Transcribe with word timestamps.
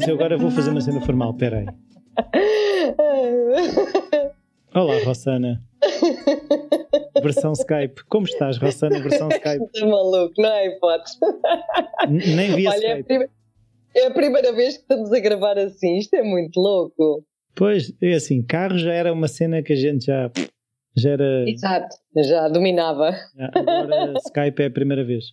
Mas 0.00 0.08
eu 0.08 0.14
agora 0.14 0.38
vou 0.38 0.50
fazer 0.50 0.70
uma 0.70 0.80
cena 0.80 0.98
formal, 1.02 1.34
peraí. 1.34 1.66
Olá, 4.74 4.94
Rossana. 5.04 5.62
Versão 7.22 7.52
Skype. 7.52 8.02
Como 8.08 8.24
estás, 8.24 8.56
Rossana? 8.56 8.98
Versão 8.98 9.28
Skype. 9.28 9.62
Estás 9.62 9.82
maluco, 9.90 10.32
não 10.38 10.48
é 10.48 10.68
hipótese. 10.68 11.18
Nem 12.08 12.54
vi 12.54 12.66
a 12.66 12.70
Olha, 12.70 12.86
é 12.86 12.92
a, 12.92 12.98
Skype. 13.00 13.04
prime- 13.08 13.28
é 13.94 14.06
a 14.06 14.10
primeira 14.10 14.52
vez 14.54 14.76
que 14.78 14.82
estamos 14.84 15.12
a 15.12 15.20
gravar 15.20 15.58
assim. 15.58 15.98
Isto 15.98 16.14
é 16.16 16.22
muito 16.22 16.58
louco. 16.58 17.22
Pois, 17.54 17.92
é 18.02 18.14
assim, 18.14 18.42
carro 18.42 18.78
já 18.78 18.94
era 18.94 19.12
uma 19.12 19.28
cena 19.28 19.62
que 19.62 19.74
a 19.74 19.76
gente 19.76 20.06
já, 20.06 20.30
já 20.96 21.10
era. 21.10 21.44
Exato. 21.46 21.94
Já 22.24 22.48
dominava. 22.48 23.14
agora 23.54 24.14
Skype 24.26 24.62
é 24.62 24.66
a 24.66 24.70
primeira 24.70 25.04
vez. 25.04 25.24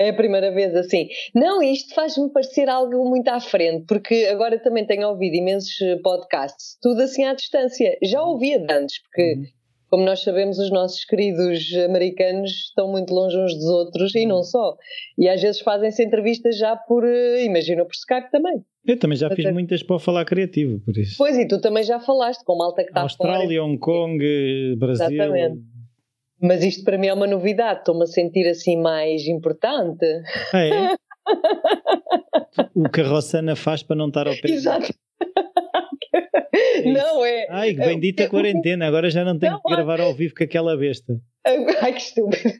É 0.00 0.08
a 0.08 0.14
primeira 0.14 0.50
vez 0.50 0.74
assim. 0.74 1.08
Não, 1.34 1.62
isto 1.62 1.94
faz-me 1.94 2.30
parecer 2.32 2.70
algo 2.70 3.04
muito 3.06 3.28
à 3.28 3.38
frente, 3.38 3.84
porque 3.86 4.26
agora 4.32 4.58
também 4.58 4.86
tenho 4.86 5.06
ouvido 5.06 5.34
imensos 5.34 5.78
eh, 5.82 5.96
podcasts, 6.02 6.78
tudo 6.80 7.02
assim 7.02 7.24
à 7.24 7.34
distância. 7.34 7.98
Já 8.02 8.22
ouvia 8.22 8.58
de 8.58 8.72
antes, 8.72 8.98
porque, 9.02 9.34
Uhum. 9.34 9.44
como 9.90 10.04
nós 10.06 10.20
sabemos, 10.22 10.58
os 10.58 10.70
nossos 10.70 11.04
queridos 11.04 11.60
americanos 11.84 12.50
estão 12.50 12.90
muito 12.90 13.12
longe 13.12 13.36
uns 13.36 13.52
dos 13.54 13.66
outros 13.66 14.14
e 14.14 14.24
não 14.24 14.42
só. 14.42 14.74
E 15.18 15.28
às 15.28 15.42
vezes 15.42 15.60
fazem-se 15.60 16.02
entrevistas 16.02 16.56
já 16.56 16.74
por, 16.76 17.04
eh, 17.04 17.44
imagina, 17.44 17.84
por 17.84 17.92
Skype 17.92 18.30
também. 18.30 18.54
Eu 18.86 18.98
também 18.98 19.18
já 19.18 19.28
fiz 19.28 19.40
Ok. 19.44 19.52
muitas 19.52 19.82
para 19.82 19.96
o 19.96 19.98
falar 19.98 20.24
criativo, 20.24 20.80
por 20.82 20.96
isso. 20.96 21.16
Pois, 21.18 21.36
e 21.36 21.46
tu 21.46 21.60
também 21.60 21.82
já 21.84 22.00
falaste 22.00 22.42
com 22.42 22.56
malta 22.56 22.82
que 22.82 22.88
está 22.88 23.06
fora. 23.06 23.32
Austrália, 23.32 23.62
Hong 23.62 23.78
Kong, 23.78 24.76
Brasil. 24.78 25.10
Exatamente. 25.10 25.60
Mas 26.40 26.64
isto 26.64 26.84
para 26.84 26.96
mim 26.96 27.08
é 27.08 27.14
uma 27.14 27.26
novidade, 27.26 27.80
estou-me 27.80 28.04
a 28.04 28.06
sentir 28.06 28.48
assim 28.48 28.80
mais 28.80 29.26
importante. 29.26 30.06
Ah, 30.52 30.64
é? 30.64 30.96
o 32.74 32.88
que 32.88 33.00
a 33.02 33.08
Rossana 33.08 33.54
faz 33.54 33.82
para 33.82 33.96
não 33.96 34.08
estar 34.08 34.26
ao 34.26 34.34
pé. 34.34 34.50
Exato. 34.50 34.92
isso. 36.80 36.92
Não 36.92 37.24
é. 37.24 37.46
Ai, 37.48 37.74
que 37.74 37.80
bendita 37.80 38.28
quarentena, 38.28 38.86
agora 38.86 39.10
já 39.10 39.24
não 39.24 39.38
tenho 39.38 39.52
Não, 39.52 39.60
que 39.60 39.74
gravar 39.74 40.00
ao 40.00 40.14
vivo 40.14 40.34
com 40.34 40.44
aquela 40.44 40.76
besta. 40.76 41.20
Ai, 41.80 41.92
que 41.92 42.00
estúpido. 42.00 42.54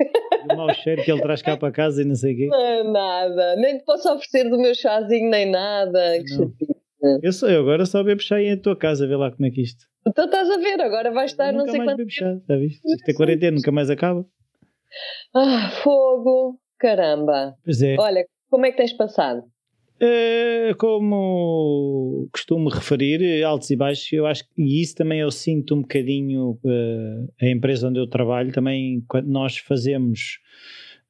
E 0.48 0.52
o 0.52 0.56
mau 0.56 0.72
cheiro 0.74 1.02
que 1.02 1.10
ele 1.10 1.20
traz 1.20 1.42
cá 1.42 1.56
para 1.56 1.72
casa 1.72 2.02
e 2.02 2.04
não 2.04 2.14
sei 2.14 2.34
o 2.34 2.36
quê. 2.36 2.46
Não 2.46 2.66
é 2.66 2.82
nada. 2.84 3.56
Nem 3.56 3.78
te 3.78 3.84
posso 3.84 4.08
oferecer 4.10 4.48
do 4.48 4.58
meu 4.58 4.74
chazinho, 4.74 5.30
nem 5.30 5.50
nada. 5.50 6.18
Que 6.22 6.28
chatice. 6.28 6.80
Eu 7.22 7.32
sou 7.32 7.48
eu, 7.48 7.60
agora 7.62 7.86
só 7.86 8.02
bebo 8.02 8.20
chá 8.20 8.36
aí 8.36 8.48
em 8.48 8.58
tua 8.58 8.76
casa, 8.76 9.06
vê 9.06 9.16
lá 9.16 9.30
como 9.30 9.46
é 9.46 9.50
que 9.50 9.62
isto. 9.62 9.86
Então 10.06 10.24
estás 10.24 10.50
a 10.50 10.56
ver, 10.56 10.80
agora 10.80 11.10
vais 11.10 11.30
estar 11.30 11.52
não 11.52 11.66
sei 11.66 11.78
mais 11.78 11.90
quanto 11.90 11.98
tempo. 11.98 12.42
já 12.48 12.56
viste? 12.56 12.80
Isto 12.86 13.10
é 13.10 13.14
quarentena, 13.14 13.56
nunca 13.56 13.70
mais 13.70 13.90
acaba. 13.90 14.24
Ah, 15.34 15.70
fogo. 15.82 16.58
Caramba. 16.78 17.54
Pois 17.64 17.82
é. 17.82 17.96
Olha, 17.98 18.24
como 18.48 18.66
é 18.66 18.70
que 18.70 18.78
tens 18.78 18.92
passado? 18.92 19.42
Eh, 20.02 20.74
como 20.78 22.26
costumo 22.32 22.70
referir, 22.70 23.22
eh, 23.22 23.42
altos 23.42 23.70
e 23.70 23.76
baixos, 23.76 24.10
eu 24.12 24.26
acho 24.26 24.44
que 24.44 24.62
e 24.62 24.80
isso 24.80 24.94
também 24.94 25.20
eu 25.20 25.30
sinto 25.30 25.74
um 25.74 25.82
bocadinho 25.82 26.58
eh, 26.64 27.46
a 27.46 27.50
empresa 27.50 27.86
onde 27.86 28.00
eu 28.00 28.06
trabalho, 28.06 28.50
também 28.50 29.04
quando 29.06 29.28
nós 29.28 29.58
fazemos 29.58 30.38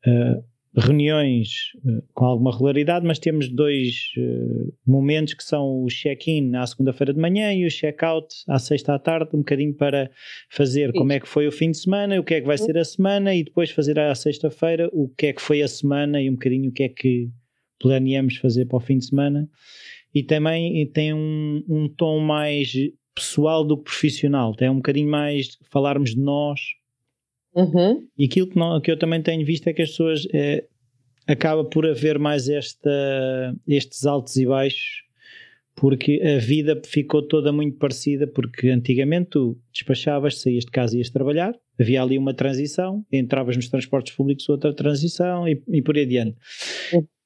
eh, 0.05 0.43
reuniões 0.77 1.73
eh, 1.85 2.03
com 2.15 2.25
alguma 2.25 2.53
regularidade, 2.53 3.05
mas 3.05 3.19
temos 3.19 3.49
dois 3.49 4.13
eh, 4.17 4.73
momentos 4.87 5.35
que 5.35 5.43
são 5.43 5.83
o 5.83 5.89
check-in 5.89 6.55
à 6.55 6.67
segunda-feira 6.67 7.13
de 7.13 7.21
manhã 7.21 7.53
e 7.53 7.67
o 7.67 7.71
check-out 7.71 8.29
à 8.49 8.59
sexta 8.59 8.95
à 8.95 8.99
tarde, 8.99 9.31
um 9.35 9.39
bocadinho 9.39 9.75
para 9.75 10.11
fazer 10.49 10.93
como 10.93 11.13
é 11.13 11.19
que 11.19 11.29
foi 11.29 11.49
o 11.49 11.53
fim 11.53 11.73
de 11.73 11.79
semana, 11.79 12.21
o 12.21 12.25
que 12.25 12.35
é 12.35 12.41
que 12.41 12.47
vai 12.47 12.57
ser 12.57 12.79
a 12.79 12.85
semana 12.85 13.35
e 13.35 13.43
depois 13.43 13.71
fazer 13.71 13.99
à 13.99 14.15
sexta-feira 14.15 14.89
o 14.93 15.09
que 15.09 15.27
é 15.27 15.33
que 15.33 15.43
foi 15.43 15.63
a 15.63 15.69
semana 15.69 16.23
e 16.23 16.31
um 16.31 16.35
bocadinho 16.35 16.71
o 16.71 16.73
que 16.73 16.85
é 16.85 16.89
que 16.89 17.29
planeamos 17.81 18.37
fazer 18.37 18.67
para 18.67 18.77
o 18.77 18.81
fim 18.81 18.99
de 18.99 19.07
semana. 19.07 19.49
E 20.15 20.23
também 20.23 20.87
tem 20.93 21.15
um, 21.15 21.65
um 21.69 21.89
tom 21.89 22.21
mais 22.21 22.73
pessoal 23.15 23.65
do 23.65 23.77
que 23.77 23.85
profissional, 23.85 24.55
tem 24.55 24.69
um 24.69 24.77
bocadinho 24.77 25.11
mais 25.11 25.47
de 25.47 25.59
falarmos 25.69 26.15
de 26.15 26.21
nós 26.21 26.61
Uhum. 27.55 28.07
e 28.17 28.25
aquilo 28.27 28.47
que, 28.49 28.57
não- 28.59 28.81
que 28.81 28.91
eu 28.91 28.99
também 28.99 29.21
tenho 29.23 29.45
visto 29.45 29.67
é 29.67 29.73
que 29.73 29.83
as 29.83 29.91
pessoas 29.91 30.27
eh, 30.33 30.65
acaba 31.27 31.65
por 31.65 31.87
haver 31.87 32.19
mais 32.19 32.49
esta, 32.49 32.91
estes 33.67 34.07
altos 34.07 34.37
e 34.37 34.47
baixos 34.47 35.03
porque 35.75 36.21
a 36.23 36.39
vida 36.39 36.81
ficou 36.85 37.23
toda 37.27 37.53
muito 37.53 37.79
parecida 37.79 38.27
porque 38.27 38.69
antigamente 38.69 39.31
tu 39.31 39.59
despachavas, 39.73 40.41
saías 40.41 40.65
de 40.65 40.71
casa 40.71 40.95
e 40.95 40.99
ias 40.99 41.11
trabalhar 41.11 41.55
havia 41.79 42.03
ali 42.03 42.19
uma 42.19 42.35
transição, 42.35 43.05
entravas 43.11 43.57
nos 43.57 43.69
transportes 43.69 44.15
públicos 44.15 44.49
outra 44.49 44.75
transição 44.75 45.49
e, 45.49 45.63
e 45.69 45.81
por 45.83 45.97
aí 45.97 46.03
adiante 46.05 46.37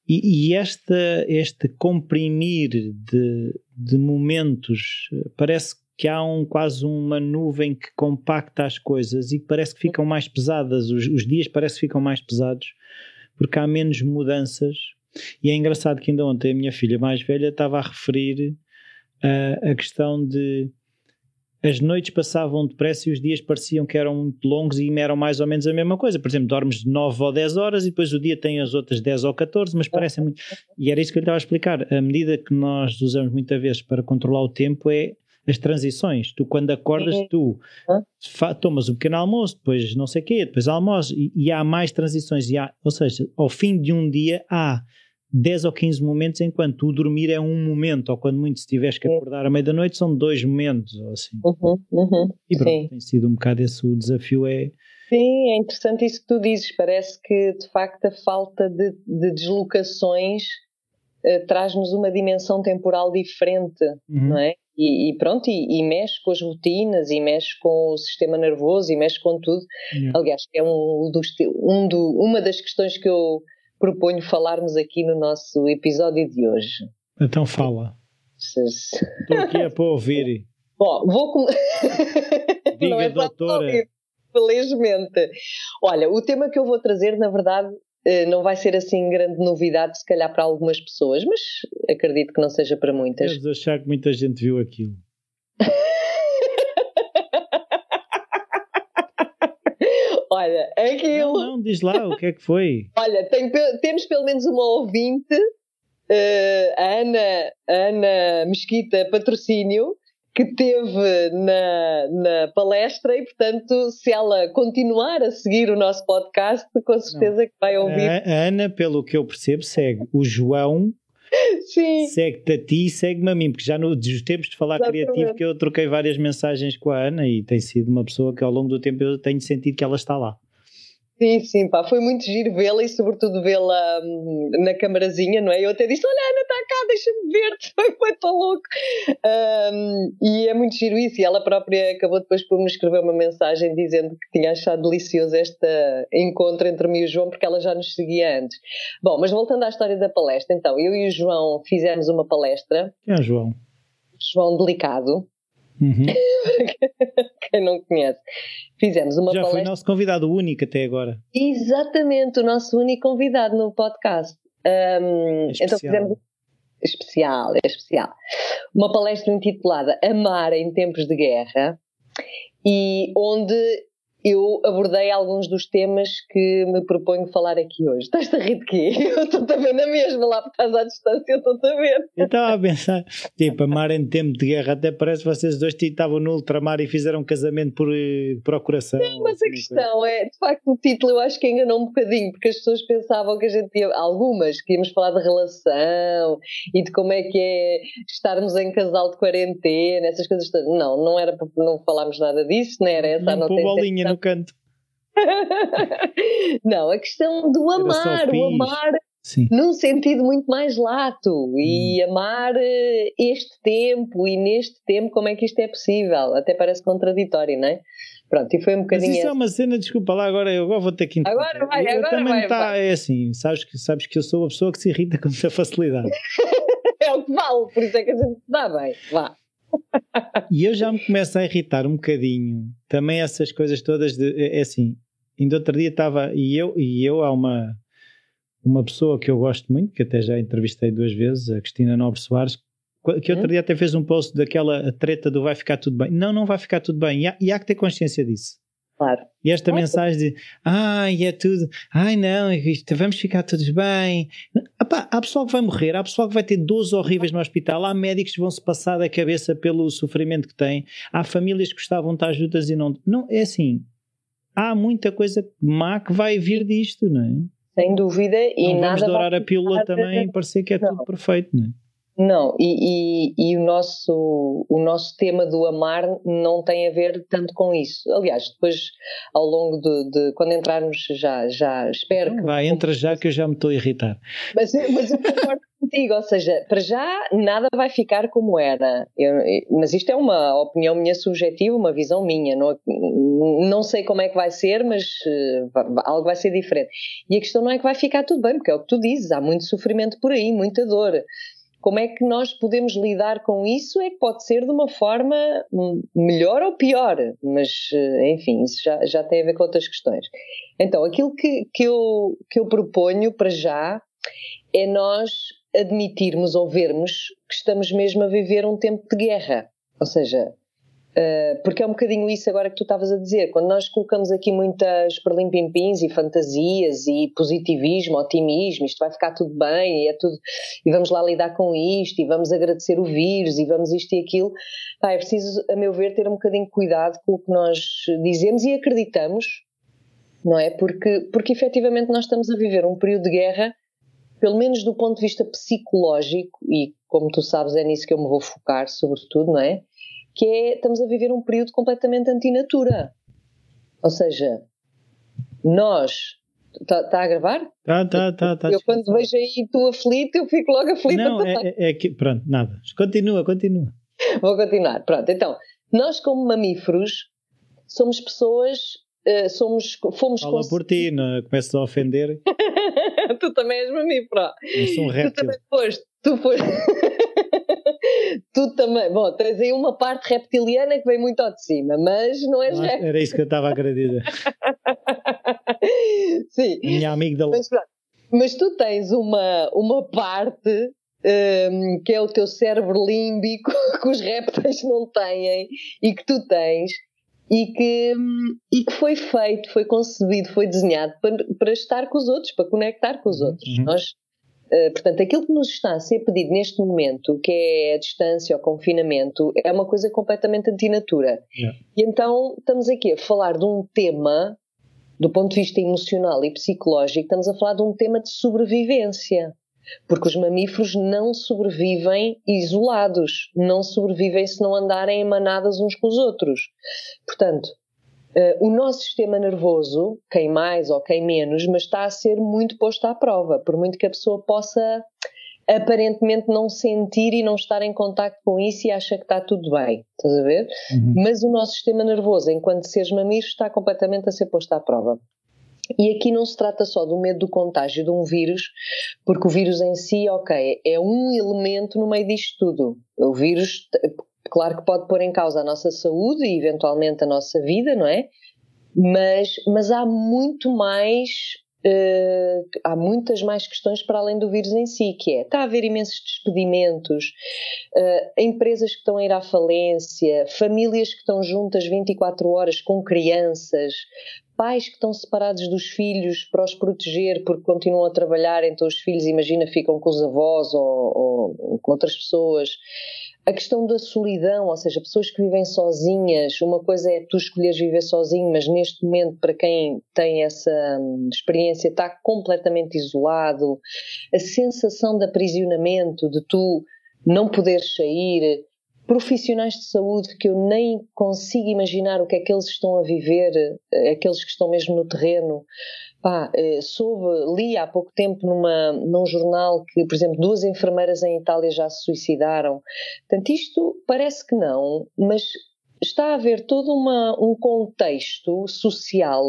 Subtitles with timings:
[0.07, 7.73] e, e esta, este comprimir de, de momentos parece que há um, quase uma nuvem
[7.73, 11.75] que compacta as coisas e que parece que ficam mais pesadas, os, os dias parece
[11.75, 12.67] que ficam mais pesados
[13.37, 14.77] porque há menos mudanças
[15.41, 18.55] e é engraçado que ainda ontem a minha filha mais velha estava a referir
[19.23, 20.69] ah, a questão de
[21.63, 25.39] as noites passavam depressa e os dias pareciam que eram muito longos e eram mais
[25.39, 26.19] ou menos a mesma coisa.
[26.19, 29.01] Por exemplo, dormes de 9 ou 10 horas e depois o dia tem as outras
[29.01, 30.39] 10 ou 14, mas parecem muito.
[30.77, 31.91] E era isso que eu lhe estava a explicar.
[31.91, 35.13] A medida que nós usamos muitas vezes para controlar o tempo é
[35.47, 36.33] as transições.
[36.33, 37.59] Tu, quando acordas, tu
[38.61, 41.91] tomas um pequeno almoço, depois não sei o quê, depois almoço, e, e há mais
[41.91, 42.49] transições.
[42.49, 44.81] E há, ou seja, ao fim de um dia há
[45.31, 48.97] 10 ou 15 momentos, enquanto o dormir é um momento, ou quando muito se tiveres
[48.97, 51.37] que acordar à meia da noite, são dois momentos, ou assim.
[51.43, 51.77] Uhum.
[51.91, 52.29] Uhum.
[52.49, 52.87] E pronto, Sim.
[52.89, 54.71] tem sido um bocado esse o desafio é
[55.09, 56.75] Sim, é interessante isso que tu dizes.
[56.75, 60.43] Parece que, de facto, a falta de, de deslocações
[61.23, 64.29] eh, traz-nos uma dimensão temporal diferente, Uhum.
[64.29, 64.55] não é?
[64.77, 68.91] E, e pronto, e, e mexe com as rotinas, e mexe com o sistema nervoso,
[68.91, 69.61] e mexe com tudo.
[69.93, 70.19] Yeah.
[70.19, 71.27] Aliás, é um dos,
[71.61, 73.41] um do, uma das questões que eu
[73.79, 76.85] proponho falarmos aqui no nosso episódio de hoje.
[77.21, 77.93] Então fala.
[78.37, 80.45] Estou aqui a para ouvir.
[80.77, 81.45] Bom, vou com...
[82.77, 83.65] Diga, Não é doutora.
[83.65, 83.89] ouvir,
[84.33, 85.29] felizmente.
[85.81, 87.69] Olha, o tema que eu vou trazer, na verdade,
[88.27, 91.41] não vai ser assim grande novidade, se calhar para algumas pessoas, mas
[91.89, 93.31] acredito que não seja para muitas.
[93.31, 94.93] Deves achar que muita gente viu aquilo.
[100.31, 101.33] Olha, aquilo.
[101.33, 102.89] Não, não, diz lá o que é que foi.
[102.97, 103.51] Olha, tem
[103.81, 105.35] temos pelo menos uma ouvinte,
[106.09, 109.95] eh, a Ana, a Ana Mesquita Patrocínio,
[110.35, 116.67] que teve na, na palestra e, portanto, se ela continuar a seguir o nosso podcast,
[116.83, 118.09] com certeza que vai ouvir.
[118.09, 120.91] A, a Ana, pelo que eu percebo, segue o João,
[121.73, 125.05] Sim, segue-te a ti e segue-me a mim, porque já nos tempos de falar Exatamente.
[125.05, 128.43] criativo que eu troquei várias mensagens com a Ana e tem sido uma pessoa que
[128.43, 130.37] ao longo do tempo eu tenho sentido que ela está lá.
[131.17, 135.61] Sim, sim, pá, foi muito giro vê-la e sobretudo vê-la hum, na camarazinha, não é?
[135.61, 138.63] Eu até disse, olha Ana, está cá, deixa-me ver-te, foi, tão louco.
[139.73, 143.13] Um, e é muito giro isso, e ela própria acabou depois por me escrever uma
[143.13, 145.67] mensagem dizendo que tinha achado delicioso este
[146.11, 148.59] encontro entre mim e o João, porque ela já nos seguia antes.
[149.01, 152.93] Bom, mas voltando à história da palestra, então, eu e o João fizemos uma palestra.
[153.05, 153.53] Quem é o João?
[154.33, 155.25] João Delicado.
[155.79, 156.05] Uhum.
[157.55, 158.19] Quem não conhece.
[158.77, 159.61] Fizemos uma Já palestra.
[159.61, 161.17] foi nosso convidado único até agora.
[161.33, 164.37] Exatamente, o nosso único convidado no podcast.
[164.67, 166.17] Um, então fizemos.
[166.83, 168.09] Especial, é especial.
[168.75, 171.79] Uma palestra intitulada Amar em Tempos de Guerra
[172.65, 173.55] e onde
[174.25, 178.05] eu abordei alguns dos temas que me proponho falar aqui hoje.
[178.05, 178.89] Estás a rir de quê?
[179.15, 182.09] Eu estou também na mesma, lá porque estás à distância, eu estou a ver.
[182.17, 183.03] Eu estava a pensar,
[183.37, 186.87] tipo, amar em tempo de guerra, até parece que vocês dois estavam no ultramar e
[186.87, 188.99] fizeram um casamento por eh, procuração.
[188.99, 190.15] Não, mas a questão coisa.
[190.15, 193.37] é, de facto, o título eu acho que enganou um bocadinho, porque as pessoas pensavam
[193.37, 196.39] que a gente ia, algumas, que íamos falar de relação
[196.73, 200.67] e de como é que é estarmos em casal de quarentena, essas coisas todas.
[200.67, 204.53] Não, não era, não falámos nada disso, não era essa não a bolinha no canto.
[206.63, 208.91] não, a questão do amar, o amar
[209.23, 209.47] Sim.
[209.49, 212.11] num sentido muito mais lato e hum.
[212.11, 216.83] amar eh, este tempo e neste tempo como é que isto é possível, até parece
[216.83, 217.81] contraditório, não é?
[218.29, 219.09] Pronto, e foi um bocadinho.
[219.09, 221.85] Mas isso é uma cena, desculpa lá, agora eu agora vou ter que Agora vai,
[221.85, 222.87] eu, agora também vai, tá, vai.
[222.87, 225.49] É assim, sabes que, sabes que eu sou uma pessoa que se irrita com muita
[225.49, 226.09] facilidade.
[227.01, 229.35] é o que vale, por isso é que a gente dá bem, vá.
[230.51, 234.61] E eu já me começo a irritar um bocadinho também essas coisas todas de é,
[234.61, 234.95] assim,
[235.39, 237.75] ainda outro dia estava, e eu, e eu há uma,
[238.63, 242.19] uma pessoa que eu gosto muito, que até já entrevistei duas vezes, a Cristina Nobre
[242.19, 242.57] Soares,
[243.21, 243.47] que outro uhum.
[243.47, 246.09] dia até fez um post daquela treta do vai ficar tudo bem.
[246.09, 247.21] Não, não vai ficar tudo bem.
[247.21, 248.55] E há, e há que ter consciência disso.
[248.97, 249.21] Claro.
[249.43, 249.81] E esta claro.
[249.81, 252.49] mensagem de ai, é tudo, ai não,
[252.95, 254.29] vamos ficar todos bem.
[254.81, 257.83] Epá, há pessoal que vai morrer, há pessoal que vai ter dores horríveis no hospital,
[257.83, 261.75] há médicos que vão se passar da cabeça pelo sofrimento que têm, há famílias que
[261.75, 262.97] gostavam de estar juntas e não.
[263.05, 263.83] Não, é assim,
[264.55, 267.81] há muita coisa má que vai vir disto, não é?
[267.81, 268.95] Sem dúvida, e não nada.
[268.95, 270.91] Vamos dourar a pílula também e parecer que é não.
[270.91, 271.84] tudo perfeito, não é?
[272.17, 277.25] Não, e, e, e, o, nosso, o nosso tema do amar não tem a ver
[277.29, 278.09] tanto com isso.
[278.13, 278.91] Aliás, depois,
[279.33, 282.43] ao longo de, de quando entrarmos, já, já espero não, que.
[282.43, 284.17] Vai, entra já que eu já me estou a irritar.
[284.55, 289.05] Mas, mas eu concordo contigo, ou seja, para já nada vai ficar como era.
[289.17, 289.33] Eu,
[289.71, 292.55] mas isto é uma opinião minha subjetiva, uma visão minha.
[292.55, 292.79] Não,
[293.69, 296.89] não sei como é que vai ser, mas uh, algo vai ser diferente.
[297.29, 298.99] E a questão não é que vai ficar tudo bem, porque é o que tu
[298.99, 301.13] dizes, há muito sofrimento por aí, muita dor.
[301.85, 304.01] Como é que nós podemos lidar com isso?
[304.01, 305.35] É que pode ser de uma forma
[306.15, 310.25] melhor ou pior, mas eh, enfim, isso já, já tem a ver com outras questões.
[310.79, 314.01] Então, aquilo que, que, eu, que eu proponho para já
[314.73, 315.29] é nós
[315.75, 319.69] admitirmos ou vermos que estamos mesmo a viver um tempo de guerra.
[319.99, 320.55] Ou seja,
[321.63, 323.49] porque é um bocadinho isso agora que tu estavas a dizer.
[323.51, 329.57] Quando nós colocamos aqui muitas perlimpimpins e fantasias e positivismo, otimismo, isto vai ficar tudo
[329.57, 330.37] bem e é tudo,
[330.85, 334.19] e vamos lá lidar com isto e vamos agradecer o vírus e vamos isto e
[334.19, 334.51] aquilo,
[334.99, 337.79] pá, é preciso, a meu ver, ter um bocadinho cuidado com o que nós
[338.21, 339.45] dizemos e acreditamos,
[340.43, 340.69] não é?
[340.69, 343.73] Porque, porque efetivamente nós estamos a viver um período de guerra,
[344.39, 348.17] pelo menos do ponto de vista psicológico, e como tu sabes, é nisso que eu
[348.17, 349.81] me vou focar, sobretudo, não é?
[350.35, 353.13] Que é estamos a viver um período completamente antinatura.
[354.03, 354.61] Ou seja,
[355.63, 356.35] nós.
[356.79, 357.61] Está tá a gravar?
[357.79, 358.57] Está, está, está.
[358.57, 361.23] Tá, eu quando vejo aí tu aflito, eu fico logo aflita.
[361.23, 362.09] Não, é, é, é que.
[362.09, 362.77] Pronto, nada.
[362.97, 363.93] Continua, continua.
[364.41, 365.05] Vou continuar.
[365.05, 365.55] Pronto, então,
[365.91, 367.29] nós como mamíferos
[367.87, 369.05] somos pessoas.
[369.27, 370.69] Uh, somos, fomos Fala cons...
[370.69, 372.39] por ti, não começas a ofender.
[373.39, 374.51] tu também és mamífero.
[374.61, 375.31] Eu sou um réptil.
[375.31, 376.05] Tu também foste.
[376.21, 376.61] Tu foste.
[378.55, 379.11] Tu também.
[379.11, 382.79] Bom, tens aí uma parte reptiliana que vem muito ao de cima, mas não és
[382.79, 384.23] mas Era isso que eu estava a querer dizer.
[386.49, 386.79] Sim.
[386.81, 387.47] Minha amiga da.
[387.47, 387.67] Mas,
[388.31, 390.89] mas tu tens uma, uma parte
[391.71, 393.71] um, que é o teu cérebro límbico
[394.01, 395.67] que os répteis não têm
[396.01, 396.91] e que tu tens
[397.51, 398.13] e que,
[398.73, 402.69] e que foi feito, foi concebido, foi desenhado para, para estar com os outros, para
[402.69, 403.49] conectar com os uhum.
[403.49, 403.77] outros.
[403.77, 403.83] Uhum.
[403.83, 404.15] Nós
[404.93, 408.59] portanto, aquilo que nos está a ser pedido neste momento, que é a distância, o
[408.59, 411.43] confinamento, é uma coisa completamente antinatura.
[411.57, 411.77] Yeah.
[411.95, 414.57] E então estamos aqui a falar de um tema,
[415.19, 419.53] do ponto de vista emocional e psicológico, estamos a falar de um tema de sobrevivência.
[420.07, 426.07] Porque os mamíferos não sobrevivem isolados, não sobrevivem se não andarem em manadas uns com
[426.07, 426.59] os outros.
[427.27, 427.69] Portanto,
[428.59, 433.05] o nosso sistema nervoso, quem mais ou quem menos, mas está a ser muito posto
[433.05, 435.03] à prova, por muito que a pessoa possa
[435.67, 439.71] aparentemente não sentir e não estar em contato com isso e acha que está tudo
[439.71, 440.67] bem, estás a ver?
[440.91, 441.13] Uhum.
[441.23, 445.19] Mas o nosso sistema nervoso, enquanto seres mamíferos, está completamente a ser posto à prova.
[445.97, 448.71] E aqui não se trata só do medo do contágio de um vírus,
[449.23, 452.97] porque o vírus em si, ok, é um elemento no meio disto tudo.
[453.17, 453.87] O vírus,
[454.49, 458.07] claro que pode pôr em causa a nossa saúde e eventualmente a nossa vida, não
[458.07, 458.29] é?
[458.95, 461.29] Mas, mas há muito mais
[461.85, 465.63] Uh, há muitas mais questões para além do vírus em si, que é, está a
[465.65, 467.25] haver imensos despedimentos,
[467.95, 473.03] uh, empresas que estão a ir à falência, famílias que estão juntas 24 horas com
[473.03, 473.93] crianças,
[474.57, 478.97] pais que estão separados dos filhos para os proteger porque continuam a trabalhar, então os
[478.97, 482.69] filhos, imagina, ficam com os avós ou, ou com outras pessoas.
[483.45, 487.77] A questão da solidão, ou seja, pessoas que vivem sozinhas, uma coisa é tu escolheres
[487.77, 493.79] viver sozinho, mas neste momento, para quem tem essa hum, experiência, está completamente isolado.
[494.33, 496.83] A sensação de aprisionamento, de tu
[497.23, 498.65] não poderes sair,
[499.07, 503.03] profissionais de saúde que eu nem consigo imaginar o que é que eles estão a
[503.03, 503.51] viver,
[503.93, 505.63] eh, aqueles que estão mesmo no terreno.
[506.21, 511.21] Pá, eh, soube, li há pouco tempo numa, num jornal que, por exemplo, duas enfermeiras
[511.23, 512.81] em Itália já se suicidaram.
[513.29, 515.43] Portanto, isto parece que não, mas
[516.01, 519.43] está a haver todo uma, um contexto social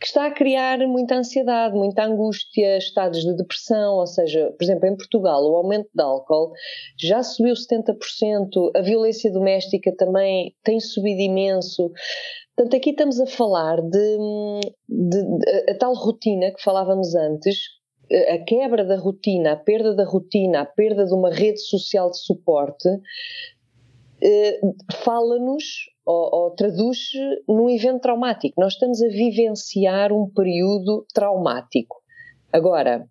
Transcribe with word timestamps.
que 0.00 0.06
está 0.06 0.26
a 0.26 0.30
criar 0.30 0.78
muita 0.86 1.16
ansiedade, 1.16 1.74
muita 1.74 2.04
angústia, 2.04 2.78
estados 2.78 3.24
de 3.24 3.36
depressão, 3.36 3.96
ou 3.96 4.06
seja, 4.06 4.52
por 4.56 4.64
exemplo, 4.64 4.86
em 4.86 4.96
Portugal 4.96 5.42
o 5.42 5.56
aumento 5.56 5.88
de 5.92 6.02
álcool 6.02 6.52
já 6.96 7.22
subiu 7.22 7.54
70%, 7.54 8.70
a 8.76 8.80
violência 8.80 9.32
doméstica 9.32 9.92
também 9.96 10.54
tem 10.62 10.78
subido 10.78 11.20
imenso. 11.20 11.90
Portanto, 12.56 12.76
aqui 12.76 12.90
estamos 12.90 13.20
a 13.20 13.26
falar 13.26 13.80
de, 13.80 14.18
de, 14.88 15.22
de 15.22 15.70
a 15.70 15.78
tal 15.78 15.94
rotina 15.94 16.52
que 16.52 16.62
falávamos 16.62 17.14
antes, 17.14 17.56
a 18.10 18.38
quebra 18.38 18.84
da 18.84 18.96
rotina, 18.96 19.52
a 19.52 19.56
perda 19.56 19.94
da 19.94 20.04
rotina, 20.04 20.62
a 20.62 20.66
perda 20.66 21.04
de 21.04 21.14
uma 21.14 21.30
rede 21.30 21.60
social 21.60 22.10
de 22.10 22.18
suporte, 22.18 22.88
fala-nos 25.04 25.64
ou, 26.04 26.28
ou 26.32 26.50
traduz 26.52 26.98
num 27.46 27.68
evento 27.68 28.00
traumático. 28.00 28.60
Nós 28.60 28.72
estamos 28.74 29.02
a 29.02 29.08
vivenciar 29.08 30.12
um 30.12 30.28
período 30.28 31.06
traumático. 31.12 31.96
Agora, 32.52 33.06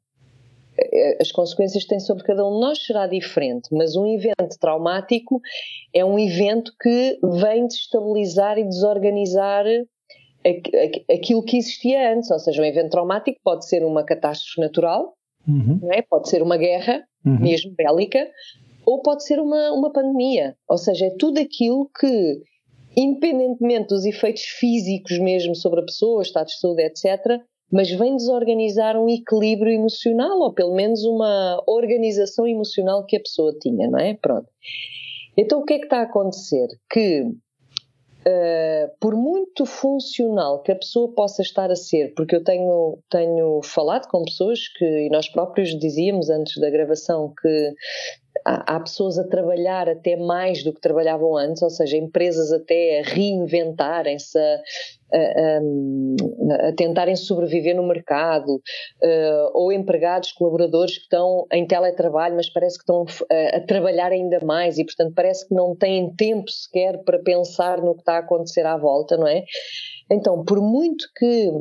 eh, 0.79 1.17
as 1.21 1.31
consequências 1.31 1.83
que 1.83 1.89
tem 1.89 1.99
sobre 1.99 2.23
cada 2.23 2.45
um 2.45 2.55
de 2.55 2.59
nós 2.59 2.85
será 2.85 3.07
diferente, 3.07 3.69
mas 3.71 3.95
um 3.95 4.07
evento 4.07 4.57
traumático 4.59 5.39
é 5.93 6.03
um 6.03 6.17
evento 6.17 6.71
que 6.81 7.19
vem 7.39 7.67
destabilizar 7.67 8.57
e 8.57 8.63
desorganizar 8.63 9.65
aquilo 11.11 11.43
que 11.43 11.57
existia 11.57 12.13
antes, 12.13 12.31
ou 12.31 12.39
seja, 12.39 12.61
um 12.61 12.65
evento 12.65 12.91
traumático 12.91 13.39
pode 13.43 13.67
ser 13.67 13.83
uma 13.83 14.03
catástrofe 14.03 14.61
natural, 14.61 15.13
uhum. 15.47 15.79
é? 15.91 16.01
pode 16.01 16.29
ser 16.29 16.41
uma 16.41 16.57
guerra, 16.57 17.03
uhum. 17.25 17.39
mesmo 17.39 17.73
bélica, 17.75 18.27
ou 18.87 19.01
pode 19.01 19.25
ser 19.25 19.37
uma, 19.37 19.73
uma 19.73 19.91
pandemia. 19.91 20.55
Ou 20.69 20.77
seja, 20.77 21.07
é 21.07 21.15
tudo 21.19 21.41
aquilo 21.41 21.91
que, 21.99 22.41
independentemente 22.95 23.89
dos 23.89 24.05
efeitos 24.05 24.43
físicos 24.43 25.19
mesmo 25.19 25.53
sobre 25.53 25.81
a 25.81 25.85
pessoa, 25.85 26.21
estado 26.21 26.47
de 26.47 26.57
saúde, 26.57 26.83
etc., 26.83 27.41
mas 27.69 27.91
vem 27.91 28.15
desorganizar 28.15 28.95
um 28.95 29.09
equilíbrio 29.09 29.73
emocional, 29.73 30.39
ou 30.39 30.53
pelo 30.53 30.73
menos 30.73 31.03
uma 31.03 31.61
organização 31.67 32.47
emocional 32.47 33.05
que 33.05 33.17
a 33.17 33.19
pessoa 33.19 33.53
tinha, 33.59 33.89
não 33.89 33.99
é? 33.99 34.13
Pronto. 34.13 34.47
Então 35.37 35.59
o 35.59 35.65
que 35.65 35.73
é 35.73 35.79
que 35.79 35.83
está 35.83 35.99
a 35.99 36.03
acontecer? 36.03 36.67
Que 36.89 37.25
Uh, 38.27 38.91
por 38.99 39.15
muito 39.15 39.65
funcional 39.65 40.61
que 40.61 40.69
a 40.69 40.75
pessoa 40.75 41.13
possa 41.13 41.41
estar 41.41 41.71
a 41.71 41.77
ser, 41.77 42.13
porque 42.13 42.35
eu 42.35 42.43
tenho, 42.43 42.99
tenho 43.09 43.61
falado 43.63 44.09
com 44.09 44.25
pessoas 44.25 44.67
que, 44.67 44.83
e 44.83 45.09
nós 45.09 45.29
próprios 45.29 45.69
dizíamos 45.79 46.29
antes 46.29 46.59
da 46.59 46.69
gravação, 46.69 47.33
que 47.41 47.73
há, 48.45 48.79
pessoas 48.79 49.17
a 49.17 49.27
trabalhar 49.27 49.89
até 49.89 50.15
mais 50.15 50.63
do 50.63 50.73
que 50.73 50.81
trabalhavam 50.81 51.35
antes, 51.37 51.61
ou 51.61 51.69
seja, 51.69 51.97
empresas 51.97 52.51
até 52.51 52.99
a 52.99 53.03
reinventarem-se, 53.03 54.37
a, 54.37 54.61
a, 55.13 56.67
a, 56.67 56.73
tentarem 56.73 57.15
sobreviver 57.15 57.75
no 57.75 57.87
mercado, 57.87 58.55
uh, 58.55 59.51
ou 59.53 59.71
empregados, 59.71 60.31
colaboradores 60.31 60.95
que 60.95 61.03
estão 61.03 61.45
em 61.51 61.65
teletrabalho, 61.65 62.35
mas 62.35 62.49
parece 62.49 62.77
que 62.77 62.83
estão 62.83 63.05
a, 63.31 63.57
a, 63.57 63.61
trabalhar 63.61 64.11
ainda 64.11 64.39
mais 64.45 64.77
e, 64.77 64.85
portanto, 64.85 65.13
parece 65.15 65.47
que 65.47 65.55
não 65.55 65.75
têm 65.75 66.13
tempo 66.15 66.49
sequer 66.49 67.03
para 67.03 67.19
pensar 67.19 67.81
no 67.81 67.93
que 67.93 68.01
está 68.01 68.15
a 68.15 68.19
acontecer 68.19 68.65
à 68.65 68.77
volta, 68.77 69.17
não 69.17 69.27
é? 69.27 69.43
Então, 70.11 70.43
por 70.43 70.61
muito 70.61 71.05
que, 71.15 71.51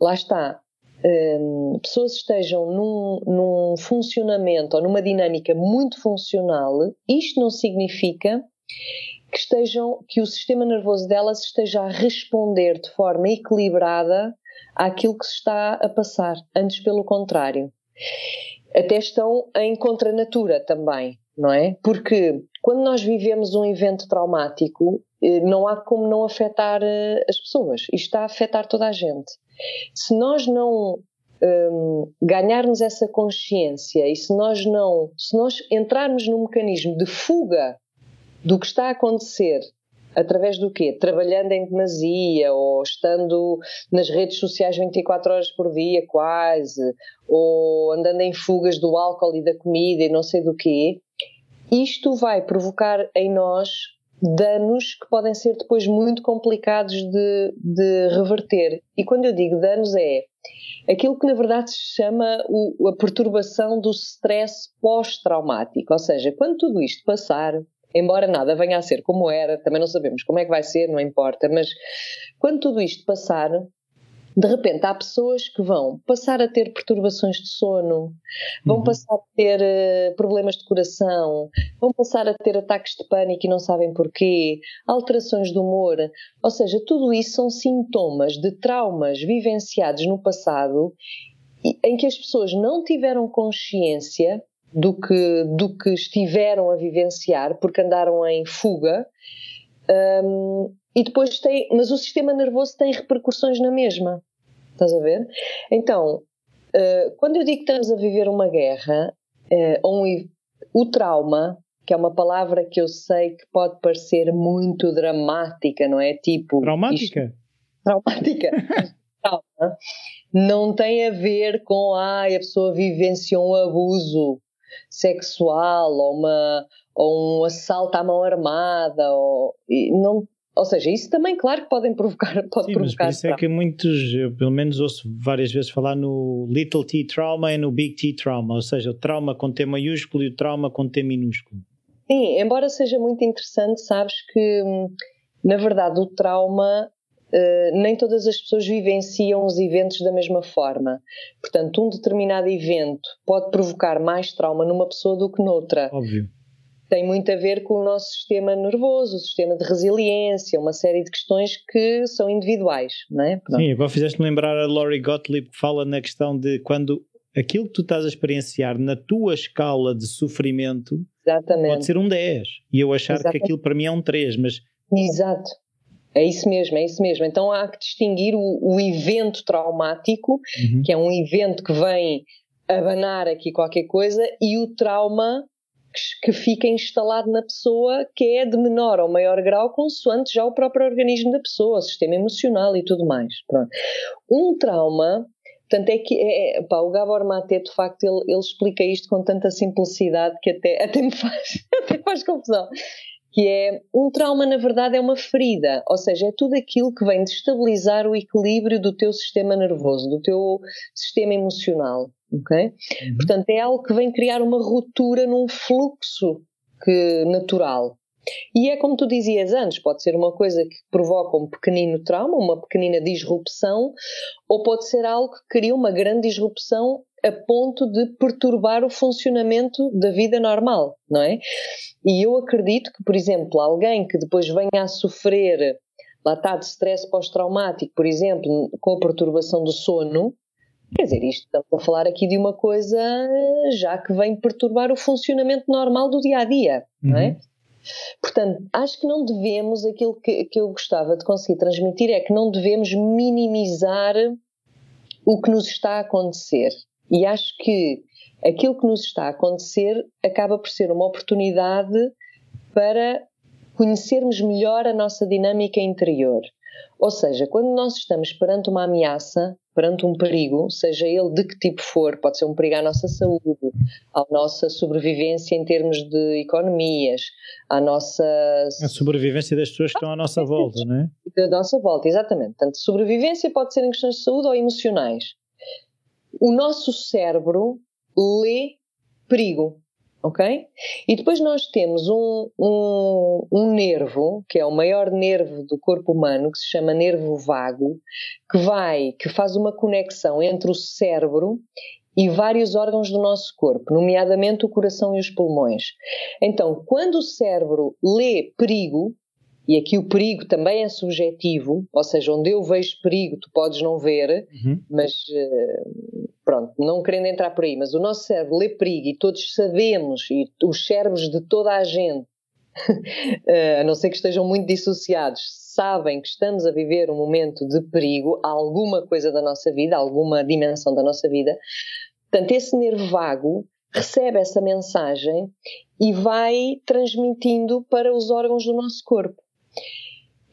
lá 0.00 0.14
está, 0.14 0.60
um, 1.04 1.78
pessoas 1.82 2.12
estejam 2.12 2.66
num, 2.66 3.20
num 3.26 3.74
funcionamento 3.76 4.76
ou 4.76 4.82
numa 4.82 5.02
dinâmica 5.02 5.54
muito 5.54 6.00
funcional, 6.00 6.78
isto 7.08 7.40
não 7.40 7.50
significa 7.50 8.42
que 9.30 9.38
estejam, 9.38 10.04
que 10.08 10.20
o 10.20 10.26
sistema 10.26 10.64
nervoso 10.64 11.06
delas 11.06 11.44
esteja 11.44 11.82
a 11.82 11.88
responder 11.88 12.80
de 12.80 12.90
forma 12.90 13.28
equilibrada 13.28 14.34
àquilo 14.74 15.16
que 15.16 15.24
se 15.24 15.34
está 15.34 15.74
a 15.74 15.88
passar, 15.88 16.36
antes 16.54 16.82
pelo 16.82 17.04
contrário. 17.04 17.72
Até 18.74 18.98
estão 18.98 19.48
em 19.56 19.74
contranatura 19.76 20.64
também, 20.64 21.18
não 21.36 21.52
é? 21.52 21.76
Porque 21.82 22.42
quando 22.60 22.82
nós 22.82 23.02
vivemos 23.02 23.54
um 23.54 23.64
evento 23.64 24.06
traumático, 24.08 25.02
eh, 25.22 25.40
não 25.40 25.66
há 25.66 25.76
como 25.76 26.06
não 26.08 26.24
afetar 26.24 26.82
eh, 26.82 27.24
as 27.28 27.38
pessoas. 27.38 27.82
Isto 27.92 28.06
está 28.06 28.20
a 28.20 28.26
afetar 28.26 28.66
toda 28.66 28.86
a 28.86 28.92
gente. 28.92 29.32
Se 29.94 30.16
nós 30.16 30.46
não 30.46 30.98
um, 31.42 32.12
ganharmos 32.20 32.80
essa 32.80 33.08
consciência 33.08 34.06
e 34.06 34.14
se 34.14 34.34
nós 34.36 34.64
não, 34.64 35.10
se 35.16 35.36
nós 35.36 35.56
entrarmos 35.70 36.28
num 36.28 36.42
mecanismo 36.42 36.96
de 36.96 37.06
fuga 37.06 37.76
do 38.44 38.58
que 38.58 38.66
está 38.66 38.88
a 38.88 38.90
acontecer 38.90 39.60
através 40.14 40.58
do 40.58 40.70
quê? 40.70 40.96
Trabalhando 40.98 41.52
em 41.52 41.66
demasia 41.66 42.52
ou 42.52 42.82
estando 42.82 43.58
nas 43.92 44.08
redes 44.10 44.38
sociais 44.38 44.76
24 44.76 45.32
horas 45.32 45.50
por 45.52 45.72
dia 45.72 46.04
quase, 46.06 46.82
ou 47.28 47.92
andando 47.92 48.20
em 48.20 48.32
fugas 48.32 48.78
do 48.78 48.96
álcool 48.96 49.36
e 49.36 49.44
da 49.44 49.56
comida 49.56 50.04
e 50.04 50.08
não 50.08 50.22
sei 50.22 50.42
do 50.42 50.54
quê, 50.54 51.00
isto 51.70 52.14
vai 52.14 52.42
provocar 52.42 53.08
em 53.14 53.32
nós 53.32 53.68
danos 54.22 54.94
que 54.94 55.08
podem 55.08 55.34
ser 55.34 55.56
depois 55.56 55.86
muito 55.86 56.22
complicados 56.22 56.94
de, 56.94 57.54
de 57.56 58.08
reverter. 58.08 58.82
E 58.96 59.04
quando 59.04 59.24
eu 59.24 59.32
digo 59.32 59.58
danos 59.60 59.94
é 59.94 60.24
aquilo 60.88 61.18
que 61.18 61.26
na 61.26 61.34
verdade 61.34 61.70
se 61.70 61.94
chama 61.94 62.44
o, 62.48 62.88
a 62.88 62.96
perturbação 62.96 63.80
do 63.80 63.90
stress 63.90 64.70
pós-traumático, 64.80 65.92
ou 65.92 65.98
seja, 65.98 66.32
quando 66.36 66.58
tudo 66.58 66.82
isto 66.82 67.04
passar, 67.04 67.54
embora 67.94 68.26
nada 68.26 68.54
venha 68.54 68.78
a 68.78 68.82
ser 68.82 69.02
como 69.02 69.30
era, 69.30 69.58
também 69.58 69.80
não 69.80 69.86
sabemos 69.86 70.22
como 70.22 70.38
é 70.38 70.44
que 70.44 70.50
vai 70.50 70.62
ser, 70.62 70.88
não 70.88 71.00
importa, 71.00 71.48
mas 71.48 71.68
quando 72.38 72.60
tudo 72.60 72.80
isto 72.80 73.04
passar, 73.04 73.50
de 74.36 74.46
repente 74.46 74.84
há 74.84 74.94
pessoas 74.94 75.48
que 75.48 75.62
vão 75.62 76.00
passar 76.06 76.40
a 76.40 76.48
ter 76.48 76.72
perturbações 76.72 77.36
de 77.36 77.48
sono, 77.48 78.12
vão 78.64 78.78
uhum. 78.78 78.84
passar 78.84 79.14
a 79.14 79.20
ter 79.36 79.60
uh, 79.60 80.16
problemas 80.16 80.56
de 80.56 80.64
coração, 80.64 81.48
vão 81.80 81.92
passar 81.92 82.28
a 82.28 82.34
ter 82.34 82.56
ataques 82.56 82.94
de 82.94 83.06
pânico 83.08 83.46
e 83.46 83.48
não 83.48 83.58
sabem 83.58 83.92
porquê, 83.92 84.60
alterações 84.86 85.50
de 85.50 85.58
humor. 85.58 85.96
Ou 86.42 86.50
seja, 86.50 86.80
tudo 86.86 87.12
isso 87.12 87.32
são 87.32 87.50
sintomas 87.50 88.34
de 88.34 88.52
traumas 88.52 89.20
vivenciados 89.20 90.06
no 90.06 90.18
passado 90.18 90.94
em 91.84 91.96
que 91.96 92.06
as 92.06 92.16
pessoas 92.16 92.52
não 92.54 92.82
tiveram 92.84 93.28
consciência 93.28 94.42
do 94.72 94.94
que, 94.94 95.44
do 95.56 95.76
que 95.76 95.90
estiveram 95.90 96.70
a 96.70 96.76
vivenciar 96.76 97.58
porque 97.58 97.80
andaram 97.80 98.26
em 98.26 98.46
fuga 98.46 99.06
Um, 99.90 100.72
e 100.94 101.04
depois 101.04 101.38
tem, 101.38 101.68
mas 101.70 101.90
o 101.90 101.96
sistema 101.96 102.32
nervoso 102.32 102.76
tem 102.76 102.92
repercussões 102.92 103.60
na 103.60 103.70
mesma. 103.70 104.22
Estás 104.72 104.92
a 104.92 105.00
ver? 105.00 105.28
Então, 105.70 106.22
uh, 106.74 107.16
quando 107.16 107.36
eu 107.36 107.44
digo 107.44 107.64
que 107.64 107.70
estamos 107.70 107.90
a 107.90 107.96
viver 107.96 108.28
uma 108.28 108.48
guerra, 108.48 109.14
uh, 109.52 109.88
um, 109.88 110.28
o 110.72 110.86
trauma, 110.86 111.58
que 111.86 111.92
é 111.92 111.96
uma 111.96 112.14
palavra 112.14 112.64
que 112.64 112.80
eu 112.80 112.88
sei 112.88 113.30
que 113.30 113.44
pode 113.52 113.80
parecer 113.80 114.32
muito 114.32 114.92
dramática, 114.92 115.86
não 115.88 116.00
é? 116.00 116.14
Tipo. 116.14 116.60
Traumática? 116.60 117.24
Isto, 117.24 117.36
traumática. 117.84 118.50
trauma, 119.22 119.76
não 120.32 120.74
tem 120.74 121.06
a 121.06 121.10
ver 121.10 121.62
com 121.64 121.94
ah, 121.94 122.26
a 122.26 122.38
pessoa 122.38 122.72
vivenciou 122.72 123.50
um 123.50 123.54
abuso 123.54 124.40
sexual 124.88 125.92
ou, 125.92 126.18
uma, 126.18 126.66
ou 126.94 127.40
um 127.40 127.44
assalto 127.44 127.96
à 127.96 128.04
mão 128.04 128.22
armada 128.22 129.10
ou, 129.12 129.54
não, 129.90 130.26
ou 130.60 130.64
seja, 130.66 130.90
isso 130.90 131.08
também, 131.08 131.34
claro 131.38 131.62
que 131.62 131.70
podem 131.70 131.94
provocar. 131.94 132.34
Pode 132.52 132.66
Sim, 132.66 132.72
provocar 132.74 133.06
mas 133.06 133.16
por 133.16 133.26
isso 133.26 133.26
é 133.26 133.34
que 133.34 133.48
muitos, 133.48 134.12
eu 134.12 134.30
pelo 134.36 134.50
menos 134.50 134.78
ouço 134.78 135.10
várias 135.18 135.50
vezes 135.50 135.70
falar 135.70 135.96
no 135.96 136.46
little 136.50 136.84
t 136.84 137.06
trauma 137.06 137.50
e 137.50 137.56
no 137.56 137.72
big 137.72 137.94
T 137.94 138.14
trauma, 138.14 138.56
ou 138.56 138.60
seja, 138.60 138.90
o 138.90 138.94
trauma 138.94 139.34
com 139.34 139.50
T 139.50 139.64
maiúsculo 139.64 140.22
e 140.22 140.28
o 140.28 140.36
trauma 140.36 140.70
com 140.70 140.86
T 140.86 141.02
minúsculo. 141.02 141.62
Sim, 142.06 142.38
embora 142.38 142.68
seja 142.68 142.98
muito 142.98 143.24
interessante, 143.24 143.80
sabes 143.80 144.12
que 144.30 144.62
na 145.42 145.56
verdade 145.56 145.98
o 145.98 146.06
trauma 146.06 146.90
Uh, 147.32 147.70
nem 147.80 147.94
todas 147.94 148.26
as 148.26 148.36
pessoas 148.40 148.66
vivenciam 148.66 149.46
os 149.46 149.56
eventos 149.56 150.00
da 150.00 150.10
mesma 150.10 150.42
forma. 150.42 151.00
Portanto, 151.40 151.80
um 151.80 151.88
determinado 151.88 152.48
evento 152.48 153.08
pode 153.24 153.52
provocar 153.52 154.00
mais 154.00 154.32
trauma 154.32 154.64
numa 154.64 154.88
pessoa 154.88 155.16
do 155.16 155.30
que 155.30 155.40
noutra. 155.40 155.88
Óbvio 155.92 156.28
tem 156.90 157.06
muito 157.06 157.30
a 157.30 157.36
ver 157.36 157.62
com 157.62 157.74
o 157.74 157.84
nosso 157.84 158.10
sistema 158.10 158.56
nervoso, 158.56 159.16
o 159.16 159.20
sistema 159.20 159.56
de 159.56 159.64
resiliência, 159.64 160.58
uma 160.58 160.72
série 160.72 161.04
de 161.04 161.10
questões 161.10 161.52
que 161.68 162.04
são 162.08 162.28
individuais, 162.28 162.92
não 163.08 163.24
é? 163.24 163.36
Pronto. 163.36 163.62
Sim, 163.62 163.72
agora 163.72 163.88
fizeste-me 163.88 164.28
lembrar 164.28 164.58
a 164.58 164.66
Laurie 164.66 165.00
Gottlieb 165.00 165.48
que 165.48 165.56
fala 165.56 165.84
na 165.84 166.00
questão 166.00 166.36
de 166.36 166.58
quando 166.58 167.00
aquilo 167.34 167.66
que 167.66 167.72
tu 167.74 167.82
estás 167.82 168.04
a 168.04 168.08
experienciar 168.08 168.76
na 168.76 168.96
tua 168.96 169.34
escala 169.34 169.94
de 169.94 170.06
sofrimento 170.08 170.98
Exatamente. 171.24 171.68
pode 171.68 171.86
ser 171.86 171.96
um 171.96 172.08
10 172.08 172.48
e 172.72 172.80
eu 172.80 172.92
achar 172.92 173.14
Exatamente. 173.14 173.38
que 173.38 173.44
aquilo 173.44 173.58
para 173.58 173.74
mim 173.74 173.84
é 173.84 173.90
um 173.90 174.02
3, 174.02 174.36
mas... 174.36 174.60
Exato. 174.92 175.48
É 176.12 176.24
isso 176.24 176.48
mesmo, 176.48 176.76
é 176.76 176.84
isso 176.84 177.00
mesmo. 177.00 177.24
Então 177.24 177.52
há 177.52 177.68
que 177.68 177.78
distinguir 177.78 178.34
o, 178.34 178.58
o 178.60 178.80
evento 178.80 179.44
traumático, 179.44 180.40
uhum. 180.60 180.82
que 180.84 180.90
é 180.90 180.96
um 180.96 181.10
evento 181.12 181.62
que 181.62 181.72
vem 181.72 182.24
abanar 182.66 183.28
aqui 183.28 183.52
qualquer 183.52 183.84
coisa, 183.84 184.20
e 184.40 184.58
o 184.58 184.74
trauma 184.74 185.44
que 186.22 186.32
fica 186.32 186.66
instalado 186.66 187.30
na 187.30 187.42
pessoa, 187.42 188.06
que 188.14 188.36
é 188.36 188.46
de 188.46 188.56
menor 188.56 189.00
ou 189.00 189.10
maior 189.10 189.42
grau, 189.42 189.70
consoante 189.72 190.32
já 190.32 190.44
o 190.44 190.52
próprio 190.52 190.86
organismo 190.86 191.30
da 191.30 191.40
pessoa, 191.40 191.78
o 191.78 191.82
sistema 191.82 192.14
emocional 192.14 192.76
e 192.76 192.84
tudo 192.84 193.04
mais. 193.04 193.32
Pronto. 193.46 193.68
Um 194.30 194.56
trauma, 194.58 195.26
portanto, 195.68 195.88
é 195.88 195.98
que 195.98 196.14
é, 196.14 196.58
é, 196.58 196.62
pá, 196.62 196.80
o 196.80 196.90
Gabor 196.90 197.24
Mate, 197.24 197.60
de 197.60 197.72
facto, 197.74 198.04
ele, 198.04 198.24
ele, 198.28 198.38
explica 198.38 198.84
isto 198.84 199.08
com 199.08 199.22
tanta 199.24 199.50
simplicidade 199.50 200.36
que 200.42 200.50
até, 200.50 200.84
até 200.84 201.02
me 201.02 201.14
faz, 201.14 201.66
até 201.82 201.98
faz 201.98 202.22
confusão. 202.22 202.68
Que 203.32 203.46
é 203.46 203.80
um 203.94 204.10
trauma, 204.10 204.44
na 204.44 204.56
verdade, 204.56 204.96
é 204.96 205.00
uma 205.00 205.16
ferida, 205.16 205.84
ou 205.88 205.96
seja, 205.96 206.26
é 206.26 206.32
tudo 206.36 206.54
aquilo 206.54 206.92
que 206.92 207.04
vem 207.04 207.22
destabilizar 207.22 208.06
o 208.06 208.16
equilíbrio 208.16 208.80
do 208.80 208.96
teu 208.96 209.12
sistema 209.12 209.56
nervoso, 209.56 210.08
do 210.10 210.20
teu 210.20 210.58
sistema 210.94 211.34
emocional 211.34 212.10
ok? 212.32 212.66
Uhum. 212.66 213.16
Portanto, 213.16 213.50
é 213.50 213.60
algo 213.60 213.82
que 213.82 213.92
vem 213.92 214.12
criar 214.12 214.40
uma 214.40 214.58
ruptura 214.62 215.26
num 215.26 215.48
fluxo 215.48 216.42
que, 216.82 217.24
natural. 217.26 217.98
E 218.54 218.70
é 218.70 218.76
como 218.76 218.96
tu 218.96 219.06
dizias 219.06 219.52
antes, 219.52 219.78
pode 219.78 220.02
ser 220.02 220.14
uma 220.14 220.32
coisa 220.32 220.62
que 220.64 220.76
provoca 220.90 221.36
um 221.36 221.48
pequenino 221.48 222.02
trauma, 222.02 222.36
uma 222.36 222.60
pequenina 222.60 223.00
disrupção, 223.00 223.92
ou 224.48 224.62
pode 224.62 224.88
ser 224.88 225.04
algo 225.04 225.32
que 225.32 225.40
cria 225.48 225.74
uma 225.74 225.90
grande 225.90 226.28
disrupção 226.28 227.02
a 227.24 227.32
ponto 227.32 227.90
de 227.90 228.06
perturbar 228.18 228.84
o 228.84 228.90
funcionamento 228.90 229.90
da 229.98 230.10
vida 230.10 230.40
normal, 230.40 230.96
não 231.08 231.22
é? 231.22 231.38
E 232.04 232.24
eu 232.24 232.36
acredito 232.36 232.90
que, 232.92 233.04
por 233.04 233.14
exemplo, 233.14 233.60
alguém 233.60 234.06
que 234.06 234.18
depois 234.18 234.48
venha 234.48 234.82
a 234.82 234.88
sofrer, 234.88 235.78
lá 236.24 236.34
está, 236.34 236.56
de 236.56 236.64
stress 236.64 237.08
pós-traumático, 237.10 237.92
por 237.94 238.06
exemplo, 238.06 238.70
com 238.80 238.92
a 238.92 239.00
perturbação 239.00 239.62
do 239.62 239.72
sono, 239.72 240.34
Quer 240.96 241.04
dizer, 241.04 241.22
isto 241.22 241.44
estamos 241.44 241.68
a 241.72 241.78
falar 241.78 242.06
aqui 242.06 242.26
de 242.26 242.36
uma 242.36 242.52
coisa 242.52 242.98
já 243.78 243.96
que 243.96 244.12
vem 244.12 244.34
perturbar 244.34 244.90
o 244.90 244.96
funcionamento 244.96 245.64
normal 245.68 246.10
do 246.10 246.20
dia 246.20 246.38
a 246.38 246.44
dia, 246.44 246.84
uhum. 247.02 247.10
não 247.10 247.18
é? 247.18 247.38
Portanto, 248.20 248.62
acho 248.72 249.00
que 249.00 249.06
não 249.06 249.24
devemos, 249.24 249.84
aquilo 249.84 250.14
que, 250.14 250.44
que 250.44 250.60
eu 250.60 250.68
gostava 250.68 251.16
de 251.16 251.24
conseguir 251.24 251.58
transmitir 251.58 252.10
é 252.10 252.20
que 252.20 252.32
não 252.32 252.50
devemos 252.50 252.92
minimizar 252.92 254.14
o 255.24 255.40
que 255.40 255.50
nos 255.50 255.68
está 255.68 255.92
a 255.92 256.00
acontecer. 256.00 256.70
E 257.10 257.24
acho 257.26 257.54
que 257.58 258.02
aquilo 258.44 258.78
que 258.78 258.86
nos 258.86 259.04
está 259.04 259.24
a 259.24 259.30
acontecer 259.30 260.06
acaba 260.24 260.58
por 260.58 260.68
ser 260.68 260.90
uma 260.90 261.06
oportunidade 261.06 261.98
para 262.74 263.22
conhecermos 263.74 264.40
melhor 264.40 264.86
a 264.86 264.92
nossa 264.92 265.26
dinâmica 265.26 265.80
interior. 265.80 266.42
Ou 266.98 267.10
seja, 267.10 267.46
quando 267.46 267.74
nós 267.74 267.96
estamos 267.96 268.32
perante 268.32 268.68
uma 268.68 268.84
ameaça, 268.84 269.56
perante 269.74 270.04
um 270.04 270.12
perigo, 270.12 270.70
seja 270.70 271.06
ele 271.06 271.30
de 271.30 271.44
que 271.44 271.58
tipo 271.58 271.80
for, 271.82 272.18
pode 272.18 272.38
ser 272.38 272.44
um 272.44 272.54
perigo 272.54 272.76
à 272.76 272.82
nossa 272.82 273.08
saúde, 273.08 273.56
à 274.14 274.24
nossa 274.30 274.68
sobrevivência 274.68 275.54
em 275.54 275.64
termos 275.64 275.96
de 276.08 276.40
economias, 276.40 277.22
à 277.68 277.80
nossa. 277.80 278.24
A 278.82 278.88
sobrevivência 278.88 279.56
das 279.56 279.70
pessoas 279.70 279.92
que 279.92 279.98
estão 279.98 280.12
à 280.12 280.16
nossa 280.16 280.44
volta, 280.44 280.84
não 280.84 280.96
é? 280.96 281.10
Da 281.34 281.48
nossa 281.48 281.78
volta, 281.78 282.08
exatamente. 282.08 282.56
Portanto, 282.58 282.76
sobrevivência 282.76 283.50
pode 283.50 283.72
ser 283.72 283.84
em 283.84 283.90
questões 283.90 284.16
de 284.16 284.22
saúde 284.22 284.48
ou 284.48 284.54
emocionais. 284.54 285.24
O 286.40 286.52
nosso 286.52 286.92
cérebro 286.92 287.80
lê 288.16 288.76
perigo 289.28 289.80
ok? 290.22 290.66
E 291.08 291.16
depois 291.16 291.40
nós 291.40 291.66
temos 291.66 292.08
um, 292.08 292.50
um, 292.58 293.46
um, 293.52 293.72
nervo, 293.72 294.44
que 294.48 294.58
é 294.58 294.64
o 294.64 294.70
maior 294.70 295.10
nervo 295.10 295.64
do 295.64 295.78
corpo 295.78 296.12
humano, 296.12 296.50
que 296.52 296.58
se 296.58 296.66
chama 296.68 296.94
nervo 296.94 297.36
vago, 297.36 297.98
que 298.50 298.58
vai, 298.58 299.12
que 299.18 299.28
faz 299.28 299.56
uma 299.56 299.72
conexão 299.72 300.42
entre 300.42 300.70
o 300.70 300.74
cérebro 300.74 301.58
e 302.16 302.28
vários 302.28 302.74
órgãos 302.74 303.10
do 303.10 303.18
nosso 303.18 303.54
corpo, 303.56 303.94
nomeadamente 303.94 304.66
o 304.66 304.68
coração 304.68 305.16
e 305.16 305.20
os 305.20 305.30
pulmões. 305.30 305.84
Então, 306.42 306.82
quando 306.84 307.16
o 307.16 307.22
cérebro 307.22 307.96
lê 308.02 308.52
perigo, 308.58 309.14
e 309.70 309.78
aqui 309.78 309.96
o 309.96 310.08
perigo 310.08 310.44
também 310.48 310.82
é 310.82 310.88
subjetivo, 310.88 311.86
ou 311.92 312.02
seja, 312.02 312.32
onde 312.32 312.50
eu 312.50 312.60
vejo 312.60 313.00
perigo 313.00 313.36
tu 313.40 313.48
podes 313.54 313.80
não 313.80 313.98
ver, 313.98 314.48
uhum. 314.52 314.82
mas 314.90 315.12
uh, 315.12 316.28
pronto, 316.44 316.74
não 316.76 317.04
querendo 317.04 317.26
entrar 317.26 317.50
por 317.50 317.62
aí, 317.62 317.76
mas 317.76 317.94
o 317.94 318.00
nosso 318.00 318.24
cérebro 318.24 318.56
lê 318.56 318.70
perigo 318.70 319.06
e 319.06 319.16
todos 319.16 319.54
sabemos, 319.54 320.28
e 320.28 320.50
os 320.64 320.84
cérebros 320.84 321.30
de 321.30 321.40
toda 321.42 321.76
a 321.76 321.84
gente, 321.84 322.26
uh, 322.26 323.78
a 323.80 323.84
não 323.84 323.94
ser 323.94 324.10
que 324.10 324.16
estejam 324.16 324.44
muito 324.44 324.66
dissociados, 324.66 325.40
sabem 325.72 326.20
que 326.20 326.26
estamos 326.26 326.66
a 326.66 326.72
viver 326.72 327.08
um 327.08 327.16
momento 327.16 327.64
de 327.68 327.80
perigo, 327.92 328.40
alguma 328.42 329.06
coisa 329.06 329.30
da 329.30 329.40
nossa 329.40 329.72
vida, 329.72 329.96
alguma 329.96 330.42
dimensão 330.42 330.92
da 330.96 331.02
nossa 331.04 331.28
vida. 331.28 331.56
Portanto, 332.28 332.50
esse 332.50 332.76
nervo 332.76 333.06
vago 333.06 333.68
recebe 333.94 334.38
essa 334.38 334.60
mensagem 334.60 335.48
e 336.00 336.12
vai 336.12 336.80
transmitindo 336.84 337.86
para 337.88 338.12
os 338.12 338.32
órgãos 338.32 338.64
do 338.64 338.72
nosso 338.72 339.00
corpo. 339.04 339.40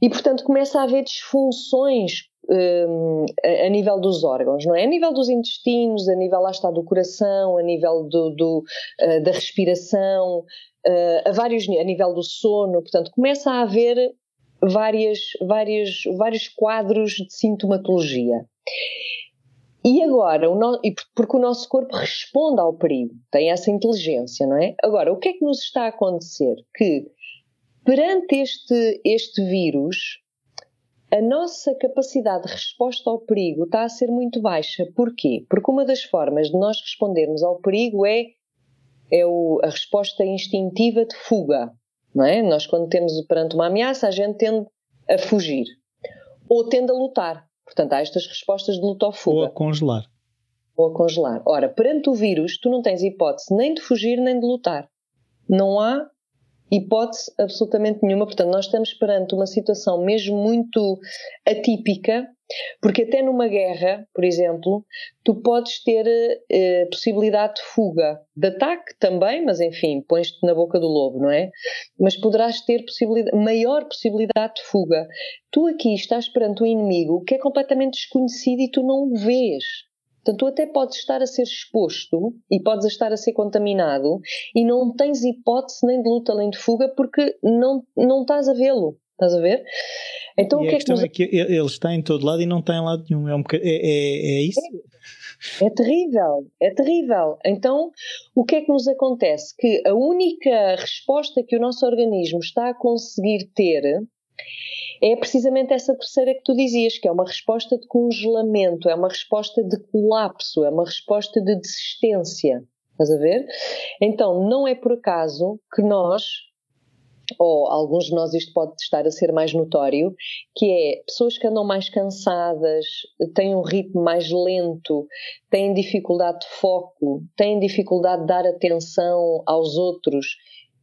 E, 0.02 0.10
portanto, 0.10 0.44
começa 0.44 0.80
a 0.80 0.84
haver 0.84 1.04
disfunções 1.04 2.28
um, 2.50 3.26
a, 3.44 3.66
a, 3.66 3.70
nível 3.70 4.00
dos 4.00 4.24
órgãos, 4.24 4.66
não 4.66 4.76
é? 4.76 4.84
A 4.84 4.88
nível 4.88 5.14
dos 5.14 5.30
intestinos, 5.30 6.08
a 6.08 6.16
nível 6.16 6.40
lá 6.40 6.52
está 6.52 6.72
do 6.72 6.84
coração, 6.84 7.58
a 7.58 7.64
nível 7.64 8.04
do, 8.04 8.30
do 8.32 8.64
uh, 9.02 9.24
da 9.24 9.32
respiração, 9.32 10.40
uh, 10.40 11.30
a, 11.30 11.32
vários, 11.32 11.68
a 11.68 11.84
nível 11.84 12.14
do 12.14 12.24
sono, 12.24 12.82
portanto, 12.82 13.12
começa 13.12 13.52
a 13.52 13.62
haver 13.62 14.14
várias, 14.62 15.20
várias, 15.46 15.90
vários 16.18 16.48
quadros 16.48 17.12
de 17.14 17.34
sintomatologia. 17.34 18.46
E 19.86 20.04
agora, 20.04 20.50
no, 20.50 20.82
porque 21.16 21.38
o 21.38 21.40
nosso 21.40 21.70
corpo 21.70 21.96
responde 21.96 22.60
ao 22.60 22.74
perigo, 22.74 23.14
tem 23.32 23.52
essa 23.52 23.72
inteligência, 23.72 24.46
não 24.46 24.58
é? 24.58 24.76
Agora, 24.84 25.14
o 25.14 25.18
que 25.18 25.30
é 25.30 25.34
que 25.34 25.46
nos 25.46 25.60
está 25.60 25.84
a 25.84 25.88
acontecer? 25.88 26.56
Que 26.76 27.06
perante 27.88 28.36
este, 28.36 29.00
este 29.06 29.42
vírus, 29.46 30.22
a 31.10 31.22
nossa 31.22 31.74
capacidade 31.76 32.44
de 32.44 32.52
resposta 32.52 33.10
ao 33.10 33.22
perigo 33.22 33.64
está 33.64 33.86
a 33.86 33.90
ser 33.90 34.08
muito 34.08 34.42
baixa. 34.42 34.86
Porquê? 34.94 35.46
Porque 35.50 35.72
uma 35.72 35.86
das 35.86 36.04
formas 36.04 36.48
de 36.48 36.60
nós 36.60 36.82
respondermos 36.82 37.42
ao 37.44 37.62
perigo 37.62 38.06
é, 38.06 38.26
é 39.10 39.26
o, 39.26 39.62
a 39.64 39.70
resposta 39.70 40.26
instintiva 40.26 41.06
de 41.06 41.16
fuga. 41.16 41.72
Não 42.14 42.26
é? 42.26 42.42
Nós, 42.42 42.68
quando 42.68 42.90
temos 42.90 43.14
perante 43.26 43.56
uma 43.56 43.68
ameaça, 43.68 44.10
a 44.10 44.12
gente 44.12 44.38
tende 44.38 44.68
a 45.10 45.18
fugir 45.18 45.66
ou 46.50 46.68
tende 46.68 46.92
a 46.92 46.94
lutar. 46.94 47.48
Portanto, 47.64 47.94
há 47.94 48.02
estas 48.02 48.28
respostas 48.28 48.76
de 48.76 48.82
luta 48.82 49.06
ou 49.06 49.14
fuga. 49.14 49.38
Ou 49.38 49.46
a 49.46 49.50
congelar. 49.50 50.04
Ou 50.76 50.88
a 50.88 50.94
congelar. 50.94 51.42
Ora, 51.46 51.70
perante 51.70 52.10
o 52.10 52.14
vírus, 52.14 52.60
tu 52.60 52.70
não 52.70 52.82
tens 52.82 53.02
hipótese 53.02 53.56
nem 53.56 53.74
de 53.74 53.80
fugir 53.80 54.20
nem 54.20 54.38
de 54.38 54.46
lutar. 54.46 54.90
Não 55.48 55.80
há 55.80 56.06
hipótese 56.72 57.32
absolutamente 57.40 58.00
nenhuma. 58.04 58.26
Portanto, 58.26 58.52
nós 58.52 58.66
estamos 58.66 58.94
perante 58.94 59.36
uma 59.36 59.46
situação 59.46 60.04
mesmo 60.04 60.36
muito 60.36 61.00
atípica, 61.46 62.28
porque 62.82 63.04
até 63.04 63.22
numa 63.22 63.48
guerra, 63.48 64.08
por 64.14 64.24
exemplo, 64.24 64.86
tu 65.24 65.36
podes 65.42 65.84
ter 65.84 66.06
eh, 66.50 66.86
possibilidade 66.90 67.56
de 67.56 67.62
fuga, 67.62 68.22
de 68.36 68.48
ataque 68.48 68.96
também, 69.00 69.44
mas 69.44 69.60
enfim, 69.60 70.02
pões-te 70.08 70.46
na 70.46 70.54
boca 70.56 70.80
do 70.80 70.88
lobo, 70.88 71.20
não 71.20 71.32
é? 71.32 71.50
Mas 72.00 72.16
poderás 72.16 72.62
ter 72.62 72.86
possibilidade, 72.86 73.36
maior 73.36 73.86
possibilidade 73.86 74.56
de 74.56 74.64
fuga. 74.64 75.08
Tu 75.52 75.68
aqui 75.68 75.94
estás 75.94 76.30
perante 76.30 76.64
um 76.64 76.66
inimigo 76.66 77.24
que 77.26 77.36
é 77.36 77.38
completamente 77.38 77.96
desconhecido 77.96 78.62
e 78.62 78.72
tu 78.72 78.82
não 78.82 79.12
o 79.12 79.16
vês. 79.16 79.87
Portanto, 80.28 80.40
tu 80.40 80.48
até 80.48 80.66
podes 80.66 80.98
estar 80.98 81.22
a 81.22 81.26
ser 81.26 81.44
exposto 81.44 82.36
e 82.52 82.62
podes 82.62 82.86
estar 82.86 83.14
a 83.14 83.18
ser 83.18 83.32
contaminado 83.32 84.20
e 84.54 84.66
não 84.66 84.94
tens 84.94 85.24
hipótese 85.24 85.86
nem 85.86 86.02
de 86.02 86.10
luta 86.10 86.36
nem 86.36 86.50
de 86.50 86.58
fuga 86.58 86.90
porque 86.90 87.38
não, 87.42 87.84
não 87.96 88.22
estás 88.22 88.50
a 88.50 88.54
vê-lo. 88.54 88.98
Estás 89.14 89.34
a 89.34 89.40
ver? 89.40 89.64
Então, 90.38 90.64
e 90.64 90.68
o 90.68 90.70
que 90.70 90.76
a 90.76 90.78
é 90.78 90.82
que 90.82 90.92
nos... 90.92 91.04
é 91.04 91.08
que 91.08 91.24
ele 91.24 91.66
está 91.66 91.94
em 91.94 92.04
todo 92.04 92.26
lado 92.26 92.42
e 92.42 92.46
não 92.46 92.60
está 92.60 92.76
em 92.76 92.84
lado 92.84 93.04
nenhum. 93.10 93.28
É, 93.28 93.36
um 93.36 93.44
é, 93.54 93.58
é, 93.58 94.38
é 94.38 94.42
isso? 94.42 94.60
É, 95.62 95.66
é, 95.66 95.70
terrível, 95.70 96.48
é 96.62 96.72
terrível. 96.72 97.38
Então, 97.46 97.92
o 98.36 98.44
que 98.44 98.58
é 98.58 98.62
que 98.62 98.72
nos 98.72 98.88
acontece? 98.88 99.56
Que 99.58 99.82
a 99.88 99.94
única 99.96 100.76
resposta 100.76 101.42
que 101.42 101.56
o 101.56 101.60
nosso 101.60 101.86
organismo 101.86 102.40
está 102.40 102.70
a 102.70 102.76
conseguir 102.76 103.50
ter 103.56 103.82
é 105.02 105.16
precisamente 105.16 105.74
essa 105.74 105.96
terceira 105.96 106.34
que 106.34 106.44
tu 106.44 106.56
dizias, 106.56 106.98
que 106.98 107.08
é 107.08 107.12
uma 107.12 107.26
resposta 107.26 107.78
de 107.78 107.88
congelamento, 107.88 108.90
é 108.90 108.96
uma 108.96 109.10
resposta 109.10 109.64
de 109.64 109.78
colapso, 109.92 110.64
é 110.64 110.70
uma 110.70 110.86
resposta 110.86 111.42
de 111.42 111.56
desistência. 111.56 112.64
Estás 112.92 113.12
a 113.12 113.18
ver? 113.18 113.46
Então, 114.02 114.50
não 114.50 114.68
é 114.68 114.74
por 114.74 114.94
acaso 114.94 115.60
que 115.76 115.84
nós, 115.84 116.24
ou 117.38 117.68
alguns 117.68 118.06
de 118.06 118.16
nós 118.16 118.34
isto 118.34 118.52
pode 118.54 118.74
estar 118.82 119.06
a 119.06 119.12
ser 119.12 119.32
mais 119.32 119.54
notório, 119.54 120.16
que 120.56 120.66
é 120.66 121.04
pessoas 121.06 121.38
que 121.38 121.46
andam 121.46 121.64
mais 121.64 121.90
cansadas, 121.90 122.86
têm 123.36 123.56
um 123.56 123.62
ritmo 123.62 124.02
mais 124.02 124.32
lento, 124.32 125.08
têm 125.52 125.76
dificuldade 125.76 126.40
de 126.40 126.48
foco, 126.60 127.22
têm 127.36 127.60
dificuldade 127.60 128.22
de 128.22 128.28
dar 128.28 128.48
atenção 128.48 129.44
aos 129.46 129.78
outros 129.78 130.26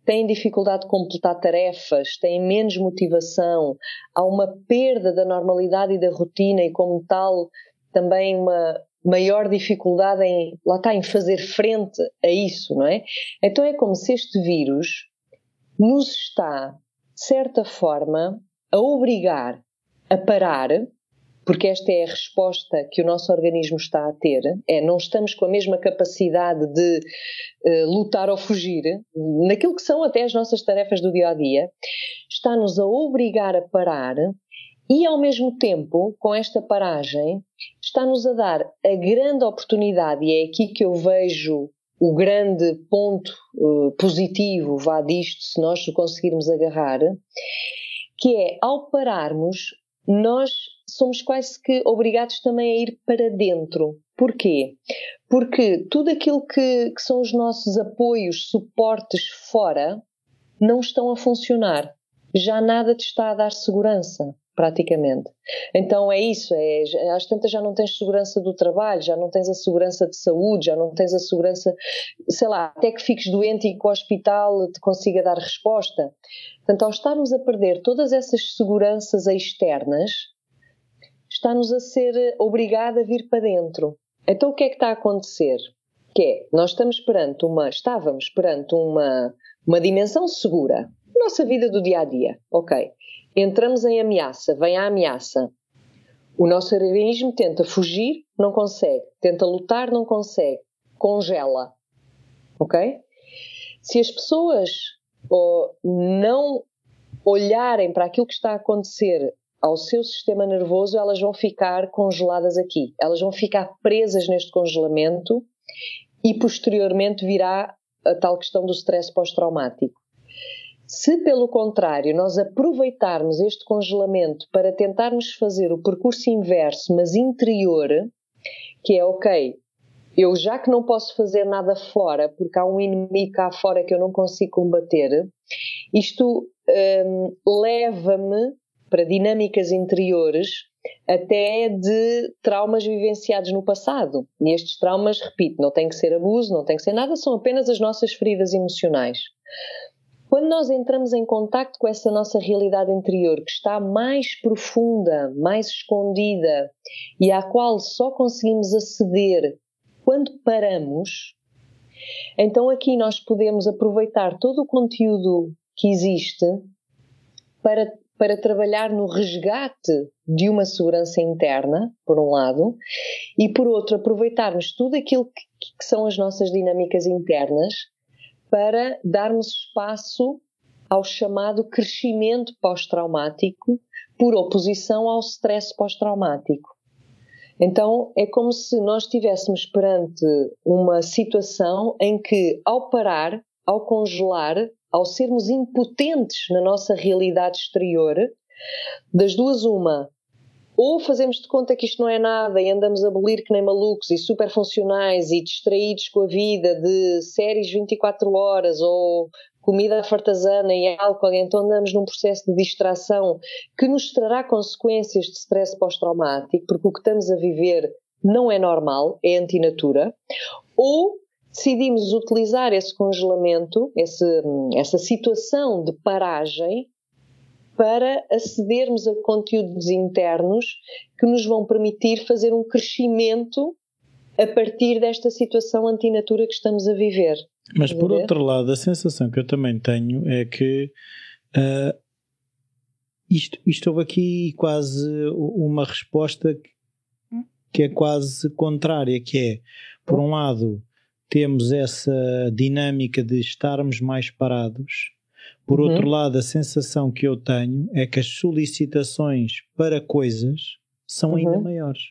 têm 0.04 0.26
dificuldade 0.26 0.82
de 0.82 0.88
completar 0.88 1.38
tarefas, 1.40 2.16
têm 2.20 2.40
menos 2.40 2.76
motivação, 2.76 3.76
há 4.14 4.24
uma 4.24 4.54
perda 4.68 5.14
da 5.14 5.24
normalidade 5.24 5.94
e 5.94 6.00
da 6.00 6.10
rotina 6.10 6.62
e 6.62 6.72
como 6.72 7.04
tal 7.06 7.48
também 7.92 8.36
uma 8.36 8.80
maior 9.04 9.48
dificuldade 9.48 10.22
em, 10.22 10.58
lá 10.64 10.76
está, 10.76 10.94
em 10.94 11.02
fazer 11.02 11.38
frente 11.38 12.00
a 12.24 12.28
isso, 12.28 12.74
não 12.74 12.86
é? 12.86 13.04
Então 13.42 13.64
é 13.64 13.74
como 13.74 13.94
se 13.94 14.12
este 14.12 14.40
vírus 14.40 15.08
nos 15.78 16.08
está, 16.08 16.70
de 17.14 17.24
certa 17.24 17.64
forma, 17.64 18.40
a 18.72 18.78
obrigar 18.78 19.62
a 20.08 20.16
parar 20.16 20.70
porque 21.46 21.68
esta 21.68 21.90
é 21.92 22.04
a 22.04 22.10
resposta 22.10 22.88
que 22.90 23.02
o 23.02 23.06
nosso 23.06 23.32
organismo 23.32 23.76
está 23.76 24.08
a 24.08 24.12
ter, 24.12 24.40
é 24.68 24.80
não 24.80 24.96
estamos 24.96 25.34
com 25.34 25.44
a 25.44 25.48
mesma 25.48 25.78
capacidade 25.78 26.66
de 26.72 27.00
uh, 27.66 27.86
lutar 27.86 28.30
ou 28.30 28.36
fugir 28.36 28.82
naquilo 29.46 29.74
que 29.74 29.82
são 29.82 30.02
até 30.02 30.22
as 30.22 30.32
nossas 30.32 30.62
tarefas 30.62 31.00
do 31.00 31.12
dia 31.12 31.28
a 31.28 31.34
dia, 31.34 31.68
está-nos 32.30 32.78
a 32.78 32.86
obrigar 32.86 33.54
a 33.54 33.62
parar 33.62 34.16
e 34.88 35.06
ao 35.06 35.18
mesmo 35.18 35.56
tempo, 35.56 36.14
com 36.18 36.34
esta 36.34 36.60
paragem, 36.60 37.42
está-nos 37.82 38.26
a 38.26 38.34
dar 38.34 38.60
a 38.84 38.94
grande 38.96 39.44
oportunidade, 39.44 40.24
e 40.24 40.42
é 40.42 40.44
aqui 40.46 40.68
que 40.68 40.84
eu 40.84 40.94
vejo 40.94 41.70
o 41.98 42.14
grande 42.14 42.74
ponto 42.90 43.32
uh, 43.56 43.92
positivo, 43.92 44.76
vá 44.76 45.00
disto, 45.00 45.42
se 45.42 45.60
nós 45.60 45.86
o 45.88 45.92
conseguirmos 45.92 46.50
agarrar, 46.50 47.00
que 48.18 48.36
é 48.36 48.58
ao 48.60 48.90
pararmos, 48.90 49.58
nós 50.06 50.50
somos 50.88 51.22
quase 51.22 51.60
que 51.60 51.82
obrigados 51.84 52.40
também 52.40 52.72
a 52.72 52.82
ir 52.82 52.98
para 53.06 53.30
dentro. 53.30 53.98
Porquê? 54.16 54.76
Porque 55.28 55.86
tudo 55.90 56.10
aquilo 56.10 56.46
que, 56.46 56.90
que 56.90 57.02
são 57.02 57.20
os 57.20 57.32
nossos 57.32 57.76
apoios, 57.76 58.48
suportes 58.48 59.26
fora, 59.50 60.02
não 60.60 60.80
estão 60.80 61.10
a 61.10 61.16
funcionar. 61.16 61.92
Já 62.34 62.60
nada 62.60 62.94
te 62.94 63.04
está 63.04 63.30
a 63.30 63.34
dar 63.34 63.52
segurança 63.52 64.34
praticamente. 64.54 65.30
Então 65.74 66.10
é 66.10 66.20
isso, 66.20 66.54
é, 66.54 66.84
às 67.10 67.26
tantas 67.26 67.50
já 67.50 67.60
não 67.60 67.74
tens 67.74 67.98
segurança 67.98 68.40
do 68.40 68.54
trabalho, 68.54 69.02
já 69.02 69.16
não 69.16 69.28
tens 69.28 69.48
a 69.48 69.54
segurança 69.54 70.06
de 70.06 70.16
saúde, 70.16 70.66
já 70.66 70.76
não 70.76 70.94
tens 70.94 71.12
a 71.12 71.18
segurança, 71.18 71.74
sei 72.28 72.48
lá, 72.48 72.72
até 72.76 72.92
que 72.92 73.02
fiques 73.02 73.30
doente 73.30 73.68
e 73.68 73.76
que 73.76 73.86
o 73.86 73.90
hospital 73.90 74.70
te 74.70 74.80
consiga 74.80 75.22
dar 75.22 75.36
resposta. 75.36 76.12
Portanto, 76.58 76.82
ao 76.84 76.90
estarmos 76.90 77.32
a 77.32 77.38
perder 77.40 77.82
todas 77.82 78.12
essas 78.12 78.54
seguranças 78.54 79.26
externas, 79.26 80.10
está-nos 81.44 81.70
a 81.74 81.78
ser 81.78 82.34
obrigado 82.38 82.98
a 82.98 83.02
vir 83.02 83.28
para 83.28 83.40
dentro. 83.40 83.98
Então 84.26 84.48
o 84.48 84.54
que 84.54 84.64
é 84.64 84.68
que 84.68 84.76
está 84.76 84.88
a 84.88 84.92
acontecer? 84.92 85.58
Que 86.14 86.22
é, 86.22 86.46
nós 86.50 86.70
estamos 86.70 87.00
perante 87.00 87.44
uma, 87.44 87.68
estávamos 87.68 88.30
perante 88.30 88.74
uma, 88.74 89.34
uma 89.66 89.78
dimensão 89.78 90.26
segura, 90.26 90.90
nossa 91.14 91.44
vida 91.44 91.70
do 91.70 91.82
dia 91.82 92.00
a 92.00 92.04
dia, 92.06 92.38
ok? 92.50 92.90
Entramos 93.36 93.84
em 93.84 94.00
ameaça, 94.00 94.54
vem 94.54 94.76
a 94.78 94.86
ameaça. 94.86 95.50
O 96.38 96.46
nosso 96.46 96.74
organismo 96.74 97.34
tenta 97.34 97.62
fugir, 97.62 98.24
não 98.38 98.50
consegue. 98.50 99.04
Tenta 99.20 99.44
lutar, 99.44 99.90
não 99.90 100.04
consegue. 100.04 100.60
Congela. 100.98 101.72
Ok? 102.58 103.00
Se 103.82 104.00
as 104.00 104.10
pessoas 104.10 104.70
ou, 105.28 105.76
não 105.84 106.62
olharem 107.24 107.92
para 107.92 108.06
aquilo 108.06 108.26
que 108.26 108.34
está 108.34 108.52
a 108.52 108.56
acontecer 108.56 109.34
ao 109.64 109.78
seu 109.78 110.04
sistema 110.04 110.46
nervoso, 110.46 110.98
elas 110.98 111.18
vão 111.18 111.32
ficar 111.32 111.90
congeladas 111.90 112.58
aqui. 112.58 112.92
Elas 113.00 113.20
vão 113.20 113.32
ficar 113.32 113.70
presas 113.82 114.28
neste 114.28 114.50
congelamento 114.50 115.42
e 116.22 116.38
posteriormente 116.38 117.24
virá 117.24 117.74
a 118.04 118.14
tal 118.14 118.36
questão 118.36 118.66
do 118.66 118.72
stress 118.72 119.10
pós-traumático. 119.10 119.98
Se, 120.86 121.16
pelo 121.24 121.48
contrário, 121.48 122.14
nós 122.14 122.36
aproveitarmos 122.36 123.40
este 123.40 123.64
congelamento 123.64 124.44
para 124.52 124.70
tentarmos 124.70 125.32
fazer 125.32 125.72
o 125.72 125.82
percurso 125.82 126.28
inverso, 126.28 126.94
mas 126.94 127.14
interior, 127.14 127.88
que 128.84 128.98
é 128.98 129.02
ok, 129.02 129.56
eu 130.14 130.36
já 130.36 130.58
que 130.58 130.70
não 130.70 130.82
posso 130.82 131.16
fazer 131.16 131.44
nada 131.44 131.74
fora, 131.74 132.28
porque 132.28 132.58
há 132.58 132.66
um 132.66 132.78
inimigo 132.78 133.32
cá 133.32 133.50
fora 133.50 133.82
que 133.82 133.94
eu 133.94 133.98
não 133.98 134.12
consigo 134.12 134.50
combater, 134.50 135.26
isto 135.90 136.46
hum, 136.68 137.34
leva-me 137.62 138.52
para 138.94 139.04
dinâmicas 139.04 139.72
interiores 139.72 140.68
até 141.08 141.68
de 141.68 142.32
traumas 142.40 142.84
vivenciados 142.84 143.52
no 143.52 143.60
passado. 143.60 144.24
E 144.40 144.54
estes 144.54 144.78
traumas, 144.78 145.20
repito, 145.20 145.60
não 145.60 145.72
tem 145.72 145.88
que 145.88 145.96
ser 145.96 146.14
abuso, 146.14 146.54
não 146.54 146.64
tem 146.64 146.76
que 146.76 146.82
ser 146.84 146.92
nada, 146.92 147.16
são 147.16 147.34
apenas 147.34 147.68
as 147.68 147.80
nossas 147.80 148.12
feridas 148.12 148.54
emocionais. 148.54 149.18
Quando 150.30 150.48
nós 150.48 150.70
entramos 150.70 151.12
em 151.12 151.26
contato 151.26 151.76
com 151.76 151.88
essa 151.88 152.08
nossa 152.08 152.38
realidade 152.38 152.92
interior, 152.92 153.34
que 153.38 153.50
está 153.50 153.80
mais 153.80 154.40
profunda, 154.40 155.34
mais 155.38 155.66
escondida 155.66 156.70
e 157.20 157.32
à 157.32 157.42
qual 157.42 157.80
só 157.80 158.12
conseguimos 158.12 158.72
aceder 158.72 159.58
quando 160.04 160.38
paramos, 160.44 161.34
então 162.38 162.70
aqui 162.70 162.96
nós 162.96 163.18
podemos 163.18 163.66
aproveitar 163.66 164.38
todo 164.38 164.62
o 164.62 164.66
conteúdo 164.66 165.52
que 165.74 165.90
existe 165.90 166.46
para 167.60 167.90
para 168.24 168.40
trabalhar 168.40 168.88
no 168.88 169.04
resgate 169.04 169.92
de 170.26 170.48
uma 170.48 170.64
segurança 170.64 171.20
interna, 171.20 171.92
por 172.06 172.18
um 172.18 172.30
lado, 172.30 172.74
e 173.38 173.52
por 173.52 173.66
outro, 173.66 173.96
aproveitarmos 173.96 174.74
tudo 174.74 174.96
aquilo 174.96 175.26
que, 175.26 175.42
que 175.76 175.84
são 175.84 176.06
as 176.06 176.16
nossas 176.16 176.50
dinâmicas 176.50 177.04
internas 177.04 177.74
para 178.50 178.98
darmos 179.04 179.48
espaço 179.48 180.40
ao 180.88 181.04
chamado 181.04 181.68
crescimento 181.68 182.54
pós-traumático, 182.62 183.78
por 184.18 184.34
oposição 184.34 185.06
ao 185.06 185.20
stress 185.20 185.76
pós-traumático. 185.76 186.70
Então, 187.60 188.10
é 188.16 188.24
como 188.24 188.52
se 188.52 188.80
nós 188.80 189.02
estivéssemos 189.02 189.66
perante 189.66 190.24
uma 190.64 191.02
situação 191.02 191.94
em 192.00 192.16
que, 192.16 192.62
ao 192.64 192.88
parar, 192.88 193.38
ao 193.66 193.84
congelar, 193.84 194.56
ao 194.94 195.04
sermos 195.04 195.48
impotentes 195.48 196.46
na 196.50 196.60
nossa 196.60 196.94
realidade 196.94 197.58
exterior, 197.58 198.14
das 199.12 199.34
duas, 199.34 199.64
uma, 199.64 200.08
ou 200.76 201.00
fazemos 201.00 201.38
de 201.38 201.48
conta 201.48 201.74
que 201.74 201.84
isto 201.84 202.00
não 202.00 202.08
é 202.08 202.16
nada 202.16 202.62
e 202.62 202.70
andamos 202.70 203.02
a 203.02 203.08
abolir 203.08 203.42
que 203.42 203.52
nem 203.52 203.60
malucos 203.60 204.08
e 204.12 204.16
super 204.16 204.48
funcionais 204.48 205.32
e 205.32 205.42
distraídos 205.42 206.08
com 206.10 206.20
a 206.20 206.26
vida 206.28 206.80
de 206.80 207.22
séries 207.22 207.72
24 207.72 208.32
horas 208.34 208.80
ou 208.80 209.30
comida 209.60 210.04
fartazana 210.04 210.72
e 210.72 210.96
álcool, 210.96 211.32
então 211.32 211.64
andamos 211.64 211.92
num 211.92 212.04
processo 212.04 212.44
de 212.46 212.54
distração 212.54 213.40
que 213.76 213.88
nos 213.88 214.12
trará 214.12 214.44
consequências 214.44 215.24
de 215.24 215.32
stress 215.32 215.76
pós-traumático, 215.76 216.66
porque 216.68 216.86
o 216.86 216.92
que 216.92 217.00
estamos 217.00 217.28
a 217.32 217.36
viver 217.36 217.90
não 218.22 218.48
é 218.48 218.60
normal, 218.60 219.18
é 219.24 219.38
antinatura, 219.38 220.14
ou 220.76 221.23
decidimos 221.54 222.12
utilizar 222.12 222.72
esse 222.72 222.94
congelamento, 222.94 223.92
esse, 223.96 224.24
essa 224.74 224.98
situação 224.98 225.84
de 225.84 225.92
paragem, 225.92 226.88
para 227.76 228.24
acedermos 228.30 229.06
a 229.06 229.14
conteúdos 229.22 229.88
internos 229.88 230.64
que 231.18 231.26
nos 231.26 231.44
vão 231.44 231.64
permitir 231.64 232.24
fazer 232.26 232.52
um 232.52 232.64
crescimento 232.64 233.76
a 234.38 234.46
partir 234.46 235.00
desta 235.00 235.30
situação 235.30 235.86
antinatura 235.86 236.46
que 236.46 236.54
estamos 236.54 236.86
a 236.88 236.94
viver. 236.94 237.36
Mas 237.76 237.92
por 237.92 238.12
outro 238.12 238.42
lado, 238.42 238.70
a 238.70 238.76
sensação 238.76 239.30
que 239.30 239.40
eu 239.40 239.46
também 239.46 239.78
tenho 239.78 240.28
é 240.28 240.44
que 240.44 240.90
uh, 241.56 241.98
isto, 243.30 243.58
isto 243.66 243.88
houve 243.90 244.02
aqui 244.02 244.52
quase 244.56 245.08
uma 245.30 245.84
resposta 245.84 246.56
que 247.72 247.82
é 247.82 247.88
quase 247.88 248.48
contrária, 248.50 249.20
que 249.20 249.36
é, 249.36 249.60
por 250.06 250.20
um 250.20 250.30
lado, 250.30 250.80
temos 251.34 251.72
essa 251.72 252.48
dinâmica 252.54 253.20
de 253.20 253.40
estarmos 253.40 254.00
mais 254.00 254.30
parados, 254.30 255.10
por 255.66 255.80
uhum. 255.80 255.90
outro 255.90 256.06
lado, 256.06 256.38
a 256.38 256.42
sensação 256.42 257.10
que 257.10 257.26
eu 257.26 257.36
tenho 257.36 257.88
é 257.92 258.06
que 258.06 258.20
as 258.20 258.26
solicitações 258.38 259.62
para 259.76 260.00
coisas 260.00 260.78
são 261.04 261.32
uhum. 261.32 261.38
ainda 261.38 261.58
maiores. 261.58 262.02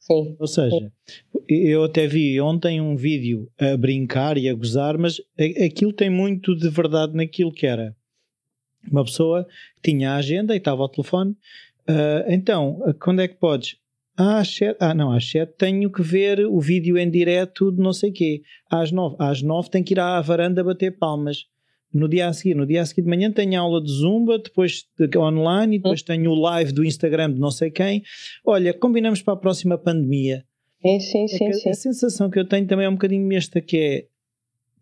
Sim. 0.00 0.34
Ou 0.36 0.48
seja, 0.48 0.92
eu 1.48 1.84
até 1.84 2.08
vi 2.08 2.40
ontem 2.40 2.80
um 2.80 2.96
vídeo 2.96 3.48
a 3.56 3.76
brincar 3.76 4.36
e 4.36 4.48
a 4.48 4.54
gozar, 4.54 4.98
mas 4.98 5.20
aquilo 5.64 5.92
tem 5.92 6.10
muito 6.10 6.56
de 6.56 6.68
verdade 6.68 7.14
naquilo 7.14 7.52
que 7.52 7.68
era. 7.68 7.94
Uma 8.90 9.04
pessoa 9.04 9.46
tinha 9.80 10.10
a 10.10 10.16
agenda 10.16 10.54
e 10.54 10.58
estava 10.58 10.82
ao 10.82 10.88
telefone. 10.88 11.36
Uh, 11.88 12.26
então, 12.28 12.80
quando 12.98 13.22
é 13.22 13.28
que 13.28 13.36
podes? 13.36 13.76
Ah, 14.16 14.42
sete, 14.44 14.78
ah, 14.80 14.94
não, 14.94 15.12
às 15.12 15.28
sete 15.28 15.54
tenho 15.58 15.90
que 15.90 16.02
ver 16.02 16.46
o 16.46 16.58
vídeo 16.58 16.96
em 16.96 17.10
direto 17.10 17.70
de 17.70 17.82
não 17.82 17.92
sei 17.92 18.10
quê. 18.10 18.42
Às 18.70 18.90
nove, 18.90 19.16
às 19.18 19.42
nove 19.42 19.68
tenho 19.70 19.84
que 19.84 19.94
ir 19.94 20.00
à 20.00 20.20
varanda 20.20 20.64
bater 20.64 20.96
palmas 20.98 21.44
no 21.92 22.08
dia 22.08 22.28
a 22.28 22.32
seguir, 22.32 22.54
no 22.54 22.66
dia 22.66 22.82
a 22.82 22.86
seguir 22.86 23.02
de 23.02 23.08
manhã 23.08 23.30
tenho 23.30 23.60
aula 23.60 23.82
de 23.82 23.90
Zumba, 23.90 24.38
depois 24.38 24.84
de, 24.98 25.18
online 25.18 25.76
e 25.76 25.78
depois 25.78 26.02
tenho 26.02 26.30
o 26.30 26.34
live 26.34 26.72
do 26.72 26.84
Instagram 26.84 27.32
de 27.32 27.40
não 27.40 27.50
sei 27.50 27.70
quem. 27.70 28.02
Olha, 28.44 28.72
combinamos 28.74 29.22
para 29.22 29.34
a 29.34 29.38
próxima 29.38 29.78
pandemia. 29.78 30.44
Sim, 30.82 31.00
sim, 31.00 31.28
sim, 31.28 31.46
é 31.46 31.52
sim. 31.52 31.70
A 31.70 31.74
sensação 31.74 32.30
que 32.30 32.38
eu 32.38 32.46
tenho 32.46 32.66
também 32.66 32.86
é 32.86 32.88
um 32.88 32.94
bocadinho 32.94 33.32
esta 33.34 33.60
que 33.60 33.76
é 33.76 34.06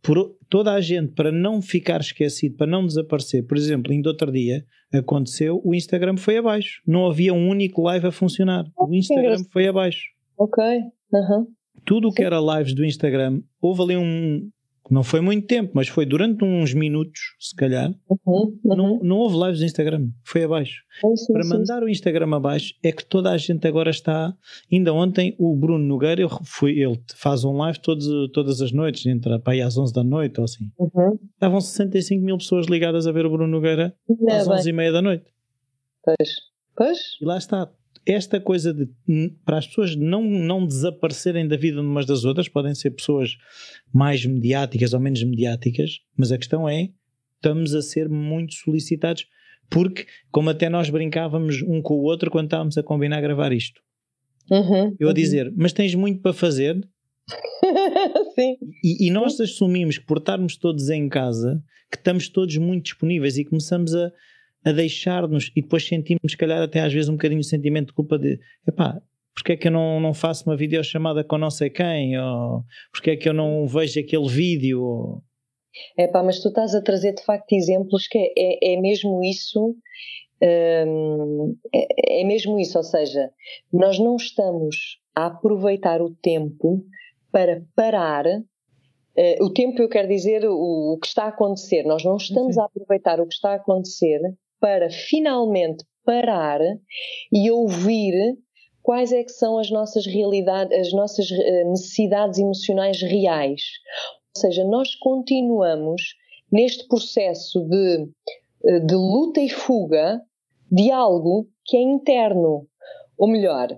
por 0.05 0.37
toda 0.51 0.75
a 0.75 0.81
gente 0.83 1.15
para 1.15 1.33
não 1.33 1.63
ficar 1.63 2.01
esquecido, 2.01 2.57
para 2.57 2.67
não 2.67 2.87
desaparecer. 2.87 3.47
Por 3.47 3.57
exemplo, 3.57 3.91
ainda 3.91 4.11
outro 4.11 4.31
dia 4.31 4.63
aconteceu, 4.93 5.61
o 5.65 5.75
Instagram 5.75 6.19
foi 6.19 6.37
abaixo. 6.37 6.83
Não 6.87 7.07
havia 7.07 7.33
um 7.33 7.49
único 7.49 7.83
live 7.83 8.07
a 8.07 8.13
funcionar. 8.13 8.67
O 8.79 8.95
Instagram 8.95 9.39
foi 9.51 9.67
abaixo. 9.67 10.03
Ok. 10.37 10.63
Uhum. 11.11 11.47
Tudo 11.87 12.09
o 12.09 12.13
que 12.13 12.23
era 12.23 12.39
lives 12.39 12.75
do 12.75 12.85
Instagram, 12.85 13.41
houve 13.61 13.83
ali 13.83 13.97
um, 13.97 14.51
não 14.91 15.03
foi 15.03 15.21
muito 15.21 15.47
tempo, 15.47 15.73
mas 15.75 15.89
foi 15.89 16.05
durante 16.05 16.45
uns 16.45 16.75
minutos, 16.75 17.21
se 17.39 17.55
calhar. 17.57 17.89
Uhum, 18.09 18.59
uhum. 18.65 18.77
Não, 18.77 19.01
não 19.03 19.17
houve 19.17 19.37
lives 19.37 19.61
no 19.61 19.67
Instagram, 19.67 20.09
foi 20.23 20.45
abaixo. 20.45 20.83
sim, 21.17 21.33
Para 21.33 21.47
mandar 21.47 21.79
sim. 21.79 21.85
o 21.85 21.89
Instagram 21.89 22.37
abaixo 22.37 22.75
é 22.83 22.93
que 22.93 23.05
toda 23.05 23.31
a 23.31 23.37
gente 23.39 23.67
agora 23.67 23.91
está. 23.91 24.35
Ainda 24.71 24.93
ontem 24.93 25.35
o 25.39 25.57
Bruno 25.57 25.85
Nogueira, 25.85 26.21
eu 26.21 26.29
fui, 26.45 26.81
ele 26.83 27.01
faz 27.15 27.45
um 27.45 27.57
live 27.57 27.79
todos, 27.81 28.07
todas 28.33 28.61
as 28.61 28.73
noites, 28.73 29.07
entre 29.07 29.39
para 29.39 29.53
aí 29.55 29.63
às 29.63 29.79
11 29.79 29.93
da 29.93 30.05
noite 30.05 30.39
ou 30.39 30.45
assim. 30.45 30.71
Uhum. 30.79 31.19
Estavam 31.33 31.61
65 31.61 32.25
mil 32.25 32.37
pessoas 32.39 32.67
ligadas 32.67 33.07
a 33.07 33.13
ver 33.13 33.25
o 33.27 33.31
Bruno 33.31 33.49
Nogueira 33.49 33.95
às 34.31 34.47
11 34.47 34.69
e 34.69 34.73
meia 34.73 34.93
da 34.93 35.01
noite. 35.01 35.25
Pois. 36.05 36.29
Pois. 36.77 36.99
E 37.21 37.25
lá 37.25 37.39
está, 37.39 37.71
esta 38.07 38.41
coisa 38.41 38.73
de 38.73 38.89
para 39.45 39.59
as 39.59 39.67
pessoas 39.67 39.97
não, 39.97 40.23
não 40.23 40.67
desaparecerem 40.67 41.49
da 41.49 41.57
vida 41.57 41.81
umas 41.81 42.07
das 42.07 42.25
outras, 42.25 42.49
podem 42.49 42.75
ser 42.75 42.91
pessoas 42.91 43.37
mais 43.93 44.25
mediáticas 44.25 44.93
ou 44.93 45.01
menos 45.01 45.23
mediáticas, 45.23 46.01
mas 46.17 46.31
a 46.31 46.39
questão 46.39 46.69
é 46.69 46.91
estamos 47.37 47.75
a 47.75 47.83
ser 47.83 48.09
muito 48.09 48.55
solicitados 48.55 49.27
porque, 49.71 50.07
como 50.31 50.51
até 50.51 50.69
nós 50.69 50.91
brincávamos 50.91 51.63
um 51.63 51.81
com 51.81 51.95
o 51.95 52.03
outro 52.03 52.31
quando 52.31 52.47
estávamos 52.47 52.77
a 52.79 52.83
combinar 52.83 53.19
a 53.19 53.23
gravar 53.23 53.53
isto. 53.53 53.81
Uhum, 54.51 54.95
eu 55.01 55.09
a 55.09 55.11
uhum. 55.11 55.15
dizer, 55.15 55.53
mas 55.57 55.73
tens 55.73 55.95
muito 55.95 56.21
para 56.21 56.33
fazer? 56.33 56.79
Sim. 58.35 58.57
E, 58.83 59.07
e 59.07 59.11
nós 59.11 59.41
assumimos 59.41 59.99
que 59.99 60.07
por 60.07 60.19
estarmos 60.19 60.57
todos 60.57 60.91
em 60.91 61.09
casa, 61.09 61.63
que 61.91 61.97
estamos 61.97 62.29
todos 62.29 62.57
muito 62.59 62.85
disponíveis 62.85 63.39
e 63.39 63.45
começamos 63.45 63.95
a, 63.95 64.13
a 64.65 64.73
deixar-nos 64.73 65.51
e 65.55 65.63
depois 65.63 65.87
sentimos, 65.87 66.21
se 66.29 66.37
calhar, 66.37 66.63
até 66.63 66.81
às 66.81 66.93
vezes 66.93 67.09
um 67.09 67.15
bocadinho 67.15 67.41
de 67.41 67.47
sentimento 67.47 67.89
de 67.89 67.93
culpa 67.93 68.19
de 68.19 68.39
epá, 68.67 69.01
porque 69.35 69.53
é 69.53 69.57
que 69.57 69.69
eu 69.69 69.73
não, 69.73 70.01
não 70.01 70.15
faço 70.15 70.49
uma 70.49 70.57
videochamada 70.57 71.25
com 71.25 71.37
não 71.37 71.51
sei 71.51 71.69
quem? 71.69 72.19
Ou 72.19 72.63
porque 72.93 73.11
é 73.11 73.17
que 73.17 73.29
eu 73.29 73.35
não 73.35 73.67
vejo 73.67 74.01
aquele 74.01 74.29
vídeo? 74.29 74.83
Ou... 74.83 75.23
É 75.99 76.07
pá, 76.07 76.23
mas 76.23 76.41
tu 76.41 76.49
estás 76.49 76.75
a 76.75 76.81
trazer 76.81 77.15
de 77.15 77.25
facto 77.25 77.53
exemplos 77.53 78.07
que 78.07 78.17
é, 78.17 78.33
é, 78.37 78.75
é 78.75 78.81
mesmo 78.81 79.23
isso. 79.23 79.77
Hum, 80.43 81.57
é, 81.75 82.21
é 82.21 82.25
mesmo 82.25 82.59
isso, 82.59 82.77
ou 82.77 82.85
seja, 82.85 83.31
nós 83.73 83.99
não 83.99 84.17
estamos 84.17 85.01
a 85.15 85.27
aproveitar 85.27 86.03
o 86.03 86.15
tempo 86.15 86.85
para 87.31 87.63
parar 87.75 88.25
Uh, 89.17 89.45
o 89.45 89.53
tempo, 89.53 89.81
eu 89.81 89.89
quero 89.89 90.09
dizer, 90.09 90.45
o, 90.45 90.95
o, 90.95 90.99
que 90.99 91.07
está 91.07 91.27
a 91.27 91.29
acontecer. 91.29 91.85
Nós 91.85 92.03
não 92.03 92.17
estamos 92.17 92.57
Sim. 92.57 92.61
a 92.61 92.65
aproveitar 92.65 93.21
o 93.21 93.29
que 93.29 93.35
está 93.35 93.53
a 93.53 93.55
acontecer 93.55 94.19
para 94.65 94.89
finalmente 94.89 95.85
parar 96.07 96.59
e 97.31 97.51
ouvir 97.51 98.15
quais 98.83 99.13
é 99.13 99.23
que 99.23 99.31
são 99.31 99.59
as 99.59 99.71
nossas 99.71 100.07
realidades, 100.07 100.87
as 100.87 100.91
nossas 100.95 101.31
eh, 101.31 101.65
necessidades 101.65 102.39
emocionais 102.39 103.03
reais. 103.03 103.61
Ou 104.35 104.41
seja, 104.41 104.65
nós 104.65 104.95
continuamos 104.95 106.01
neste 106.51 106.89
processo 106.89 107.61
de, 107.69 108.09
eh, 108.65 108.81
de 108.81 108.95
luta 108.95 109.39
e 109.39 109.51
fuga 109.51 110.23
de 110.73 110.91
algo 110.91 111.47
que 111.67 111.77
é 111.77 111.83
interno. 111.83 112.67
Ou 113.19 113.29
melhor, 113.29 113.69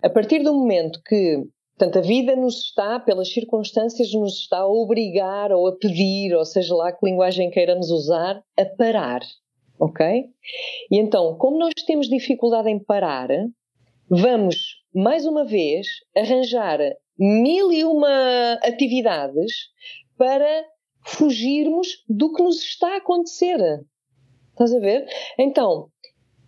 a 0.00 0.08
partir 0.08 0.44
do 0.44 0.54
momento 0.54 1.00
que 1.04 1.42
Portanto, 1.76 1.98
a 1.98 2.02
vida 2.02 2.36
nos 2.36 2.66
está, 2.66 3.00
pelas 3.00 3.32
circunstâncias, 3.32 4.12
nos 4.14 4.38
está 4.38 4.58
a 4.58 4.68
obrigar 4.68 5.50
ou 5.50 5.66
a 5.66 5.76
pedir, 5.76 6.32
ou 6.32 6.44
seja 6.44 6.72
lá 6.72 6.92
que 6.92 7.04
linguagem 7.04 7.50
queiramos 7.50 7.90
usar, 7.90 8.40
a 8.56 8.64
parar 8.64 9.22
ok? 9.78 10.24
E 10.90 10.98
então, 10.98 11.36
como 11.36 11.58
nós 11.58 11.72
temos 11.86 12.08
dificuldade 12.08 12.70
em 12.70 12.78
parar, 12.78 13.28
vamos, 14.08 14.82
mais 14.94 15.26
uma 15.26 15.44
vez, 15.44 15.86
arranjar 16.16 16.78
mil 17.18 17.72
e 17.72 17.84
uma 17.84 18.54
atividades 18.62 19.52
para 20.16 20.64
fugirmos 21.04 21.88
do 22.08 22.32
que 22.32 22.42
nos 22.42 22.62
está 22.62 22.94
a 22.94 22.96
acontecer. 22.96 23.58
Estás 24.52 24.72
a 24.72 24.78
ver? 24.78 25.06
Então, 25.38 25.88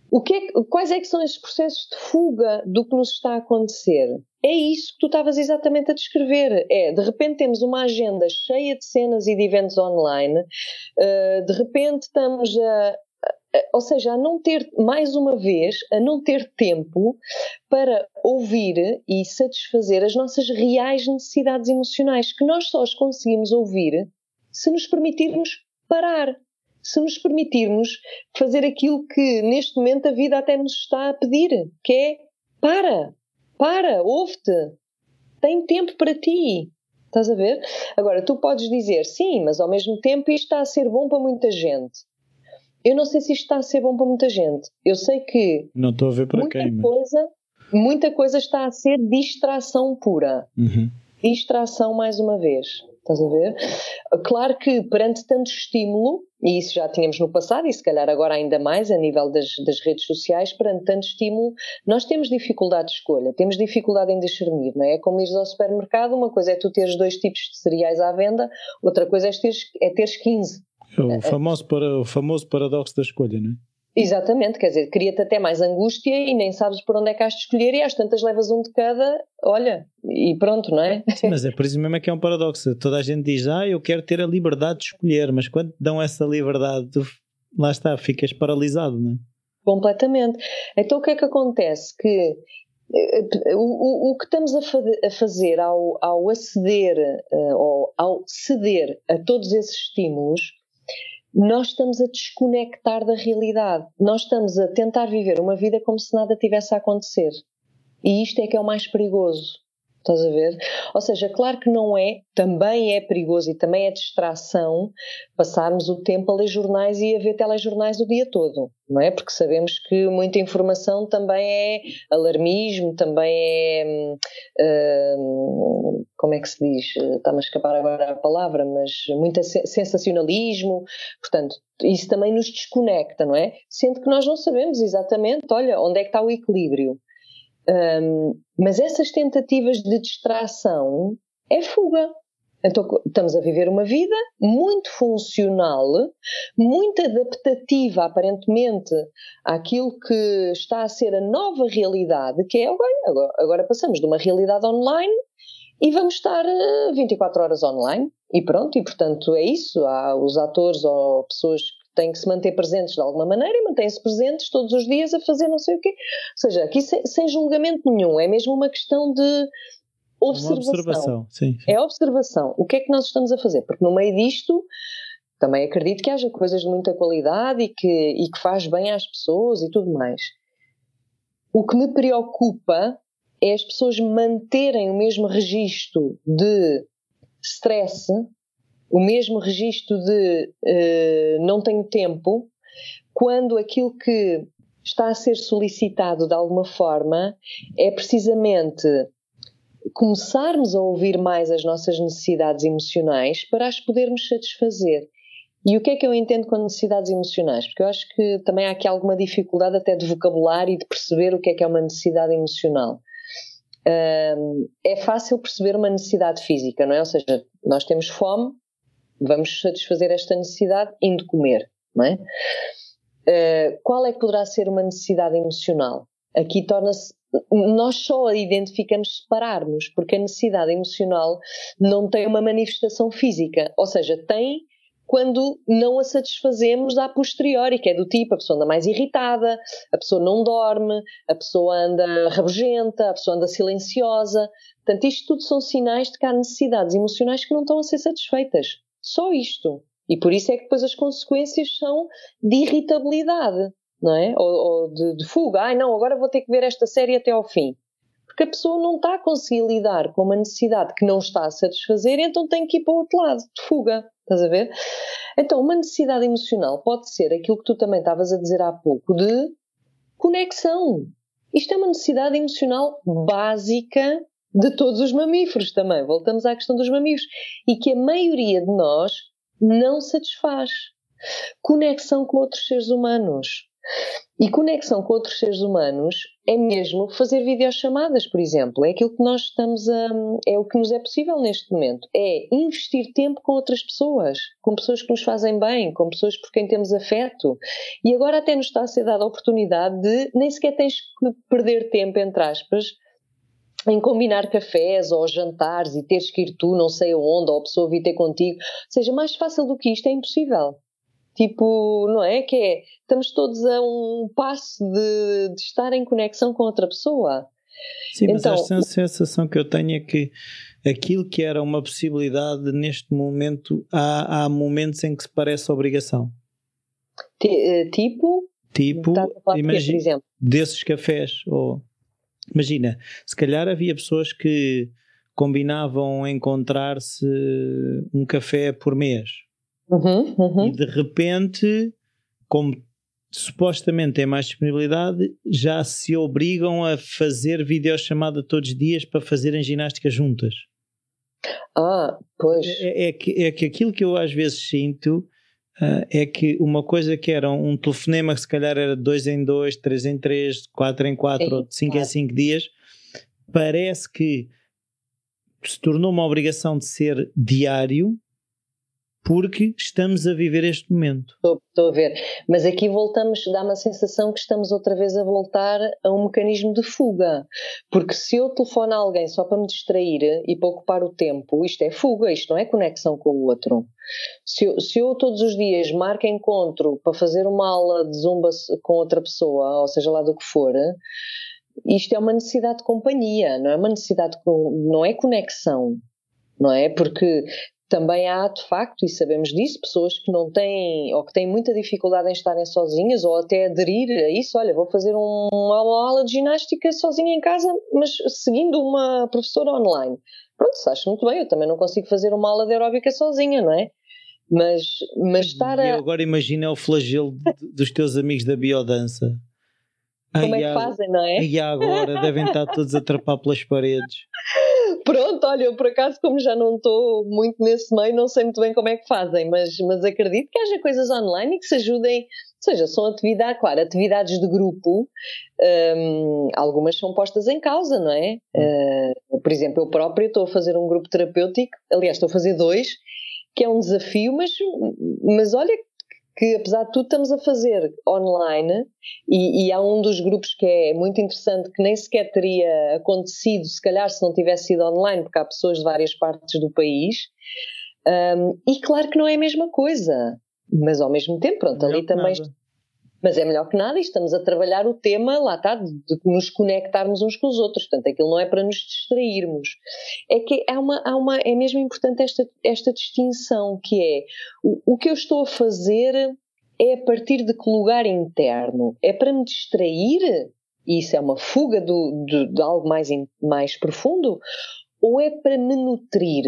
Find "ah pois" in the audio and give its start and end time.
351.77-352.65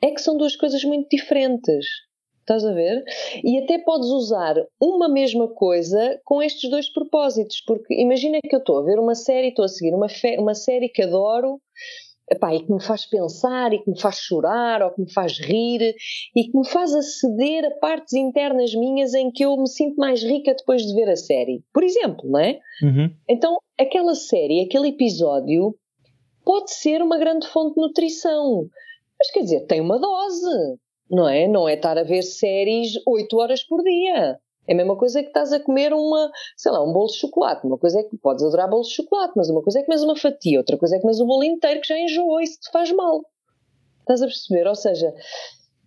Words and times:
É 0.00 0.12
que 0.12 0.20
são 0.20 0.36
duas 0.36 0.54
coisas 0.54 0.84
muito 0.84 1.08
diferentes. 1.08 1.84
Estás 2.44 2.62
a 2.62 2.74
ver? 2.74 3.02
E 3.42 3.58
até 3.58 3.78
podes 3.78 4.08
usar 4.08 4.54
uma 4.78 5.08
mesma 5.08 5.48
coisa 5.48 6.20
com 6.24 6.42
estes 6.42 6.68
dois 6.70 6.92
propósitos, 6.92 7.62
porque 7.66 7.94
imagina 7.94 8.38
que 8.42 8.54
eu 8.54 8.58
estou 8.58 8.78
a 8.78 8.84
ver 8.84 8.98
uma 8.98 9.14
série, 9.14 9.48
estou 9.48 9.64
a 9.64 9.68
seguir 9.68 9.94
uma, 9.94 10.06
uma 10.38 10.54
série 10.54 10.90
que 10.90 11.02
adoro 11.02 11.58
epá, 12.30 12.54
e 12.54 12.60
que 12.60 12.72
me 12.72 12.82
faz 12.82 13.06
pensar, 13.06 13.72
e 13.72 13.78
que 13.78 13.90
me 13.90 14.00
faz 14.00 14.16
chorar, 14.16 14.82
ou 14.82 14.90
que 14.90 15.00
me 15.02 15.12
faz 15.12 15.38
rir, 15.38 15.94
e 16.34 16.44
que 16.44 16.56
me 16.56 16.66
faz 16.66 16.94
aceder 16.94 17.64
a 17.66 17.70
partes 17.78 18.14
internas 18.14 18.74
minhas 18.74 19.14
em 19.14 19.30
que 19.30 19.44
eu 19.44 19.56
me 19.56 19.68
sinto 19.68 19.96
mais 19.96 20.22
rica 20.22 20.54
depois 20.54 20.82
de 20.82 20.94
ver 20.94 21.08
a 21.08 21.16
série. 21.16 21.62
Por 21.72 21.82
exemplo, 21.82 22.28
não 22.28 22.40
é? 22.40 22.58
Uhum. 22.82 23.10
Então, 23.28 23.58
aquela 23.78 24.14
série, 24.14 24.64
aquele 24.64 24.88
episódio, 24.88 25.74
pode 26.44 26.72
ser 26.72 27.02
uma 27.02 27.18
grande 27.18 27.46
fonte 27.48 27.74
de 27.74 27.80
nutrição. 27.80 28.68
Mas 29.18 29.30
quer 29.30 29.40
dizer, 29.40 29.66
tem 29.66 29.80
uma 29.80 29.98
dose 29.98 30.78
não 31.10 31.28
é? 31.28 31.46
Não 31.48 31.68
é 31.68 31.74
estar 31.74 31.98
a 31.98 32.02
ver 32.02 32.22
séries 32.22 32.92
8 33.06 33.36
horas 33.36 33.62
por 33.62 33.82
dia. 33.82 34.38
É 34.66 34.72
a 34.72 34.76
mesma 34.76 34.96
coisa 34.96 35.20
que 35.20 35.28
estás 35.28 35.52
a 35.52 35.60
comer 35.60 35.92
uma, 35.92 36.30
sei 36.56 36.72
lá, 36.72 36.82
um 36.82 36.92
bolo 36.92 37.08
de 37.08 37.16
chocolate. 37.16 37.66
Uma 37.66 37.78
coisa 37.78 38.00
é 38.00 38.02
que 38.02 38.16
podes 38.16 38.42
adorar 38.44 38.68
bolo 38.68 38.82
de 38.82 38.94
chocolate, 38.94 39.34
mas 39.36 39.50
uma 39.50 39.62
coisa 39.62 39.78
é 39.78 39.82
que 39.82 39.86
comes 39.86 40.02
uma 40.02 40.16
fatia, 40.16 40.58
outra 40.58 40.78
coisa 40.78 40.94
é 40.94 40.98
que 40.98 41.02
comes 41.02 41.20
o 41.20 41.26
bolo 41.26 41.44
inteiro 41.44 41.80
que 41.80 41.88
já 41.88 41.98
enjoou 41.98 42.40
e 42.40 42.44
isso 42.44 42.58
te 42.60 42.70
faz 42.70 42.90
mal. 42.92 43.22
Estás 44.00 44.22
a 44.22 44.26
perceber? 44.26 44.66
Ou 44.66 44.74
seja, 44.74 45.12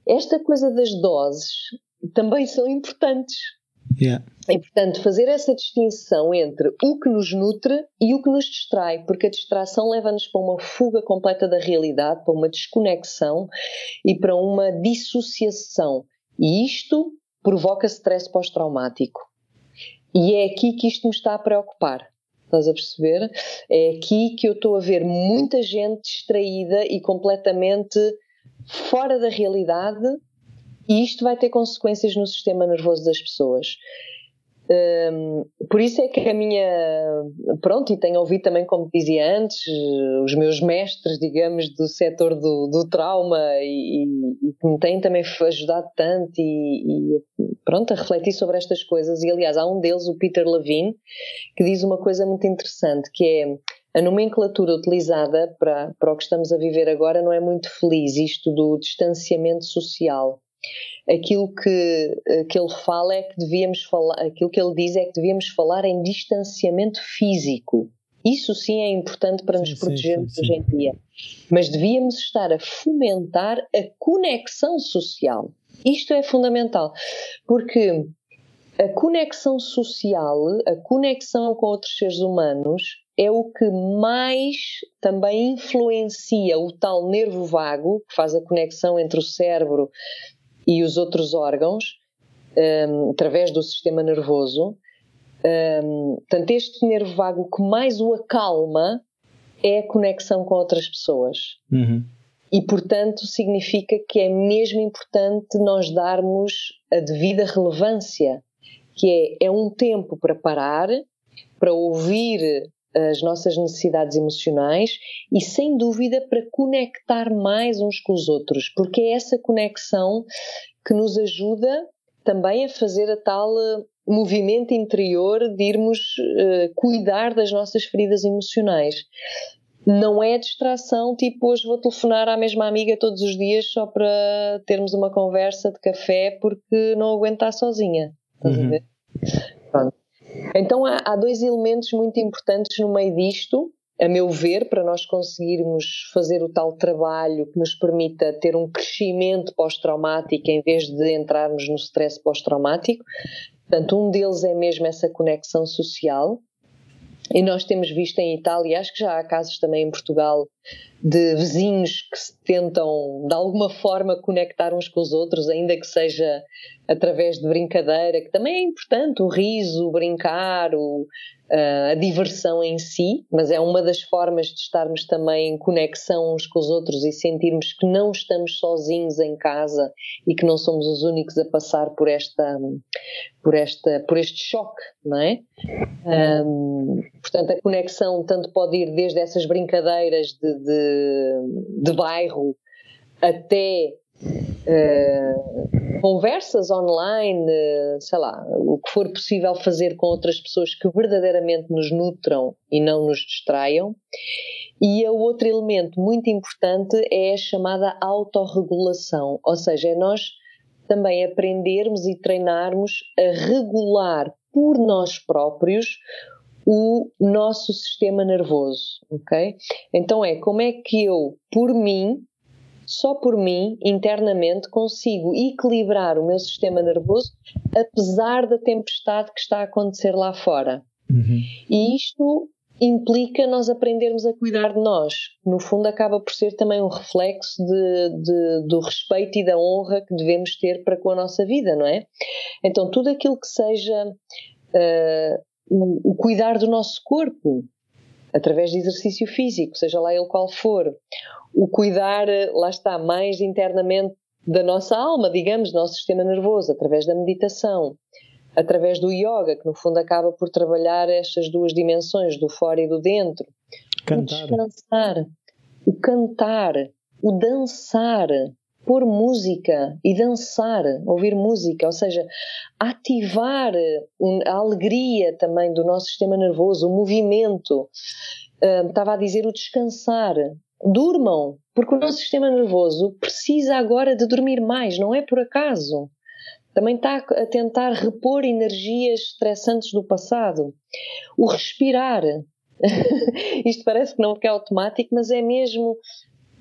esta 0.07 0.39
coisa 0.43 0.69
das 0.71 0.91
doses 1.01 1.51
também 2.13 2.45
são 2.47 2.67
importantes. 2.67 3.37
Yeah. 3.99 4.23
E, 4.49 4.59
portanto, 4.59 5.01
fazer 5.01 5.27
essa 5.27 5.53
distinção 5.53 6.33
entre 6.33 6.69
o 6.83 6.99
que 6.99 7.09
nos 7.09 7.33
nutre 7.33 7.85
e 7.99 8.13
o 8.13 8.21
que 8.21 8.29
nos 8.29 8.45
distrai, 8.45 9.03
porque 9.05 9.27
a 9.27 9.29
distração 9.29 9.89
leva-nos 9.89 10.27
para 10.27 10.41
uma 10.41 10.59
fuga 10.59 11.01
completa 11.01 11.47
da 11.47 11.59
realidade, 11.59 12.23
para 12.23 12.33
uma 12.33 12.49
desconexão 12.49 13.47
e 14.05 14.17
para 14.17 14.35
uma 14.35 14.71
dissociação. 14.71 16.05
E 16.39 16.65
isto 16.65 17.11
provoca 17.43 17.87
stress 17.87 18.31
pós-traumático. 18.31 19.21
E 20.13 20.33
é 20.33 20.45
aqui 20.45 20.73
que 20.73 20.87
isto 20.87 21.07
me 21.07 21.15
está 21.15 21.33
a 21.33 21.39
preocupar. 21.39 22.07
Estás 22.45 22.67
a 22.67 22.73
perceber? 22.73 23.29
É 23.69 23.97
aqui 23.97 24.35
que 24.37 24.47
eu 24.47 24.53
estou 24.53 24.77
a 24.77 24.79
ver 24.79 25.03
muita 25.03 25.61
gente 25.61 26.01
distraída 26.01 26.85
e 26.85 27.01
completamente 27.01 27.99
fora 28.89 29.19
da 29.19 29.27
realidade 29.27 30.07
e 30.87 31.03
isto 31.03 31.23
vai 31.23 31.37
ter 31.37 31.49
consequências 31.49 32.15
no 32.15 32.25
sistema 32.25 32.65
nervoso 32.65 33.03
das 33.03 33.19
pessoas. 33.19 33.77
Um, 34.69 35.45
por 35.69 35.79
isso 35.79 36.01
é 36.01 36.09
que 36.09 36.19
a 36.19 36.33
minha. 36.33 37.23
Pronto, 37.61 37.93
e 37.93 37.97
tenho 37.97 38.19
ouvido 38.19 38.41
também, 38.41 38.65
como 38.65 38.89
dizia 38.93 39.37
antes, 39.37 39.57
os 40.25 40.35
meus 40.35 40.59
mestres, 40.59 41.17
digamos, 41.19 41.73
do 41.73 41.87
setor 41.87 42.35
do, 42.35 42.67
do 42.67 42.89
trauma 42.89 43.39
e, 43.61 44.03
e, 44.43 44.53
que 44.59 44.67
me 44.67 44.77
têm 44.77 44.99
também 44.99 45.23
ajudado 45.41 45.87
tanto 45.95 46.33
e, 46.37 47.15
e, 47.15 47.21
pronto, 47.63 47.93
a 47.93 47.95
refletir 47.95 48.33
sobre 48.33 48.57
estas 48.57 48.83
coisas. 48.83 49.23
E 49.23 49.31
aliás, 49.31 49.55
há 49.55 49.65
um 49.65 49.79
deles, 49.79 50.05
o 50.07 50.17
Peter 50.17 50.45
Levine, 50.45 50.95
que 51.55 51.63
diz 51.63 51.83
uma 51.83 51.97
coisa 51.97 52.25
muito 52.25 52.45
interessante, 52.45 53.09
que 53.13 53.23
é 53.23 53.99
a 53.99 54.01
nomenclatura 54.01 54.73
utilizada 54.73 55.55
para, 55.57 55.93
para 55.97 56.11
o 56.11 56.17
que 56.17 56.23
estamos 56.23 56.51
a 56.51 56.57
viver 56.57 56.89
agora 56.89 57.21
não 57.21 57.31
é 57.31 57.39
muito 57.39 57.69
feliz, 57.79 58.17
isto 58.17 58.53
do 58.53 58.77
distanciamento 58.77 59.63
social 59.63 60.41
aquilo 61.09 61.53
que, 61.53 62.21
eh, 62.27 62.43
que 62.45 62.59
ele 62.59 62.73
fala 62.85 63.15
é 63.15 63.23
que 63.23 63.37
devíamos 63.37 63.83
falar, 63.83 64.19
aquilo 64.19 64.49
que 64.49 64.59
ele 64.59 64.75
diz 64.75 64.95
é 64.95 65.05
que 65.05 65.13
devíamos 65.13 65.47
falar 65.49 65.85
em 65.85 66.01
distanciamento 66.03 66.99
físico. 67.17 67.89
Isso 68.25 68.53
sim 68.53 68.81
é 68.81 68.91
importante 68.91 69.43
para 69.43 69.59
nos 69.59 69.69
sim, 69.69 69.79
protegermos 69.79 70.33
sim, 70.33 70.41
sim, 70.41 70.51
hoje 70.51 70.59
em 70.59 70.77
dia. 70.77 70.95
Mas 71.49 71.69
devíamos 71.69 72.17
estar 72.19 72.51
a 72.51 72.59
fomentar 72.59 73.59
a 73.59 73.83
conexão 73.97 74.77
social. 74.79 75.51
Isto 75.85 76.13
é 76.13 76.23
fundamental, 76.23 76.91
porque 77.47 78.05
a 78.77 78.89
conexão 78.89 79.59
social, 79.59 80.37
a 80.67 80.75
conexão 80.75 81.55
com 81.55 81.67
outros 81.67 81.97
seres 81.97 82.19
humanos, 82.19 82.83
é 83.17 83.31
o 83.31 83.45
que 83.45 83.69
mais 83.99 84.55
também 85.01 85.53
influencia 85.53 86.59
o 86.59 86.71
tal 86.71 87.09
nervo 87.09 87.43
vago, 87.45 88.03
que 88.07 88.15
faz 88.15 88.35
a 88.35 88.41
conexão 88.41 88.99
entre 88.99 89.19
o 89.19 89.23
cérebro 89.23 89.89
e 90.67 90.83
os 90.83 90.97
outros 90.97 91.33
órgãos, 91.33 91.85
um, 92.89 93.11
através 93.11 93.51
do 93.51 93.63
sistema 93.63 94.03
nervoso. 94.03 94.77
Um, 95.83 96.15
portanto, 96.17 96.51
este 96.51 96.85
nervo 96.85 97.15
vago 97.15 97.49
que 97.49 97.61
mais 97.63 98.01
o 98.01 98.13
acalma 98.13 99.01
é 99.63 99.79
a 99.79 99.87
conexão 99.87 100.43
com 100.43 100.55
outras 100.55 100.87
pessoas. 100.89 101.37
Uhum. 101.71 102.03
E, 102.51 102.61
portanto, 102.61 103.25
significa 103.25 103.97
que 104.09 104.19
é 104.19 104.29
mesmo 104.29 104.79
importante 104.81 105.57
nós 105.59 105.91
darmos 105.91 106.53
a 106.91 106.99
devida 106.99 107.45
relevância, 107.45 108.41
que 108.95 109.37
é, 109.41 109.45
é 109.47 109.51
um 109.51 109.69
tempo 109.69 110.17
para 110.17 110.35
parar, 110.35 110.89
para 111.59 111.73
ouvir 111.73 112.69
as 112.97 113.21
nossas 113.21 113.55
necessidades 113.57 114.17
emocionais 114.17 114.97
e, 115.31 115.41
sem 115.41 115.77
dúvida, 115.77 116.25
para 116.29 116.45
conectar 116.51 117.33
mais 117.33 117.79
uns 117.79 117.99
com 117.99 118.13
os 118.13 118.27
outros, 118.27 118.71
porque 118.75 119.01
é 119.01 119.11
essa 119.13 119.37
conexão 119.37 120.25
que 120.85 120.93
nos 120.93 121.17
ajuda 121.17 121.85
também 122.23 122.65
a 122.65 122.69
fazer 122.69 123.09
a 123.09 123.17
tal 123.17 123.53
uh, 123.53 123.85
movimento 124.07 124.73
interior 124.73 125.39
de 125.55 125.63
irmos 125.63 125.97
uh, 125.99 126.73
cuidar 126.75 127.33
das 127.33 127.51
nossas 127.51 127.85
feridas 127.85 128.23
emocionais. 128.23 128.95
não 129.85 130.21
é 130.21 130.37
distração, 130.37 131.15
tipo 131.15 131.49
hoje 131.49 131.65
vou 131.65 131.79
telefonar 131.79 132.27
à 132.27 132.35
mesma 132.35 132.67
amiga 132.67 132.97
todos 132.97 133.21
os 133.21 133.37
dias 133.37 133.71
só 133.71 133.87
para 133.87 134.61
termos 134.65 134.93
uma 134.93 135.09
conversa 135.09 135.71
de 135.71 135.79
café 135.79 136.37
porque 136.41 136.95
não 136.97 137.13
aguento 137.13 137.35
estar 137.35 137.53
sozinha. 137.53 138.13
Estás 138.35 138.57
uhum. 138.57 138.65
a 138.65 138.69
ver? 138.69 138.83
Pronto. 139.71 140.06
Então 140.55 140.85
há, 140.85 141.01
há 141.05 141.15
dois 141.15 141.41
elementos 141.41 141.91
muito 141.93 142.19
importantes 142.19 142.77
no 142.79 142.91
meio 142.93 143.15
disto, 143.15 143.71
a 143.99 144.07
meu 144.07 144.29
ver, 144.29 144.69
para 144.69 144.83
nós 144.83 145.05
conseguirmos 145.05 146.11
fazer 146.13 146.43
o 146.43 146.49
tal 146.49 146.73
trabalho 146.73 147.47
que 147.51 147.57
nos 147.57 147.73
permita 147.73 148.31
ter 148.39 148.55
um 148.55 148.69
crescimento 148.69 149.53
pós-traumático 149.55 150.51
em 150.51 150.61
vez 150.61 150.83
de 150.83 151.15
entrarmos 151.15 151.67
no 151.67 151.75
stress 151.75 152.21
pós-traumático. 152.21 153.03
Portanto, 153.67 153.99
um 153.99 154.11
deles 154.11 154.43
é 154.43 154.53
mesmo 154.53 154.85
essa 154.85 155.09
conexão 155.09 155.65
social. 155.65 156.39
E 157.33 157.41
nós 157.41 157.65
temos 157.65 157.89
visto 157.89 158.19
em 158.19 158.35
Itália, 158.35 158.79
acho 158.79 158.93
que 158.93 158.99
já 158.99 159.19
há 159.19 159.23
casos 159.23 159.57
também 159.59 159.85
em 159.85 159.91
Portugal, 159.91 160.47
de 161.03 161.35
vizinhos 161.35 162.07
que 162.11 162.17
se 162.17 162.37
tentam 162.43 163.25
de 163.27 163.33
alguma 163.33 163.69
forma 163.69 164.19
conectar 164.21 164.73
uns 164.73 164.87
com 164.87 164.99
os 164.99 165.13
outros, 165.13 165.47
ainda 165.49 165.75
que 165.77 165.85
seja 165.85 166.43
através 166.87 167.37
de 167.37 167.47
brincadeira, 167.47 168.21
que 168.21 168.31
também 168.31 168.55
é 168.55 168.61
importante, 168.63 169.21
o 169.21 169.27
riso, 169.27 169.87
o 169.87 169.91
brincar, 169.91 170.73
o, 170.73 171.05
uh, 171.51 171.91
a 171.91 171.95
diversão 171.95 172.63
em 172.63 172.77
si, 172.77 173.25
mas 173.31 173.51
é 173.51 173.59
uma 173.59 173.81
das 173.81 174.01
formas 174.01 174.47
de 174.47 174.59
estarmos 174.59 175.05
também 175.05 175.53
em 175.53 175.57
conexão 175.57 176.33
uns 176.33 176.47
com 176.47 176.59
os 176.59 176.69
outros 176.69 177.03
e 177.03 177.11
sentirmos 177.11 177.73
que 177.73 177.85
não 177.85 178.11
estamos 178.11 178.57
sozinhos 178.57 179.19
em 179.19 179.35
casa 179.37 179.91
e 180.25 180.33
que 180.33 180.45
não 180.45 180.57
somos 180.57 180.85
os 180.87 181.03
únicos 181.03 181.37
a 181.37 181.45
passar 181.45 181.89
por 181.91 182.07
esta 182.07 182.57
por 183.43 183.53
esta 183.53 184.03
por 184.07 184.17
este 184.17 184.43
choque, 184.43 184.81
não 185.05 185.19
é? 185.19 185.39
Um, 186.05 187.01
portanto, 187.21 187.51
a 187.51 187.61
conexão 187.61 188.23
tanto 188.25 188.51
pode 188.51 188.77
ir 188.77 188.93
desde 188.93 189.19
essas 189.19 189.45
brincadeiras 189.45 190.27
de, 190.41 190.53
de, 190.59 190.63
de 191.83 191.93
bairro 191.93 192.55
até 193.21 193.93
uh, 194.67 196.01
conversas 196.01 196.69
online, 196.71 197.43
uh, 197.43 198.01
sei 198.01 198.19
lá, 198.19 198.45
o 198.49 198.79
que 198.79 198.91
for 198.91 199.11
possível 199.11 199.55
fazer 199.55 199.95
com 199.95 200.07
outras 200.07 200.39
pessoas 200.39 200.73
que 200.75 200.89
verdadeiramente 200.89 201.71
nos 201.71 201.91
nutram 201.91 202.55
e 202.71 202.79
não 202.79 203.05
nos 203.05 203.19
distraiam. 203.19 203.95
E 204.81 205.07
o 205.07 205.17
outro 205.17 205.47
elemento 205.47 205.99
muito 205.99 206.29
importante 206.29 206.95
é 207.11 207.33
a 207.33 207.37
chamada 207.37 207.97
autorregulação, 208.01 209.39
ou 209.43 209.55
seja, 209.55 209.89
é 209.89 209.95
nós 209.95 210.21
também 210.87 211.25
aprendermos 211.25 212.05
e 212.05 212.15
treinarmos 212.15 212.91
a 213.17 213.47
regular 213.47 214.31
por 214.53 214.77
nós 214.77 215.19
próprios 215.19 215.97
o 216.69 217.09
nosso 217.17 217.71
sistema 217.71 218.25
nervoso, 218.25 218.99
ok? 219.09 219.55
Então 219.93 220.25
é 220.25 220.35
como 220.35 220.61
é 220.61 220.73
que 220.73 221.05
eu, 221.05 221.37
por 221.49 221.73
mim, 221.73 222.17
só 222.85 223.15
por 223.15 223.37
mim, 223.37 223.77
internamente, 223.81 224.69
consigo 224.69 225.33
equilibrar 225.33 226.19
o 226.19 226.27
meu 226.27 226.37
sistema 226.37 226.81
nervoso, 226.81 227.31
apesar 227.73 228.47
da 228.47 228.57
tempestade 228.57 229.31
que 229.33 229.39
está 229.39 229.59
a 229.59 229.63
acontecer 229.63 230.11
lá 230.11 230.33
fora. 230.33 230.83
Uhum. 231.09 231.39
E 231.69 231.95
isto 231.95 232.49
implica 232.81 233.47
nós 233.47 233.69
aprendermos 233.69 234.25
a 234.25 234.33
cuidar 234.33 234.73
de 234.73 234.81
nós. 234.81 235.13
No 235.45 235.61
fundo, 235.61 235.87
acaba 235.87 236.19
por 236.19 236.33
ser 236.33 236.53
também 236.57 236.81
um 236.81 236.89
reflexo 236.89 237.63
de, 237.65 238.23
de, 238.23 238.67
do 238.67 238.81
respeito 238.81 239.39
e 239.39 239.45
da 239.45 239.57
honra 239.57 240.01
que 240.01 240.13
devemos 240.13 240.57
ter 240.57 240.83
para 240.83 240.97
com 240.97 241.11
a 241.11 241.15
nossa 241.15 241.45
vida, 241.45 241.77
não 241.77 241.87
é? 241.87 242.05
Então, 242.61 242.91
tudo 242.91 243.09
aquilo 243.09 243.39
que 243.39 243.47
seja 243.47 244.05
uh, 244.05 245.46
o, 245.69 246.11
o 246.11 246.15
cuidar 246.15 246.57
do 246.57 246.67
nosso 246.67 247.01
corpo, 247.03 247.63
através 248.33 248.71
de 248.71 248.79
exercício 248.79 249.27
físico, 249.27 249.77
seja 249.77 249.99
lá 249.99 250.13
ele 250.13 250.25
qual 250.27 250.49
for, 250.49 250.93
o 251.53 251.67
cuidar, 251.67 252.29
eh, 252.29 252.51
lá 252.53 252.69
está, 252.69 252.97
mais 252.97 253.41
internamente 253.41 254.15
da 254.45 254.63
nossa 254.63 254.95
alma, 254.95 255.29
digamos, 255.29 255.71
do 255.71 255.79
nosso 255.79 255.95
sistema 255.95 256.23
nervoso, 256.23 256.71
através 256.71 257.05
da 257.05 257.15
meditação, 257.15 257.95
através 258.55 258.99
do 258.99 259.11
yoga, 259.11 259.55
que 259.55 259.65
no 259.65 259.73
fundo 259.73 259.97
acaba 259.97 260.31
por 260.31 260.49
trabalhar 260.49 261.09
estas 261.09 261.49
duas 261.51 261.73
dimensões, 261.73 262.39
do 262.39 262.49
fora 262.49 262.81
e 262.81 262.87
do 262.87 262.99
dentro. 262.99 263.45
Cantar. 264.05 264.21
O 264.21 264.25
descansar, 264.25 265.25
o 265.85 265.93
cantar, 265.93 266.75
o 267.21 267.31
dançar, 267.33 268.29
pôr 268.87 269.05
música 269.05 269.99
e 270.03 270.15
dançar, 270.15 270.83
ouvir 271.05 271.35
música, 271.35 271.85
ou 271.85 271.91
seja, 271.91 272.25
ativar 272.79 273.73
a 274.47 274.53
alegria 274.53 275.37
também 275.37 275.73
do 275.73 275.83
nosso 275.83 276.07
sistema 276.07 276.37
nervoso, 276.37 276.87
o 276.87 276.95
movimento. 276.95 277.89
Uh, 278.63 278.87
estava 278.87 279.13
a 279.13 279.17
dizer 279.17 279.45
o 279.45 279.51
descansar. 279.51 280.35
Durmam, 280.81 281.57
porque 281.75 281.95
o 281.95 281.99
nosso 281.99 282.19
sistema 282.19 282.49
nervoso 282.49 283.15
precisa 283.19 283.75
agora 283.75 284.15
de 284.15 284.27
dormir 284.27 284.61
mais, 284.61 284.97
não 284.97 285.13
é 285.13 285.21
por 285.21 285.39
acaso. 285.39 286.09
Também 286.73 286.95
está 286.95 287.17
a 287.17 287.45
tentar 287.47 287.91
repor 287.93 288.45
energias 288.45 289.21
estressantes 289.21 289.91
do 289.91 290.03
passado. 290.03 290.73
O 291.37 291.47
respirar. 291.47 292.23
Isto 293.65 293.83
parece 293.83 294.15
que 294.15 294.21
não 294.21 294.37
é 294.39 294.47
automático, 294.47 295.09
mas 295.13 295.31
é 295.31 295.41
mesmo 295.41 295.97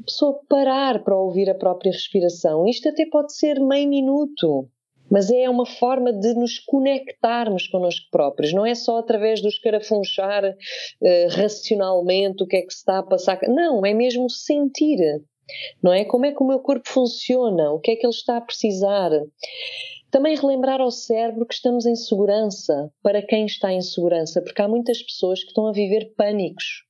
pessoa 0.07 0.40
parar 0.48 1.02
para 1.02 1.18
ouvir 1.18 1.50
a 1.50 1.54
própria 1.54 1.92
respiração. 1.92 2.66
Isto 2.66 2.88
até 2.88 3.04
pode 3.07 3.36
ser 3.36 3.61
meio 3.61 3.88
minuto, 3.88 4.68
mas 5.11 5.30
é 5.30 5.50
uma 5.50 5.66
forma 5.66 6.12
de 6.12 6.34
nos 6.34 6.59
conectarmos 6.61 7.66
connosco 7.68 8.07
próprios. 8.11 8.52
Não 8.52 8.64
é 8.64 8.74
só 8.74 8.98
através 8.98 9.42
do 9.42 9.48
escarafunchar 9.48 10.44
uh, 10.44 11.28
racionalmente 11.30 12.42
o 12.42 12.46
que 12.46 12.57
é 12.57 12.62
que 12.62 12.72
se 12.72 12.78
está 12.78 12.98
a 12.98 13.02
passar. 13.02 13.38
Não, 13.48 13.84
é 13.84 13.92
mesmo 13.92 14.30
sentir. 14.30 14.98
Não 15.82 15.92
é? 15.92 16.04
Como 16.04 16.26
é 16.26 16.32
que 16.32 16.42
o 16.42 16.46
meu 16.46 16.61
corpo 16.61 16.88
funciona? 16.88 17.70
O 17.72 17.78
que 17.78 17.92
é 17.92 17.96
que 17.96 18.07
ele 18.07 18.14
está 18.14 18.38
a 18.38 18.40
precisar? 18.40 19.11
Também 20.11 20.36
relembrar 20.36 20.80
ao 20.80 20.90
cérebro 20.90 21.46
que 21.46 21.54
estamos 21.54 21.84
em 21.84 21.94
segurança 21.94 22.90
para 23.02 23.22
quem 23.22 23.44
está 23.44 23.72
em 23.72 23.80
segurança, 23.80 24.40
porque 24.40 24.62
há 24.62 24.68
muitas 24.68 25.02
pessoas 25.02 25.40
que 25.40 25.48
estão 25.48 25.66
a 25.66 25.72
viver 25.72 26.14
pânicos 26.16 26.86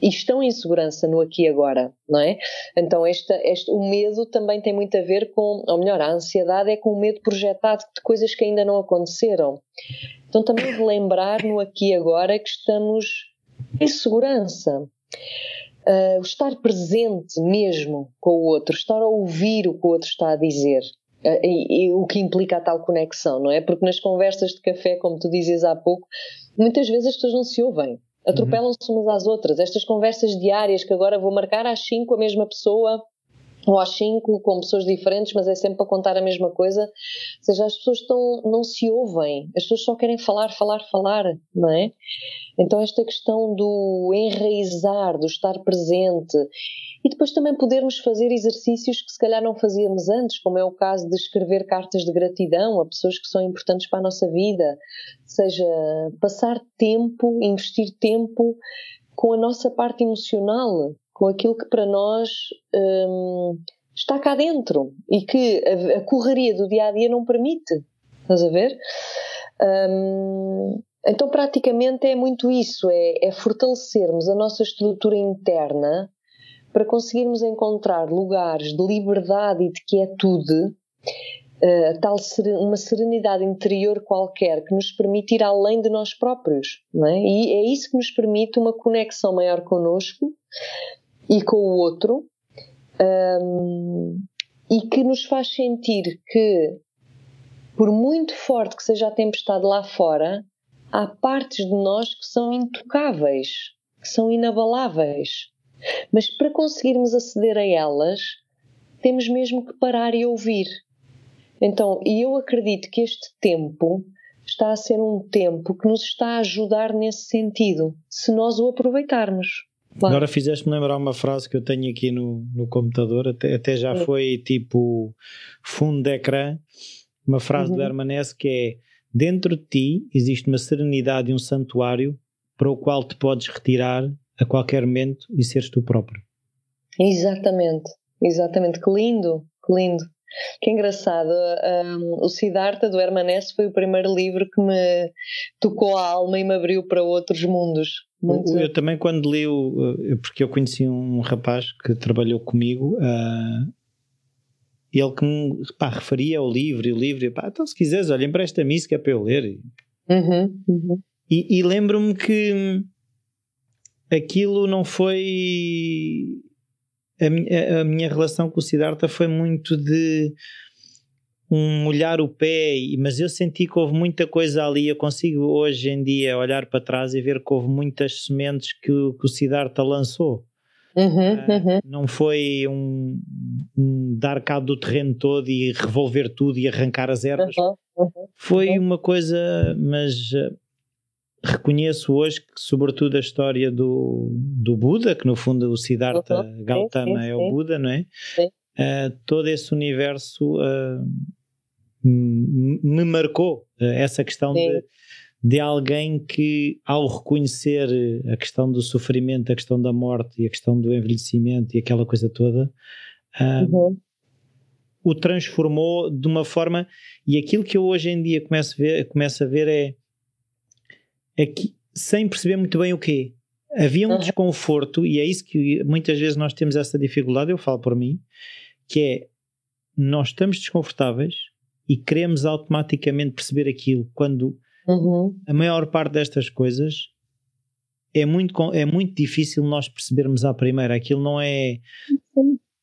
e 0.00 0.08
estão 0.08 0.42
em 0.42 0.50
segurança 0.50 1.08
no 1.08 1.20
aqui 1.20 1.44
e 1.44 1.48
agora, 1.48 1.92
não 2.08 2.20
é? 2.20 2.38
Então 2.76 3.06
este, 3.06 3.32
o 3.70 3.88
medo 3.88 4.26
também 4.26 4.60
tem 4.60 4.74
muito 4.74 4.96
a 4.96 5.02
ver 5.02 5.32
com, 5.32 5.64
ou 5.66 5.78
melhor, 5.78 6.00
a 6.00 6.12
ansiedade 6.12 6.70
é 6.70 6.76
com 6.76 6.92
o 6.92 7.00
medo 7.00 7.20
projetado 7.20 7.82
de 7.94 8.02
coisas 8.02 8.34
que 8.34 8.44
ainda 8.44 8.64
não 8.64 8.78
aconteceram. 8.78 9.60
Então 10.28 10.42
também 10.42 10.72
relembrar 10.72 11.46
no 11.46 11.60
aqui 11.60 11.90
e 11.90 11.94
agora 11.94 12.38
que 12.38 12.48
estamos 12.48 13.06
em 13.80 13.86
segurança. 13.86 14.86
Uh, 15.88 16.20
estar 16.20 16.56
presente 16.56 17.40
mesmo 17.40 18.10
com 18.20 18.30
o 18.30 18.46
outro, 18.46 18.74
estar 18.74 19.00
a 19.00 19.06
ouvir 19.06 19.68
o 19.68 19.74
que 19.74 19.86
o 19.86 19.90
outro 19.90 20.08
está 20.08 20.30
a 20.30 20.36
dizer. 20.36 20.80
Uh, 21.24 21.38
e, 21.44 21.84
e, 21.84 21.92
o 21.92 22.04
que 22.06 22.18
implica 22.18 22.56
a 22.56 22.60
tal 22.60 22.84
conexão, 22.84 23.38
não 23.38 23.52
é? 23.52 23.60
Porque 23.60 23.84
nas 23.84 24.00
conversas 24.00 24.50
de 24.50 24.60
café, 24.62 24.96
como 24.96 25.16
tu 25.20 25.30
dizias 25.30 25.62
há 25.62 25.76
pouco, 25.76 26.08
muitas 26.58 26.88
vezes 26.88 27.06
as 27.06 27.14
pessoas 27.14 27.34
não 27.34 27.44
se 27.44 27.62
ouvem 27.62 28.00
atropelam-se 28.26 28.90
umas 28.90 29.22
às 29.22 29.26
outras. 29.26 29.58
Estas 29.58 29.84
conversas 29.84 30.30
diárias 30.32 30.84
que 30.84 30.92
agora 30.92 31.18
vou 31.18 31.32
marcar 31.32 31.66
às 31.66 31.86
5 31.86 32.14
a 32.14 32.18
mesma 32.18 32.46
pessoa 32.46 33.02
ou 33.66 33.78
às 33.78 33.96
5 33.96 34.40
com 34.40 34.60
pessoas 34.60 34.84
diferentes, 34.84 35.32
mas 35.34 35.48
é 35.48 35.54
sempre 35.54 35.78
para 35.78 35.86
contar 35.86 36.16
a 36.16 36.22
mesma 36.22 36.50
coisa. 36.50 36.82
Ou 36.82 37.42
seja, 37.42 37.66
as 37.66 37.76
pessoas 37.76 37.98
estão, 37.98 38.42
não 38.44 38.62
se 38.62 38.88
ouvem, 38.90 39.50
as 39.56 39.64
pessoas 39.64 39.82
só 39.82 39.96
querem 39.96 40.18
falar, 40.18 40.50
falar, 40.50 40.80
falar, 40.90 41.24
não 41.54 41.70
é? 41.70 41.92
Então, 42.58 42.80
esta 42.80 43.04
questão 43.04 43.54
do 43.54 44.12
enraizar, 44.14 45.18
do 45.18 45.26
estar 45.26 45.58
presente 45.64 46.38
e 47.04 47.08
depois 47.08 47.32
também 47.32 47.54
podermos 47.56 47.98
fazer 47.98 48.32
exercícios 48.32 49.02
que 49.02 49.12
se 49.12 49.18
calhar 49.18 49.42
não 49.42 49.54
fazíamos 49.54 50.08
antes, 50.08 50.38
como 50.38 50.58
é 50.58 50.64
o 50.64 50.72
caso 50.72 51.08
de 51.08 51.16
escrever 51.16 51.66
cartas 51.66 52.02
de 52.02 52.12
gratidão 52.12 52.80
a 52.80 52.86
pessoas 52.86 53.18
que 53.18 53.28
são 53.28 53.42
importantes 53.42 53.88
para 53.88 53.98
a 53.98 54.02
nossa 54.02 54.30
vida, 54.30 54.78
seja 55.24 55.64
passar 56.20 56.60
tempo, 56.78 57.38
investir 57.42 57.96
tempo 58.00 58.56
com 59.14 59.32
a 59.32 59.36
nossa 59.36 59.70
parte 59.70 60.04
emocional, 60.04 60.94
com 61.16 61.28
aquilo 61.28 61.56
que 61.56 61.66
para 61.70 61.86
nós 61.86 62.28
hum, 62.74 63.58
está 63.96 64.18
cá 64.18 64.34
dentro 64.34 64.92
e 65.10 65.22
que 65.22 65.64
a, 65.66 65.98
a, 65.98 66.00
correria 66.02 66.54
do 66.54 66.68
dia 66.68 66.88
a 66.88 66.92
dia 66.92 67.08
não 67.08 67.24
permite. 67.24 67.82
Estás 68.20 68.42
a 68.42 68.50
ver? 68.50 68.76
Hum, 69.88 70.82
então, 71.06 71.30
praticamente 71.30 72.06
é 72.06 72.14
muito 72.14 72.50
isso: 72.50 72.90
é, 72.90 73.14
é 73.28 73.32
fortalecermos 73.32 74.28
a 74.28 74.34
nossa 74.34 74.62
estrutura 74.62 75.16
interna 75.16 76.10
para 76.70 76.84
conseguirmos 76.84 77.42
encontrar 77.42 78.10
lugares 78.10 78.76
de 78.76 78.86
liberdade 78.86 79.64
e 79.64 79.72
de 79.72 79.82
quietude, 79.86 80.66
uh, 80.66 82.00
tal 82.02 82.16
uma 82.60 82.76
serenidade 82.76 83.42
interior 83.42 84.02
qualquer 84.04 84.62
que 84.62 84.74
nos 84.74 84.92
permite 84.92 85.36
ir 85.36 85.42
além 85.42 85.80
de 85.80 85.88
nós 85.88 86.12
próprios, 86.12 86.82
é? 87.06 87.18
E 87.18 87.52
é 87.54 87.72
isso 87.72 87.90
que 87.90 87.96
nos 87.96 88.10
permite 88.10 88.58
uma 88.58 88.74
conexão 88.74 89.34
maior 89.34 89.62
connosco 89.62 90.30
e 91.28 91.42
com 91.42 91.56
o 91.56 91.76
outro, 91.78 92.26
um, 93.00 94.18
e 94.70 94.88
que 94.88 95.04
nos 95.04 95.24
faz 95.24 95.54
sentir 95.54 96.20
que, 96.26 96.80
por 97.76 97.90
muito 97.90 98.34
forte 98.34 98.76
que 98.76 98.82
seja 98.82 99.08
a 99.08 99.12
tempestade 99.12 99.64
lá 99.64 99.82
fora, 99.82 100.44
há 100.92 101.06
partes 101.06 101.64
de 101.64 101.74
nós 101.74 102.14
que 102.14 102.26
são 102.26 102.52
intocáveis, 102.52 103.48
que 104.00 104.08
são 104.08 104.30
inabaláveis 104.30 105.50
Mas 106.12 106.30
para 106.30 106.50
conseguirmos 106.50 107.14
aceder 107.14 107.58
a 107.58 107.64
elas, 107.64 108.20
temos 109.02 109.28
mesmo 109.28 109.66
que 109.66 109.74
parar 109.74 110.14
e 110.14 110.24
ouvir. 110.24 110.66
Então, 111.60 112.00
e 112.04 112.24
eu 112.24 112.36
acredito 112.36 112.90
que 112.90 113.02
este 113.02 113.28
tempo 113.40 114.04
está 114.44 114.70
a 114.70 114.76
ser 114.76 115.00
um 115.00 115.26
tempo 115.28 115.74
que 115.76 115.88
nos 115.88 116.02
está 116.02 116.36
a 116.36 116.38
ajudar 116.38 116.92
nesse 116.92 117.26
sentido, 117.26 117.94
se 118.08 118.32
nós 118.32 118.58
o 118.58 118.68
aproveitarmos. 118.68 119.48
Claro. 119.98 120.14
Agora 120.14 120.28
fizeste-me 120.28 120.74
lembrar 120.74 120.96
uma 120.96 121.14
frase 121.14 121.48
que 121.48 121.56
eu 121.56 121.62
tenho 121.62 121.90
aqui 121.90 122.10
no, 122.10 122.46
no 122.54 122.68
computador, 122.68 123.28
até, 123.28 123.54
até 123.54 123.76
já 123.76 123.94
foi 123.96 124.38
tipo 124.44 125.14
fundo 125.64 126.02
de 126.02 126.14
ecrã, 126.14 126.58
uma 127.26 127.40
frase 127.40 127.70
uhum. 127.70 127.76
do 127.76 127.82
Hermanesse 127.82 128.36
que 128.36 128.48
é 128.48 128.86
dentro 129.12 129.56
de 129.56 129.64
ti 129.64 130.02
existe 130.14 130.48
uma 130.48 130.58
serenidade 130.58 131.30
e 131.30 131.34
um 131.34 131.38
santuário 131.38 132.18
para 132.56 132.70
o 132.70 132.76
qual 132.76 133.02
te 133.04 133.16
podes 133.16 133.48
retirar 133.48 134.04
a 134.38 134.44
qualquer 134.44 134.84
momento 134.86 135.26
e 135.36 135.42
seres 135.42 135.70
tu 135.70 135.82
próprio. 135.82 136.20
Exatamente, 136.98 137.90
exatamente, 138.22 138.80
que 138.80 138.90
lindo, 138.90 139.44
que 139.64 139.74
lindo. 139.74 140.04
Que 140.60 140.70
engraçado, 140.70 141.30
um, 141.30 142.22
o 142.22 142.28
Siddhartha 142.28 142.90
do 142.90 143.00
Hermanesse 143.00 143.54
foi 143.54 143.66
o 143.66 143.72
primeiro 143.72 144.14
livro 144.14 144.46
que 144.52 144.60
me 144.60 145.10
tocou 145.58 145.96
a 145.96 146.06
alma 146.06 146.38
e 146.38 146.44
me 146.44 146.54
abriu 146.54 146.86
para 146.86 147.02
outros 147.02 147.42
mundos. 147.44 148.05
Muito... 148.22 148.56
Eu 148.58 148.72
também 148.72 148.96
quando 148.96 149.30
li 149.30 149.46
o, 149.46 149.96
porque 150.22 150.42
eu 150.42 150.48
conheci 150.48 150.88
um 150.88 151.20
rapaz 151.20 151.72
que 151.84 151.94
trabalhou 151.94 152.40
comigo, 152.40 152.96
uh, 152.96 153.72
ele 154.92 155.12
que 155.12 155.24
me 155.24 155.62
pá, 155.78 155.90
referia 155.90 156.38
ao 156.38 156.50
livro 156.50 156.86
e 156.86 156.92
o 156.92 156.96
livro, 156.96 157.24
e, 157.24 157.30
pá, 157.30 157.48
então 157.48 157.66
se 157.66 157.74
quiseres, 157.74 158.10
olha, 158.10 158.24
empresta-me 158.24 158.74
isso 158.74 158.88
que 158.88 158.94
é 158.94 158.98
para 158.98 159.12
eu 159.12 159.22
ler. 159.22 159.60
Uhum, 160.08 160.62
uhum. 160.66 161.00
E, 161.30 161.58
e 161.58 161.62
lembro-me 161.62 162.14
que 162.14 162.82
aquilo 164.10 164.66
não 164.66 164.84
foi 164.84 166.24
a 167.20 167.30
minha, 167.30 167.80
a 167.80 167.84
minha 167.84 168.08
relação 168.08 168.50
com 168.50 168.60
o 168.60 168.62
Siddhartha 168.62 169.08
foi 169.08 169.26
muito 169.26 169.76
de 169.76 170.32
um 171.50 171.84
molhar 171.84 172.20
o 172.20 172.28
pé, 172.28 172.76
mas 172.98 173.20
eu 173.20 173.28
senti 173.28 173.66
que 173.66 173.78
houve 173.78 173.94
muita 173.94 174.26
coisa 174.26 174.66
ali. 174.66 174.88
Eu 174.88 174.96
consigo 174.96 175.42
hoje 175.44 175.90
em 175.90 176.02
dia 176.02 176.36
olhar 176.36 176.66
para 176.66 176.80
trás 176.80 177.14
e 177.14 177.20
ver 177.20 177.42
que 177.42 177.54
houve 177.54 177.68
muitas 177.68 178.24
sementes 178.24 178.72
que, 178.72 178.92
que 178.92 179.24
o 179.24 179.28
Siddhartha 179.28 179.82
lançou. 179.82 180.44
Uhum, 180.96 181.34
uh, 181.34 181.50
uhum. 181.50 181.80
Não 181.84 182.08
foi 182.08 182.66
um, 182.66 183.20
um, 183.76 184.16
dar 184.18 184.40
cabo 184.40 184.66
do 184.66 184.80
terreno 184.80 185.14
todo 185.14 185.48
e 185.48 185.72
revolver 185.72 186.34
tudo 186.34 186.58
e 186.58 186.66
arrancar 186.66 187.10
as 187.10 187.24
ervas. 187.24 187.54
Uhum, 187.56 187.74
uhum 187.98 188.26
foi 188.34 188.70
uhum. 188.70 188.84
uma 188.84 188.98
coisa, 188.98 189.76
mas 189.78 190.32
uh, 190.32 190.56
reconheço 191.44 192.14
hoje 192.14 192.40
que, 192.40 192.52
sobretudo, 192.56 193.16
a 193.16 193.20
história 193.20 193.70
do, 193.70 194.30
do 194.32 194.76
Buda, 194.76 195.14
que 195.14 195.26
no 195.26 195.36
fundo 195.36 195.70
o 195.70 195.76
Siddhartha 195.76 196.40
uhum. 196.40 196.64
Gautama 196.64 197.20
sim, 197.20 197.26
sim, 197.26 197.30
é 197.30 197.34
o 197.34 197.50
Buda, 197.50 197.78
não 197.78 197.90
é? 197.90 198.06
Uh, 198.78 199.16
todo 199.24 199.48
esse 199.48 199.72
universo 199.72 200.56
uh, 200.56 201.06
me 202.08 203.04
marcou 203.04 203.66
uh, 203.80 203.84
essa 203.84 204.22
questão 204.24 204.52
de, 204.52 204.84
de 205.42 205.60
alguém 205.60 206.18
que, 206.18 206.80
ao 206.84 207.06
reconhecer 207.06 207.88
a 208.28 208.36
questão 208.36 208.70
do 208.70 208.80
sofrimento, 208.80 209.52
a 209.52 209.56
questão 209.56 209.80
da 209.80 209.92
morte 209.92 210.42
e 210.42 210.46
a 210.46 210.50
questão 210.50 210.80
do 210.80 210.92
envelhecimento 210.94 211.76
e 211.76 211.78
aquela 211.78 212.06
coisa 212.06 212.28
toda, 212.28 212.70
uhum. 213.40 213.96
o 215.02 215.14
transformou 215.14 216.10
de 216.10 216.26
uma 216.26 216.44
forma. 216.44 216.86
E 217.26 217.38
aquilo 217.38 217.64
que 217.64 217.76
eu 217.76 217.84
hoje 217.84 218.10
em 218.10 218.22
dia 218.22 218.40
começo 218.40 218.74
a 218.74 218.76
ver, 218.76 219.08
começo 219.08 219.44
a 219.44 219.46
ver 219.46 219.68
é 219.68 219.94
é 221.36 221.44
que, 221.44 221.74
sem 221.94 222.26
perceber 222.28 222.56
muito 222.56 222.78
bem 222.78 222.92
o 222.92 222.98
quê. 222.98 223.34
Havia 223.76 224.08
um 224.08 224.12
uhum. 224.12 224.18
desconforto, 224.18 225.04
e 225.04 225.18
é 225.18 225.24
isso 225.24 225.44
que 225.44 225.84
muitas 225.84 226.18
vezes 226.18 226.36
nós 226.36 226.54
temos 226.54 226.76
essa 226.76 226.98
dificuldade, 226.98 227.50
eu 227.50 227.58
falo 227.58 227.78
por 227.78 227.94
mim, 227.94 228.18
que 228.88 229.00
é 229.00 229.28
nós 229.96 230.28
estamos 230.28 230.58
desconfortáveis 230.58 231.34
e 231.88 231.96
queremos 231.96 232.44
automaticamente 232.44 233.32
perceber 233.34 233.68
aquilo, 233.68 234.10
quando 234.14 234.56
uhum. 234.86 235.36
a 235.46 235.52
maior 235.52 235.86
parte 235.86 236.12
destas 236.12 236.50
coisas 236.50 237.10
é 238.14 238.24
muito, 238.24 238.72
é 238.72 238.84
muito 238.84 239.14
difícil 239.14 239.62
nós 239.64 239.88
percebermos 239.88 240.44
à 240.44 240.54
primeira. 240.54 240.94
Aquilo 240.94 241.22
não 241.22 241.40
é, 241.40 241.78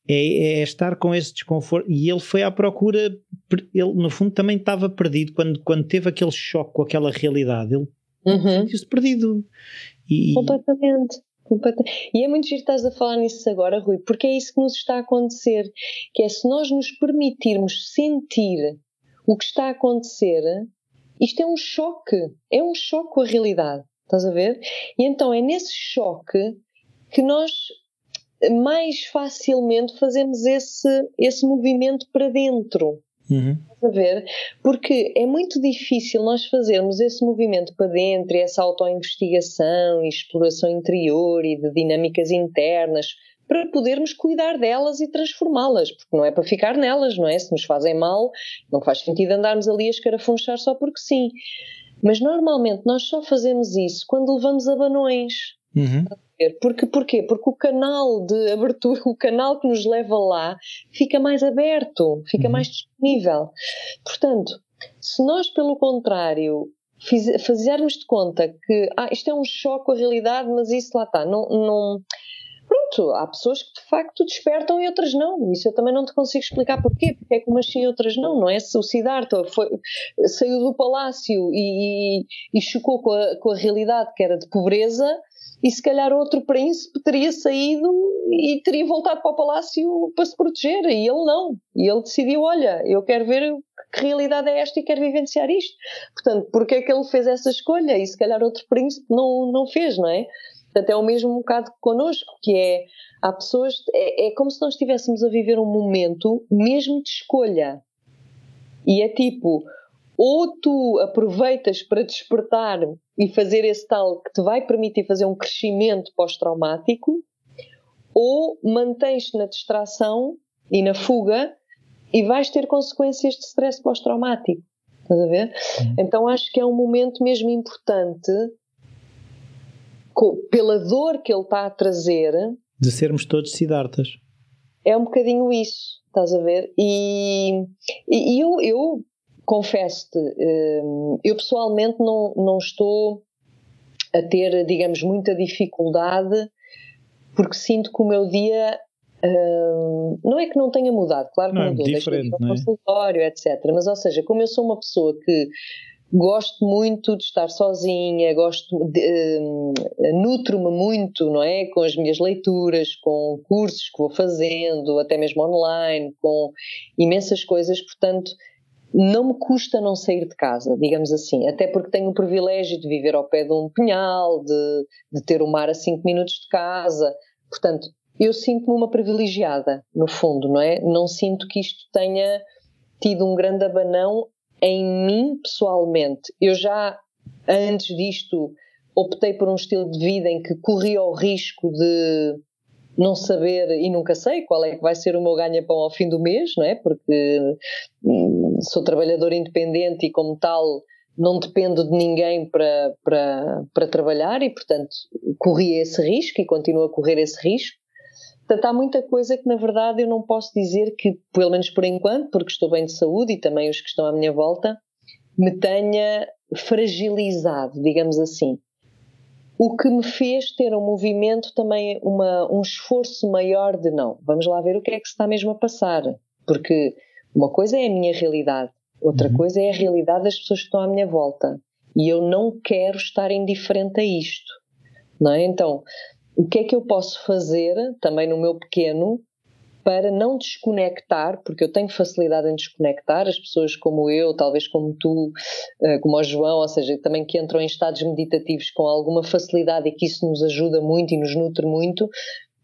é, 0.08 0.60
é, 0.60 0.64
estar 0.64 0.96
com 0.96 1.14
esse 1.14 1.34
desconforto. 1.34 1.90
E 1.90 2.10
ele 2.10 2.20
foi 2.20 2.44
à 2.44 2.52
procura, 2.52 3.18
ele 3.74 3.94
no 3.94 4.10
fundo 4.12 4.32
também 4.32 4.58
estava 4.58 4.90
perdido 4.90 5.34
quando, 5.34 5.60
quando 5.64 5.88
teve 5.88 6.08
aquele 6.08 6.32
choque 6.32 6.74
com 6.74 6.84
aquela 6.84 7.12
realidade. 7.12 7.74
Ele 7.74 7.88
Uhum. 8.26 8.62
Sentiu-se 8.62 8.88
perdido. 8.88 9.46
E... 10.10 10.34
Completamente. 10.34 11.22
E 12.14 12.24
é 12.24 12.28
muito 12.28 12.48
giro 12.48 12.62
estás 12.62 12.86
a 12.86 12.92
falar 12.92 13.18
nisso 13.18 13.48
agora, 13.50 13.80
Rui, 13.80 13.98
porque 14.00 14.26
é 14.26 14.38
isso 14.38 14.54
que 14.54 14.62
nos 14.62 14.74
está 14.74 14.96
a 14.96 15.00
acontecer, 15.00 15.70
que 16.14 16.24
é 16.24 16.30
se 16.30 16.48
nós 16.48 16.72
nos 16.72 16.90
permitirmos 16.92 17.92
sentir 17.94 18.80
o 19.26 19.38
que 19.38 19.46
está 19.46 19.66
a 19.66 19.72
acontecer, 19.72 20.42
isto 21.20 21.42
é 21.42 21.46
um 21.46 21.58
choque, 21.58 22.18
é 22.52 22.62
um 22.62 22.76
choque 22.76 23.14
com 23.14 23.22
a 23.22 23.26
realidade, 23.26 23.84
estás 24.04 24.26
a 24.26 24.32
ver? 24.32 24.60
E 24.98 25.06
então 25.06 25.34
é 25.34 25.42
nesse 25.42 25.74
choque 25.74 26.58
que 27.12 27.22
nós 27.22 27.52
mais 28.52 29.06
facilmente 29.06 29.98
fazemos 29.98 30.46
esse, 30.46 31.10
esse 31.18 31.46
movimento 31.46 32.08
para 32.12 32.30
dentro. 32.30 33.02
Uhum. 33.30 33.58
A 33.82 33.88
ver? 33.88 34.26
Porque 34.62 35.14
é 35.16 35.26
muito 35.26 35.62
difícil 35.62 36.24
nós 36.24 36.46
fazermos 36.48 37.00
esse 37.00 37.24
movimento 37.24 37.74
para 37.76 37.88
dentro, 37.88 38.36
essa 38.36 38.62
autoinvestigação 38.62 40.04
e 40.04 40.10
exploração 40.10 40.70
interior 40.70 41.44
e 41.46 41.56
de 41.56 41.72
dinâmicas 41.72 42.32
internas 42.32 43.08
para 43.48 43.68
podermos 43.68 44.14
cuidar 44.14 44.58
delas 44.58 45.00
e 45.00 45.12
transformá-las, 45.12 45.92
porque 45.92 46.16
não 46.16 46.26
é 46.26 46.32
para 46.32 46.44
ficar 46.44 46.78
nelas, 46.78 47.18
não 47.18 47.28
é? 47.28 47.38
Se 47.38 47.52
nos 47.52 47.64
fazem 47.66 47.94
mal, 47.94 48.32
não 48.72 48.82
faz 48.82 49.00
sentido 49.00 49.32
andarmos 49.32 49.68
ali 49.68 49.88
a 49.88 49.92
escarafunchar 49.92 50.58
só 50.58 50.74
porque 50.76 51.00
sim. 51.00 51.30
Mas 52.02 52.20
normalmente 52.20 52.84
nós 52.86 53.04
só 53.04 53.22
fazemos 53.22 53.76
isso 53.76 54.06
quando 54.08 54.36
levamos 54.36 54.68
abanões. 54.68 55.34
Uhum. 55.76 56.06
Porque, 56.62 56.86
porquê? 56.86 57.24
Porque 57.24 57.50
o 57.50 57.56
canal 57.56 58.26
de 58.26 58.52
abertura, 58.52 59.02
o 59.06 59.16
canal 59.16 59.60
que 59.60 59.68
nos 59.68 59.86
leva 59.86 60.18
lá, 60.18 60.58
fica 60.92 61.20
mais 61.20 61.42
aberto, 61.42 62.22
fica 62.28 62.48
uhum. 62.48 62.52
mais 62.52 62.68
disponível. 62.68 63.50
Portanto, 64.04 64.52
se 65.00 65.26
nós, 65.26 65.50
pelo 65.50 65.78
contrário, 65.78 66.68
fazermos 67.46 67.94
de 67.94 68.06
conta 68.06 68.50
que 68.50 68.90
ah, 68.98 69.10
isto 69.12 69.30
é 69.30 69.34
um 69.34 69.44
choque 69.44 69.92
a 69.92 69.96
realidade, 69.96 70.50
mas 70.50 70.70
isso 70.70 70.98
lá 70.98 71.04
está, 71.04 71.26
não, 71.26 71.48
não. 71.50 72.02
Há 73.02 73.28
pessoas 73.28 73.64
que 73.64 73.82
de 73.82 73.88
facto 73.90 74.26
despertam 74.26 74.80
e 74.82 74.88
outras 74.88 75.14
não. 75.14 75.52
Isso 75.52 75.68
eu 75.68 75.74
também 75.74 75.94
não 75.94 76.06
te 76.06 76.14
consigo 76.14 76.44
explicar 76.44 76.82
porquê, 76.82 77.16
porque 77.18 77.36
é 77.36 77.40
que 77.40 77.50
umas 77.50 77.66
sim 77.66 77.84
e 77.84 77.88
outras 77.88 78.16
não, 78.18 78.40
não 78.40 78.50
é? 78.50 78.60
Se 78.60 78.78
o 78.78 78.84
Siddhartha 78.84 79.44
foi, 79.46 79.70
saiu 80.28 80.60
do 80.60 80.74
palácio 80.74 81.52
e, 81.54 82.20
e, 82.20 82.26
e 82.54 82.62
chocou 82.62 83.02
com 83.02 83.12
a, 83.12 83.38
com 83.38 83.52
a 83.52 83.56
realidade 83.56 84.12
que 84.16 84.24
era 84.24 84.38
de 84.38 84.48
pobreza, 84.50 85.08
e 85.64 85.72
se 85.72 85.82
calhar 85.82 86.12
outro 86.12 86.42
príncipe 86.42 87.02
teria 87.02 87.32
saído 87.32 87.90
e 88.32 88.62
teria 88.64 88.86
voltado 88.86 89.22
para 89.22 89.32
o 89.32 89.36
palácio 89.36 90.12
para 90.14 90.26
se 90.26 90.36
proteger, 90.36 90.84
e 90.86 91.08
ele 91.08 91.26
não. 91.26 91.56
E 91.74 91.90
ele 91.90 92.02
decidiu: 92.02 92.42
olha, 92.42 92.84
eu 92.86 93.02
quero 93.04 93.26
ver 93.26 93.54
que 93.94 94.02
realidade 94.02 94.50
é 94.50 94.60
esta 94.60 94.80
e 94.80 94.84
quero 94.84 95.00
vivenciar 95.00 95.50
isto. 95.50 95.76
Portanto, 96.16 96.50
porque 96.52 96.76
é 96.76 96.82
que 96.82 96.92
ele 96.92 97.06
fez 97.06 97.28
essa 97.28 97.50
escolha? 97.50 97.98
E 97.98 98.06
se 98.06 98.18
calhar 98.18 98.44
outro 98.44 98.66
príncipe 98.68 99.06
não, 99.10 99.52
não 99.52 99.66
fez, 99.68 99.98
não 99.98 100.10
é? 100.10 100.28
Portanto, 100.74 100.90
é 100.90 100.96
o 100.96 101.04
mesmo 101.04 101.32
um 101.32 101.38
bocado 101.38 101.72
connosco, 101.80 102.34
que 102.42 102.56
é, 102.56 102.86
há 103.22 103.32
pessoas, 103.32 103.76
é, 103.94 104.28
é 104.28 104.32
como 104.34 104.50
se 104.50 104.60
nós 104.60 104.74
estivéssemos 104.74 105.24
a 105.24 105.30
viver 105.30 105.60
um 105.60 105.66
momento 105.66 106.44
mesmo 106.50 107.02
de 107.04 107.10
escolha. 107.10 107.80
E 108.86 109.04
é 109.04 109.10
tipo, 109.10 109.64
ou 110.18 110.60
tu 110.60 111.00
aproveitas 111.00 111.84
para 111.84 112.04
despertar 112.04 112.80
e 113.18 113.30
fazer 113.30 113.64
esse 113.64 113.88
tal 113.88 114.20
que 114.22 114.32
te 114.32 114.42
vai 114.42 114.66
permitir 114.66 115.06
fazer 115.06 115.26
um 115.26 115.36
crescimento 115.36 116.12
pós-traumático, 116.16 117.24
ou 118.14 118.58
mantens-te 118.64 119.38
na 119.38 119.46
distração 119.46 120.38
e 120.72 120.82
na 120.82 120.96
fuga 120.96 121.56
e 122.12 122.24
vais 122.24 122.50
ter 122.50 122.68
consequências 122.68 123.36
de 123.36 123.46
stress 123.46 123.82
pós-traumático. 123.82 124.62
Estás 125.04 125.20
a 125.20 125.28
ver? 125.28 125.54
Então 126.00 126.28
acho 126.28 126.52
que 126.52 126.60
é 126.60 126.66
um 126.66 126.76
momento 126.76 127.24
mesmo 127.24 127.50
importante, 127.50 128.32
pela 130.52 130.80
dor 130.80 131.22
que 131.22 131.34
ele 131.34 131.42
está 131.42 131.66
a 131.66 131.70
trazer. 131.70 132.34
De 132.80 132.92
sermos 132.92 133.26
todos 133.26 133.52
sidartas. 133.52 134.10
É 134.86 134.98
um 134.98 135.06
bocadinho 135.06 135.52
isso, 135.52 136.02
estás 136.08 136.34
a 136.34 136.42
ver? 136.42 136.74
E, 136.78 137.66
e 138.10 138.44
eu, 138.44 138.60
eu 138.62 139.02
confesso-te, 139.46 140.20
hum, 140.20 141.18
eu 141.24 141.36
pessoalmente 141.36 142.00
não, 142.00 142.34
não 142.36 142.58
estou 142.58 143.24
a 144.14 144.22
ter, 144.22 144.66
digamos, 144.66 145.02
muita 145.02 145.34
dificuldade 145.34 146.50
porque 147.36 147.56
sinto 147.56 147.92
que 147.92 148.02
o 148.02 148.08
meu 148.08 148.28
dia 148.28 148.80
hum, 149.24 150.20
não 150.24 150.40
é 150.40 150.48
que 150.48 150.58
não 150.58 150.70
tenha 150.70 150.92
mudado, 150.92 151.30
claro 151.34 151.52
que 151.54 151.60
não, 151.60 151.70
mudou, 151.70 151.86
deixei 151.86 152.22
de 152.22 152.32
consultório, 152.32 153.22
etc. 153.22 153.60
Mas, 153.74 153.88
ou 153.88 153.96
seja, 153.96 154.24
como 154.24 154.42
eu 154.42 154.48
sou 154.48 154.66
uma 154.66 154.80
pessoa 154.80 155.18
que 155.24 155.48
gosto 156.14 156.64
muito 156.64 157.18
de 157.18 157.24
estar 157.24 157.50
sozinha, 157.50 158.36
gosto 158.36 158.86
de, 158.92 159.40
uh, 159.40 160.22
nutro-me 160.22 160.70
muito, 160.70 161.26
não 161.32 161.42
é, 161.42 161.66
com 161.74 161.82
as 161.82 161.96
minhas 161.96 162.20
leituras, 162.20 162.96
com 162.98 163.42
cursos 163.48 163.90
que 163.90 163.98
vou 163.98 164.12
fazendo, 164.12 165.00
até 165.00 165.18
mesmo 165.18 165.44
online, 165.44 166.14
com 166.22 166.52
imensas 167.00 167.44
coisas, 167.44 167.82
portanto, 167.82 168.32
não 168.94 169.24
me 169.24 169.34
custa 169.40 169.82
não 169.82 169.96
sair 169.96 170.28
de 170.28 170.36
casa, 170.36 170.78
digamos 170.80 171.12
assim, 171.12 171.48
até 171.48 171.66
porque 171.66 171.90
tenho 171.90 172.12
o 172.12 172.14
privilégio 172.14 172.80
de 172.80 172.88
viver 172.88 173.16
ao 173.16 173.28
pé 173.28 173.44
de 173.44 173.52
um 173.52 173.68
pinhal, 173.74 174.44
de, 174.44 174.86
de 175.12 175.26
ter 175.26 175.42
o 175.42 175.48
mar 175.48 175.68
a 175.68 175.74
5 175.74 176.04
minutos 176.06 176.34
de 176.34 176.48
casa, 176.48 177.12
portanto, 177.50 177.88
eu 178.20 178.32
sinto-me 178.32 178.78
uma 178.78 178.92
privilegiada, 178.92 179.84
no 179.96 180.08
fundo, 180.08 180.48
não 180.48 180.62
é? 180.62 180.80
Não 180.82 181.08
sinto 181.08 181.48
que 181.48 181.60
isto 181.60 181.90
tenha 181.92 182.40
tido 183.02 183.26
um 183.26 183.34
grande 183.34 183.66
abanão 183.66 184.28
em 184.64 185.06
mim 185.06 185.38
pessoalmente. 185.44 186.34
Eu 186.40 186.56
já, 186.56 186.98
antes 187.48 187.94
disto, 187.96 188.54
optei 188.96 189.34
por 189.34 189.50
um 189.50 189.56
estilo 189.56 189.92
de 189.92 190.00
vida 190.00 190.30
em 190.30 190.42
que 190.42 190.56
corria 190.56 191.04
o 191.04 191.14
risco 191.14 191.70
de 191.72 192.36
não 192.98 193.14
saber 193.16 193.70
e 193.72 193.90
nunca 193.90 194.16
sei 194.16 194.44
qual 194.44 194.64
é 194.64 194.76
que 194.76 194.82
vai 194.82 194.96
ser 194.96 195.16
o 195.16 195.22
meu 195.22 195.36
ganha-pão 195.36 195.76
ao 195.76 195.92
fim 195.92 196.08
do 196.08 196.20
mês, 196.20 196.52
não 196.56 196.64
é? 196.64 196.76
Porque 196.76 197.40
hum, 198.04 198.58
sou 198.62 198.84
trabalhador 198.84 199.34
independente 199.34 200.06
e, 200.06 200.12
como 200.12 200.38
tal, 200.38 200.84
não 201.18 201.40
dependo 201.40 201.84
de 201.84 201.92
ninguém 201.92 202.50
para, 202.50 202.94
para, 203.04 203.64
para 203.74 203.88
trabalhar 203.88 204.42
e, 204.42 204.50
portanto, 204.50 204.90
corri 205.40 205.80
esse 205.80 206.02
risco 206.02 206.40
e 206.40 206.46
continuo 206.46 206.84
a 206.84 206.90
correr 206.90 207.20
esse 207.20 207.38
risco. 207.46 207.83
Portanto, 208.48 208.66
há 208.66 208.74
muita 208.74 209.02
coisa 209.02 209.38
que, 209.38 209.48
na 209.48 209.56
verdade, 209.56 210.02
eu 210.02 210.08
não 210.08 210.22
posso 210.22 210.52
dizer 210.54 210.96
que, 210.98 211.18
pelo 211.32 211.52
menos 211.52 211.70
por 211.70 211.84
enquanto, 211.86 212.30
porque 212.30 212.52
estou 212.52 212.70
bem 212.70 212.86
de 212.86 212.92
saúde 212.92 213.34
e 213.34 213.40
também 213.40 213.70
os 213.70 213.80
que 213.80 213.88
estão 213.88 214.06
à 214.06 214.12
minha 214.12 214.32
volta, 214.32 214.78
me 215.38 215.58
tenha 215.60 216.28
fragilizado, 216.56 217.82
digamos 217.82 218.20
assim. 218.20 218.60
O 219.58 219.78
que 219.78 219.90
me 219.90 220.04
fez 220.04 220.54
ter 220.56 220.76
um 220.76 220.82
movimento 220.82 221.54
também, 221.56 222.00
uma, 222.04 222.52
um 222.52 222.62
esforço 222.62 223.30
maior 223.32 223.78
de 223.78 223.92
não, 223.92 224.20
vamos 224.24 224.46
lá 224.46 224.60
ver 224.62 224.76
o 224.76 224.82
que 224.82 224.92
é 224.92 225.00
que 225.00 225.08
se 225.08 225.14
está 225.14 225.28
mesmo 225.28 225.52
a 225.52 225.56
passar. 225.56 226.04
Porque 226.46 226.96
uma 227.34 227.50
coisa 227.50 227.78
é 227.78 227.86
a 227.86 227.90
minha 227.90 228.14
realidade, 228.14 228.72
outra 229.02 229.30
uhum. 229.30 229.38
coisa 229.38 229.62
é 229.62 229.70
a 229.70 229.74
realidade 229.74 230.26
das 230.26 230.38
pessoas 230.38 230.60
que 230.60 230.66
estão 230.66 230.82
à 230.82 230.88
minha 230.88 231.08
volta. 231.08 231.60
E 231.96 232.10
eu 232.10 232.22
não 232.22 232.60
quero 232.64 232.98
estar 232.98 233.32
indiferente 233.32 234.02
a 234.02 234.04
isto. 234.04 234.52
Não 235.22 235.32
é? 235.32 235.46
Então, 235.46 235.84
o 236.36 236.48
que 236.48 236.60
é 236.60 236.64
que 236.64 236.76
eu 236.76 236.82
posso 236.82 237.24
fazer, 237.26 237.76
também 238.02 238.28
no 238.28 238.38
meu 238.38 238.56
pequeno, 238.56 239.20
para 239.84 240.12
não 240.12 240.38
desconectar, 240.38 241.42
porque 241.44 241.64
eu 241.64 241.72
tenho 241.72 241.90
facilidade 241.90 242.48
em 242.48 242.56
desconectar, 242.56 243.28
as 243.28 243.38
pessoas 243.38 243.76
como 243.76 244.10
eu, 244.10 244.34
talvez 244.34 244.68
como 244.68 244.96
tu, 244.98 245.32
eh, 245.82 246.00
como 246.00 246.18
o 246.18 246.24
João, 246.24 246.60
ou 246.60 246.68
seja, 246.70 246.98
também 247.04 247.26
que 247.26 247.38
entram 247.38 247.60
em 247.60 247.66
estados 247.66 248.02
meditativos 248.02 248.72
com 248.72 248.84
alguma 248.84 249.24
facilidade 249.24 249.90
e 249.90 249.92
que 249.92 250.06
isso 250.06 250.26
nos 250.28 250.42
ajuda 250.42 250.80
muito 250.80 251.14
e 251.14 251.20
nos 251.20 251.36
nutre 251.36 251.66
muito, 251.66 252.10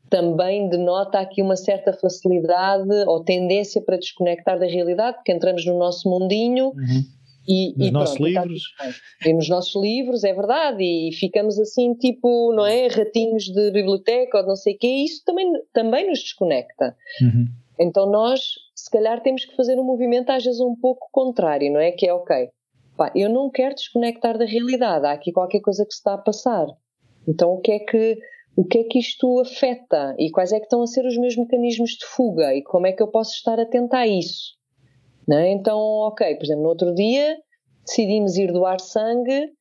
também 0.09 0.69
denota 0.69 1.19
aqui 1.19 1.41
uma 1.41 1.57
certa 1.57 1.93
facilidade 1.93 2.89
ou 3.05 3.23
tendência 3.23 3.81
para 3.81 3.97
desconectar 3.97 4.57
da 4.57 4.65
realidade, 4.65 5.17
porque 5.17 5.33
entramos 5.33 5.65
no 5.65 5.77
nosso 5.77 6.09
mundinho. 6.09 6.67
Uhum 6.69 7.18
e, 7.49 7.73
nos 7.75 7.87
e 7.87 7.91
nossos 7.91 8.17
pronto, 8.17 8.29
livros. 8.29 8.63
E 9.25 9.33
nos 9.33 9.49
nossos 9.49 9.81
livros, 9.81 10.23
é 10.23 10.33
verdade, 10.33 10.83
e 10.83 11.11
ficamos 11.13 11.57
assim, 11.59 11.95
tipo, 11.95 12.53
não 12.53 12.65
é? 12.65 12.87
Ratinhos 12.87 13.45
de 13.45 13.71
biblioteca 13.71 14.37
ou 14.37 14.43
de 14.43 14.49
não 14.49 14.55
sei 14.55 14.75
o 14.75 14.77
quê, 14.77 14.87
e 14.87 15.05
isso 15.05 15.23
também, 15.25 15.51
também 15.73 16.07
nos 16.07 16.19
desconecta. 16.19 16.95
Uhum. 17.21 17.47
Então 17.79 18.05
nós, 18.09 18.41
se 18.75 18.91
calhar, 18.91 19.21
temos 19.23 19.45
que 19.45 19.55
fazer 19.55 19.79
um 19.79 19.83
movimento 19.83 20.29
às 20.29 20.43
vezes 20.43 20.59
um 20.59 20.75
pouco 20.75 21.07
contrário, 21.11 21.73
não 21.73 21.79
é? 21.79 21.91
Que 21.91 22.07
é, 22.07 22.13
ok, 22.13 22.49
pá, 22.95 23.11
eu 23.15 23.29
não 23.29 23.49
quero 23.49 23.73
desconectar 23.73 24.37
da 24.37 24.45
realidade, 24.45 25.07
há 25.07 25.11
aqui 25.11 25.31
qualquer 25.31 25.61
coisa 25.61 25.83
que 25.85 25.93
se 25.93 25.99
está 25.99 26.13
a 26.13 26.17
passar. 26.19 26.67
Então 27.27 27.53
o 27.53 27.61
que 27.61 27.71
é 27.71 27.79
que 27.79 28.19
o 28.55 28.65
que 28.65 28.79
é 28.79 28.83
que 28.83 28.99
isto 28.99 29.39
afeta 29.39 30.13
e 30.19 30.29
quais 30.29 30.51
é 30.51 30.57
que 30.57 30.65
estão 30.65 30.81
a 30.81 30.87
ser 30.87 31.05
os 31.05 31.17
meus 31.17 31.37
mecanismos 31.37 31.91
de 31.91 32.05
fuga 32.05 32.53
e 32.53 32.61
como 32.61 32.87
é 32.87 32.91
que 32.91 33.01
eu 33.01 33.07
posso 33.07 33.31
estar 33.31 33.57
atenta 33.57 33.97
a 33.97 34.07
isso? 34.07 34.58
É? 35.31 35.51
Então, 35.51 35.77
ok, 35.77 36.35
por 36.35 36.43
exemplo, 36.43 36.63
no 36.63 36.69
outro 36.69 36.93
dia 36.93 37.37
decidimos 37.85 38.37
ir 38.37 38.51
doar 38.51 38.79
sangue 38.79 39.51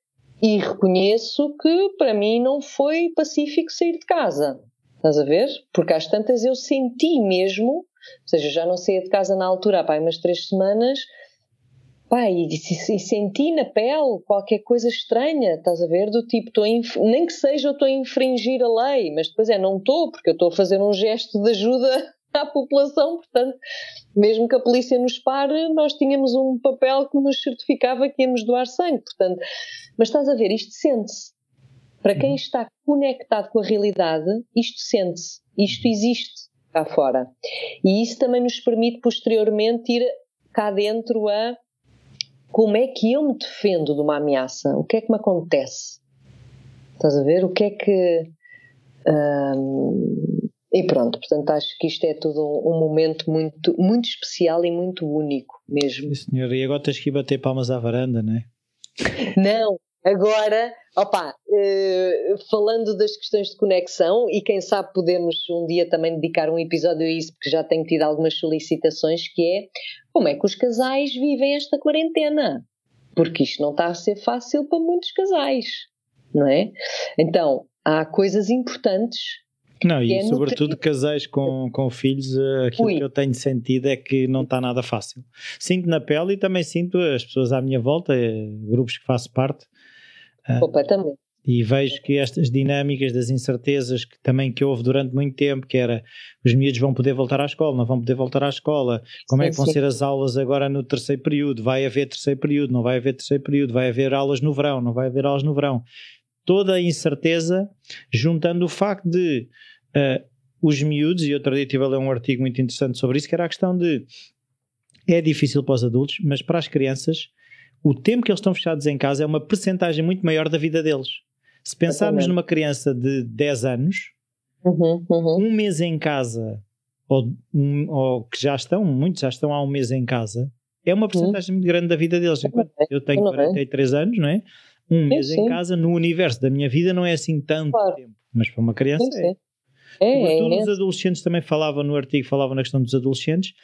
e 0.43 0.59
reconheço 0.59 1.55
que 1.61 1.91
para 1.99 2.15
mim 2.15 2.41
não 2.41 2.61
foi 2.61 3.11
pacífico 3.15 3.71
sair 3.71 3.93
de 3.93 4.07
casa. 4.07 4.61
Estás 4.97 5.19
a 5.19 5.25
ver? 5.25 5.49
Porque 5.73 5.93
às 5.93 6.07
tantas 6.07 6.45
eu 6.45 6.55
senti 6.55 7.21
mesmo, 7.21 7.73
ou 7.73 7.85
seja, 8.27 8.51
já 8.51 8.67
não 8.67 8.77
saía 8.77 9.03
de 9.03 9.09
casa 9.09 9.37
na 9.37 9.47
altura 9.47 9.85
há 9.87 9.99
umas 10.01 10.19
três 10.19 10.49
semanas, 10.49 10.99
pá, 12.09 12.31
e, 12.31 12.47
e, 12.47 12.55
e, 12.55 12.99
senti 12.99 13.53
na 13.55 13.65
pele 13.65 14.21
qualquer 14.27 14.61
coisa 14.61 14.89
estranha, 14.89 15.55
estás 15.55 15.83
a 15.83 15.87
ver? 15.87 16.11
Do 16.11 16.27
tipo, 16.27 16.51
tô 16.51 16.63
nem 16.63 17.27
que 17.27 17.33
seja 17.33 17.69
eu 17.69 17.73
estou 17.73 17.87
a 17.87 17.91
infringir 17.91 18.63
a 18.63 18.69
lei, 18.69 19.13
mas 19.15 19.29
depois 19.29 19.49
é, 19.49 19.59
não 19.59 19.79
estou, 19.79 20.11
porque 20.11 20.31
eu 20.31 20.35
estou 20.35 20.49
a 20.49 20.57
fazer 20.57 20.81
um 20.81 20.93
gesto 20.93 21.43
de 21.43 21.51
ajuda 21.51 22.15
à 22.39 22.47
população, 22.47 23.17
portanto, 23.17 23.57
mesmo 24.15 24.49
que 24.49 24.57
a 24.57 24.61
polícia 24.61 24.99
nos 24.99 25.19
pare, 25.19 25.69
nós 25.75 25.95
tínhamos 25.95 26.35
um 26.35 26.59
papel 26.59 27.09
que 27.09 27.19
nos 27.19 27.41
certificava 27.43 28.09
que 28.09 28.23
íamos 28.23 28.45
doar 28.45 28.67
sangue, 28.67 29.03
portanto, 29.05 29.41
mas 29.97 30.09
estás 30.09 30.29
a 30.29 30.35
ver, 30.35 30.51
isto 30.51 30.73
sente-se. 30.73 31.33
Para 32.03 32.15
quem 32.15 32.31
uhum. 32.31 32.37
está 32.37 32.69
conectado 32.87 33.51
com 33.51 33.59
a 33.59 33.65
realidade, 33.65 34.31
isto 34.55 34.81
sente-se, 34.81 35.41
isto 35.57 35.87
existe 35.87 36.49
cá 36.73 36.85
fora. 36.85 37.29
E 37.85 38.03
isso 38.03 38.19
também 38.19 38.41
nos 38.41 38.61
permite 38.61 39.01
posteriormente 39.01 39.93
ir 39.93 40.07
cá 40.53 40.71
dentro 40.71 41.29
a 41.29 41.57
como 42.51 42.77
é 42.77 42.87
que 42.89 43.13
eu 43.13 43.23
me 43.23 43.37
defendo 43.37 43.95
de 43.95 44.01
uma 44.01 44.17
ameaça, 44.17 44.77
o 44.77 44.85
que 44.85 44.97
é 44.97 45.01
que 45.01 45.11
me 45.11 45.19
acontece. 45.19 46.01
Estás 46.95 47.17
a 47.17 47.23
ver? 47.23 47.45
O 47.45 47.53
que 47.53 47.65
é 47.65 47.71
que. 47.71 48.31
Hum, 49.07 50.28
e 50.73 50.85
pronto, 50.85 51.19
portanto 51.19 51.51
acho 51.51 51.79
que 51.79 51.87
isto 51.87 52.05
é 52.05 52.15
tudo 52.15 52.41
um, 52.41 52.75
um, 52.75 52.81
momento 52.81 53.31
muito, 53.31 53.75
muito 53.79 54.07
especial 54.07 54.65
e 54.65 54.71
muito 54.71 55.07
único 55.07 55.63
mesmo. 55.67 56.15
Sim, 56.15 56.31
senhor, 56.31 56.53
e 56.53 56.63
agora 56.63 56.83
tens 56.83 56.99
que 56.99 57.09
ir 57.09 57.13
bater 57.13 57.39
palmas 57.39 57.71
à 57.71 57.79
varanda, 57.79 58.23
não 58.23 58.35
é? 58.35 58.45
Não, 59.37 59.79
agora, 60.05 60.75
opa, 60.97 61.31
uh, 61.31 62.49
falando 62.51 62.97
das 62.97 63.17
questões 63.17 63.49
de 63.51 63.57
conexão, 63.57 64.27
e 64.29 64.43
quem 64.43 64.61
sabe 64.61 64.93
podemos 64.93 65.37
um 65.49 65.67
dia 65.67 65.89
também 65.89 66.17
dedicar 66.17 66.51
um 66.51 66.59
episódio 66.59 67.07
a 67.07 67.11
isso, 67.11 67.33
porque 67.33 67.51
já 67.51 67.65
tenho 67.65 67.85
tido 67.85 68.03
algumas 68.03 68.35
solicitações, 68.35 69.33
que 69.33 69.43
é 69.43 69.69
como 70.13 70.29
é 70.29 70.35
que 70.35 70.45
os 70.45 70.55
casais 70.55 71.13
vivem 71.15 71.55
esta 71.55 71.79
quarentena? 71.79 72.63
Porque 73.15 73.45
isto 73.45 73.63
não 73.63 73.71
está 73.71 73.87
a 73.87 73.95
ser 73.95 74.17
fácil 74.17 74.69
para 74.69 74.79
muitos 74.79 75.13
casais, 75.13 75.67
não 76.35 76.47
é? 76.47 76.73
Então, 77.19 77.67
há 77.85 78.05
coisas 78.05 78.51
importantes 78.51 79.48
não, 79.87 80.03
e 80.03 80.13
é 80.13 80.23
sobretudo 80.23 80.77
casais 80.77 81.27
com, 81.27 81.71
com 81.71 81.89
filhos, 81.91 82.37
eh, 82.37 82.67
aquilo 82.67 82.89
Ui. 82.89 82.97
que 82.97 83.03
eu 83.05 83.11
tenho 83.11 83.35
sentido 83.35 83.87
é 83.87 83.97
que 83.97 84.27
não 84.27 84.43
está 84.43 84.61
nada 84.61 84.83
fácil. 84.83 85.23
Sinto 85.59 85.89
na 85.89 86.01
pele 86.01 86.33
e 86.33 86.37
também 86.37 86.63
sinto 86.63 86.99
as 86.99 87.25
pessoas 87.25 87.53
à 87.53 87.61
minha 87.61 87.79
volta, 87.79 88.15
eh, 88.15 88.49
grupos 88.63 88.99
que 88.99 89.05
faço 89.05 89.33
parte. 89.33 89.67
Eh, 90.49 90.59
Completamente. 90.59 91.19
E 91.47 91.63
vejo 91.63 92.03
que 92.03 92.19
estas 92.19 92.51
dinâmicas 92.51 93.13
das 93.13 93.31
incertezas 93.31 94.05
que 94.05 94.19
também 94.23 94.53
que 94.53 94.63
houve 94.63 94.83
durante 94.83 95.15
muito 95.15 95.35
tempo, 95.35 95.67
que 95.67 95.79
era 95.79 96.03
os 96.45 96.55
miúdos 96.55 96.79
vão 96.79 96.93
poder 96.93 97.15
voltar 97.15 97.41
à 97.41 97.47
escola, 97.47 97.75
não 97.75 97.87
vão 97.87 97.99
poder 98.01 98.15
voltar 98.15 98.45
à 98.45 98.51
escola, 98.51 99.03
como 99.27 99.43
é 99.43 99.49
que 99.49 99.57
vão 99.57 99.65
ser 99.65 99.83
as 99.83 100.03
aulas 100.03 100.37
agora 100.37 100.69
no 100.69 100.83
terceiro 100.83 101.23
período, 101.23 101.63
vai 101.63 101.87
haver 101.87 102.07
terceiro 102.07 102.39
período, 102.39 102.73
não 102.73 102.83
vai 102.83 102.99
haver 102.99 103.15
terceiro 103.15 103.43
período, 103.43 103.73
vai 103.73 103.89
haver 103.89 104.13
aulas 104.13 104.43
no 104.43 104.53
verão, 104.53 104.83
não 104.83 104.93
vai 104.93 105.07
haver 105.07 105.25
aulas 105.25 105.43
no 105.43 105.55
verão 105.55 105.83
toda 106.49 106.73
a 106.73 106.81
incerteza, 106.81 107.69
juntando 108.11 108.65
o 108.65 108.69
facto 108.71 109.07
de 109.07 109.47
uh, 109.95 110.25
os 110.63 110.83
miúdos, 110.83 111.25
e 111.25 111.35
outro 111.35 111.53
dia 111.53 111.65
estive 111.65 111.85
a 111.85 111.89
ler 111.89 111.99
um 111.99 112.11
artigo 112.11 112.41
muito 112.41 112.59
interessante 112.59 112.97
sobre 112.97 113.19
isso, 113.19 113.29
que 113.29 113.35
era 113.35 113.45
a 113.45 113.49
questão 113.49 113.77
de 113.77 114.07
é 115.07 115.21
difícil 115.21 115.63
para 115.63 115.75
os 115.75 115.85
adultos, 115.85 116.17
mas 116.25 116.41
para 116.41 116.59
as 116.59 116.67
crianças, 116.67 117.29
o 117.85 117.95
tempo 117.95 118.25
que 118.25 118.31
eles 118.31 118.41
estão 118.41 118.55
fechados 118.55 118.87
em 118.87 118.97
casa 118.97 119.23
é 119.23 119.27
uma 119.27 119.47
percentagem 119.47 120.03
muito 120.03 120.25
maior 120.25 120.49
da 120.49 120.57
vida 120.57 120.83
deles. 120.83 121.09
Se 121.63 121.77
pensarmos 121.77 122.27
numa 122.27 122.43
criança 122.43 122.95
de 122.95 123.25
10 123.25 123.65
anos, 123.67 123.97
uhum, 124.65 125.05
uhum. 125.07 125.49
um 125.49 125.53
mês 125.53 125.83
em 125.83 125.99
casa, 125.99 126.63
ou, 127.07 127.31
um, 127.53 127.91
ou, 127.91 128.25
que 128.25 128.41
já 128.41 128.55
estão, 128.55 128.83
muitos 128.83 129.21
já 129.21 129.29
estão 129.29 129.53
há 129.53 129.63
um 129.63 129.67
mês 129.67 129.91
em 129.91 130.07
casa, 130.07 130.51
é 130.83 130.95
uma 130.95 131.09
percentagem 131.09 131.51
uhum. 131.51 131.59
muito 131.59 131.69
grande 131.69 131.89
da 131.89 131.97
vida 131.97 132.19
deles. 132.19 132.43
Enquanto 132.43 132.71
eu 132.89 133.03
tenho 133.03 133.21
43 133.23 133.93
anos, 133.93 134.19
não 134.19 134.29
é? 134.29 134.43
Um 134.91 135.07
mês 135.07 135.29
sim, 135.29 135.35
sim. 135.35 135.41
em 135.43 135.49
casa 135.49 135.77
no 135.77 135.91
universo 135.91 136.41
da 136.41 136.51
minha 136.51 136.69
vida 136.69 136.93
não 136.93 137.05
é 137.05 137.13
assim 137.13 137.41
tanto 137.41 137.73
claro. 137.73 137.95
tempo, 137.95 138.15
mas 138.33 138.51
para 138.51 138.63
uma 138.63 138.75
criança 138.75 139.05
sim, 139.11 139.27
é. 139.27 139.33
É, 140.01 140.39
Sobretudo 140.39 140.55
é 140.55 140.63
os 140.63 140.69
adolescentes 140.69 141.23
também 141.23 141.43
falavam 141.43 141.83
no 141.83 141.97
artigo, 141.97 142.27
falavam 142.27 142.55
na 142.55 142.63
questão 142.63 142.81
dos 142.81 142.95
adolescentes, 142.95 143.55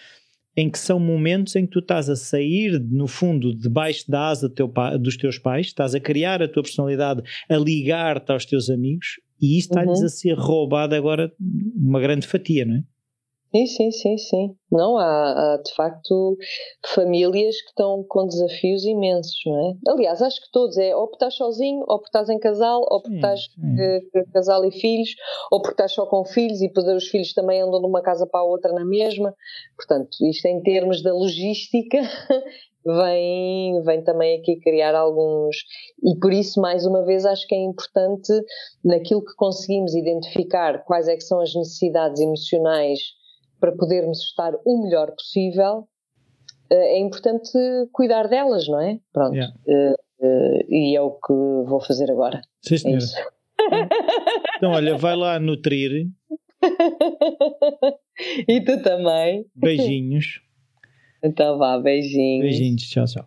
em 0.57 0.71
que 0.71 0.79
são 0.79 1.01
momentos 1.01 1.57
em 1.57 1.67
que 1.67 1.73
tu 1.73 1.81
estás 1.81 2.09
a 2.09 2.17
sair, 2.17 2.81
no 2.81 3.07
fundo, 3.07 3.55
debaixo 3.55 4.09
da 4.11 4.29
asa 4.29 4.49
teu 4.49 4.73
dos 5.01 5.17
teus 5.17 5.39
pais, 5.39 5.67
estás 5.67 5.95
a 5.95 6.01
criar 6.01 6.43
a 6.43 6.49
tua 6.49 6.63
personalidade, 6.63 7.23
a 7.49 7.57
ligar-te 7.57 8.31
aos 8.31 8.45
teus 8.45 8.71
amigos, 8.71 9.21
e 9.41 9.59
isso 9.59 9.69
está-lhes 9.69 9.99
uhum. 9.99 10.07
a 10.07 10.09
ser 10.09 10.39
roubado 10.39 10.95
agora 10.95 11.33
uma 11.77 12.01
grande 12.01 12.27
fatia, 12.27 12.65
não 12.65 12.77
é? 12.77 12.83
Sim, 13.55 13.67
sim, 13.67 13.91
sim, 13.93 14.19
sim. 14.19 14.57
Não, 14.69 14.99
há, 14.99 15.55
há, 15.55 15.63
de 15.65 15.73
facto 15.75 16.37
famílias 16.87 17.55
que 17.63 17.69
estão 17.69 18.05
com 18.09 18.27
desafios 18.27 18.85
imensos, 18.85 19.41
não 19.47 19.69
é? 19.69 19.93
Aliás, 19.93 20.21
acho 20.21 20.41
que 20.41 20.51
todos 20.51 20.77
é 20.77 20.97
ou 20.97 21.07
porque 21.07 21.25
estás 21.25 21.35
sozinho, 21.37 21.85
ou 21.87 21.99
porque 21.99 22.09
estás 22.09 22.29
em 22.29 22.39
casal, 22.41 22.81
ou 22.91 23.01
porque 23.01 23.15
estás 23.15 23.45
uh, 23.45 24.33
casal 24.33 24.65
e 24.65 24.73
filhos, 24.73 25.11
ou 25.53 25.63
porque 25.63 25.75
estás 25.75 25.93
só 25.93 26.05
com 26.05 26.25
filhos 26.25 26.61
e 26.63 26.67
depois 26.67 26.85
os 26.89 27.07
filhos 27.07 27.33
também 27.33 27.63
andam 27.63 27.81
de 27.81 27.87
uma 27.87 28.03
casa 28.03 28.27
para 28.27 28.41
a 28.41 28.45
outra 28.45 28.73
na 28.73 28.85
mesma. 28.85 29.33
Portanto, 29.77 30.17
isto 30.29 30.47
em 30.47 30.61
termos 30.61 31.01
da 31.01 31.15
logística 31.15 31.99
vem, 32.85 33.81
vem 33.85 34.03
também 34.03 34.41
aqui 34.41 34.57
criar 34.57 34.97
alguns. 34.97 35.59
E 36.03 36.19
por 36.19 36.33
isso, 36.33 36.61
mais 36.61 36.85
uma 36.85 37.05
vez, 37.05 37.25
acho 37.25 37.47
que 37.47 37.55
é 37.55 37.59
importante, 37.59 38.33
naquilo 38.85 39.25
que 39.25 39.37
conseguimos 39.37 39.95
identificar 39.95 40.85
quais 40.85 41.07
é 41.07 41.15
que 41.15 41.23
são 41.23 41.39
as 41.39 41.55
necessidades 41.55 42.21
emocionais 42.21 42.99
para 43.61 43.73
podermos 43.73 44.21
estar 44.21 44.53
o 44.65 44.83
melhor 44.83 45.13
possível, 45.13 45.89
eh, 46.71 46.97
é 46.97 46.99
importante 46.99 47.53
cuidar 47.93 48.29
delas, 48.29 48.69
não 48.69 48.81
é? 48.81 48.99
Pronto. 49.13 49.35
Yeah. 49.35 49.55
Uh, 49.67 49.95
uh, 50.21 50.65
e 50.69 50.97
é 50.97 51.01
o 51.01 51.13
que 51.13 51.33
vou 51.33 51.81
fazer 51.81 52.11
agora. 52.11 52.43
Sim, 52.63 52.79
senhora. 52.79 53.05
É 53.05 54.57
então, 54.57 54.73
olha, 54.73 54.97
vai 54.97 55.17
lá 55.17 55.39
nutrir. 55.39 56.09
e 58.49 58.61
tu 58.61 58.83
também. 58.83 59.47
Beijinhos. 59.55 60.41
Então 61.23 61.59
vá, 61.59 61.79
beijinhos. 61.79 62.43
Beijinhos, 62.43 62.83
tchau, 62.83 63.05
tchau. 63.07 63.27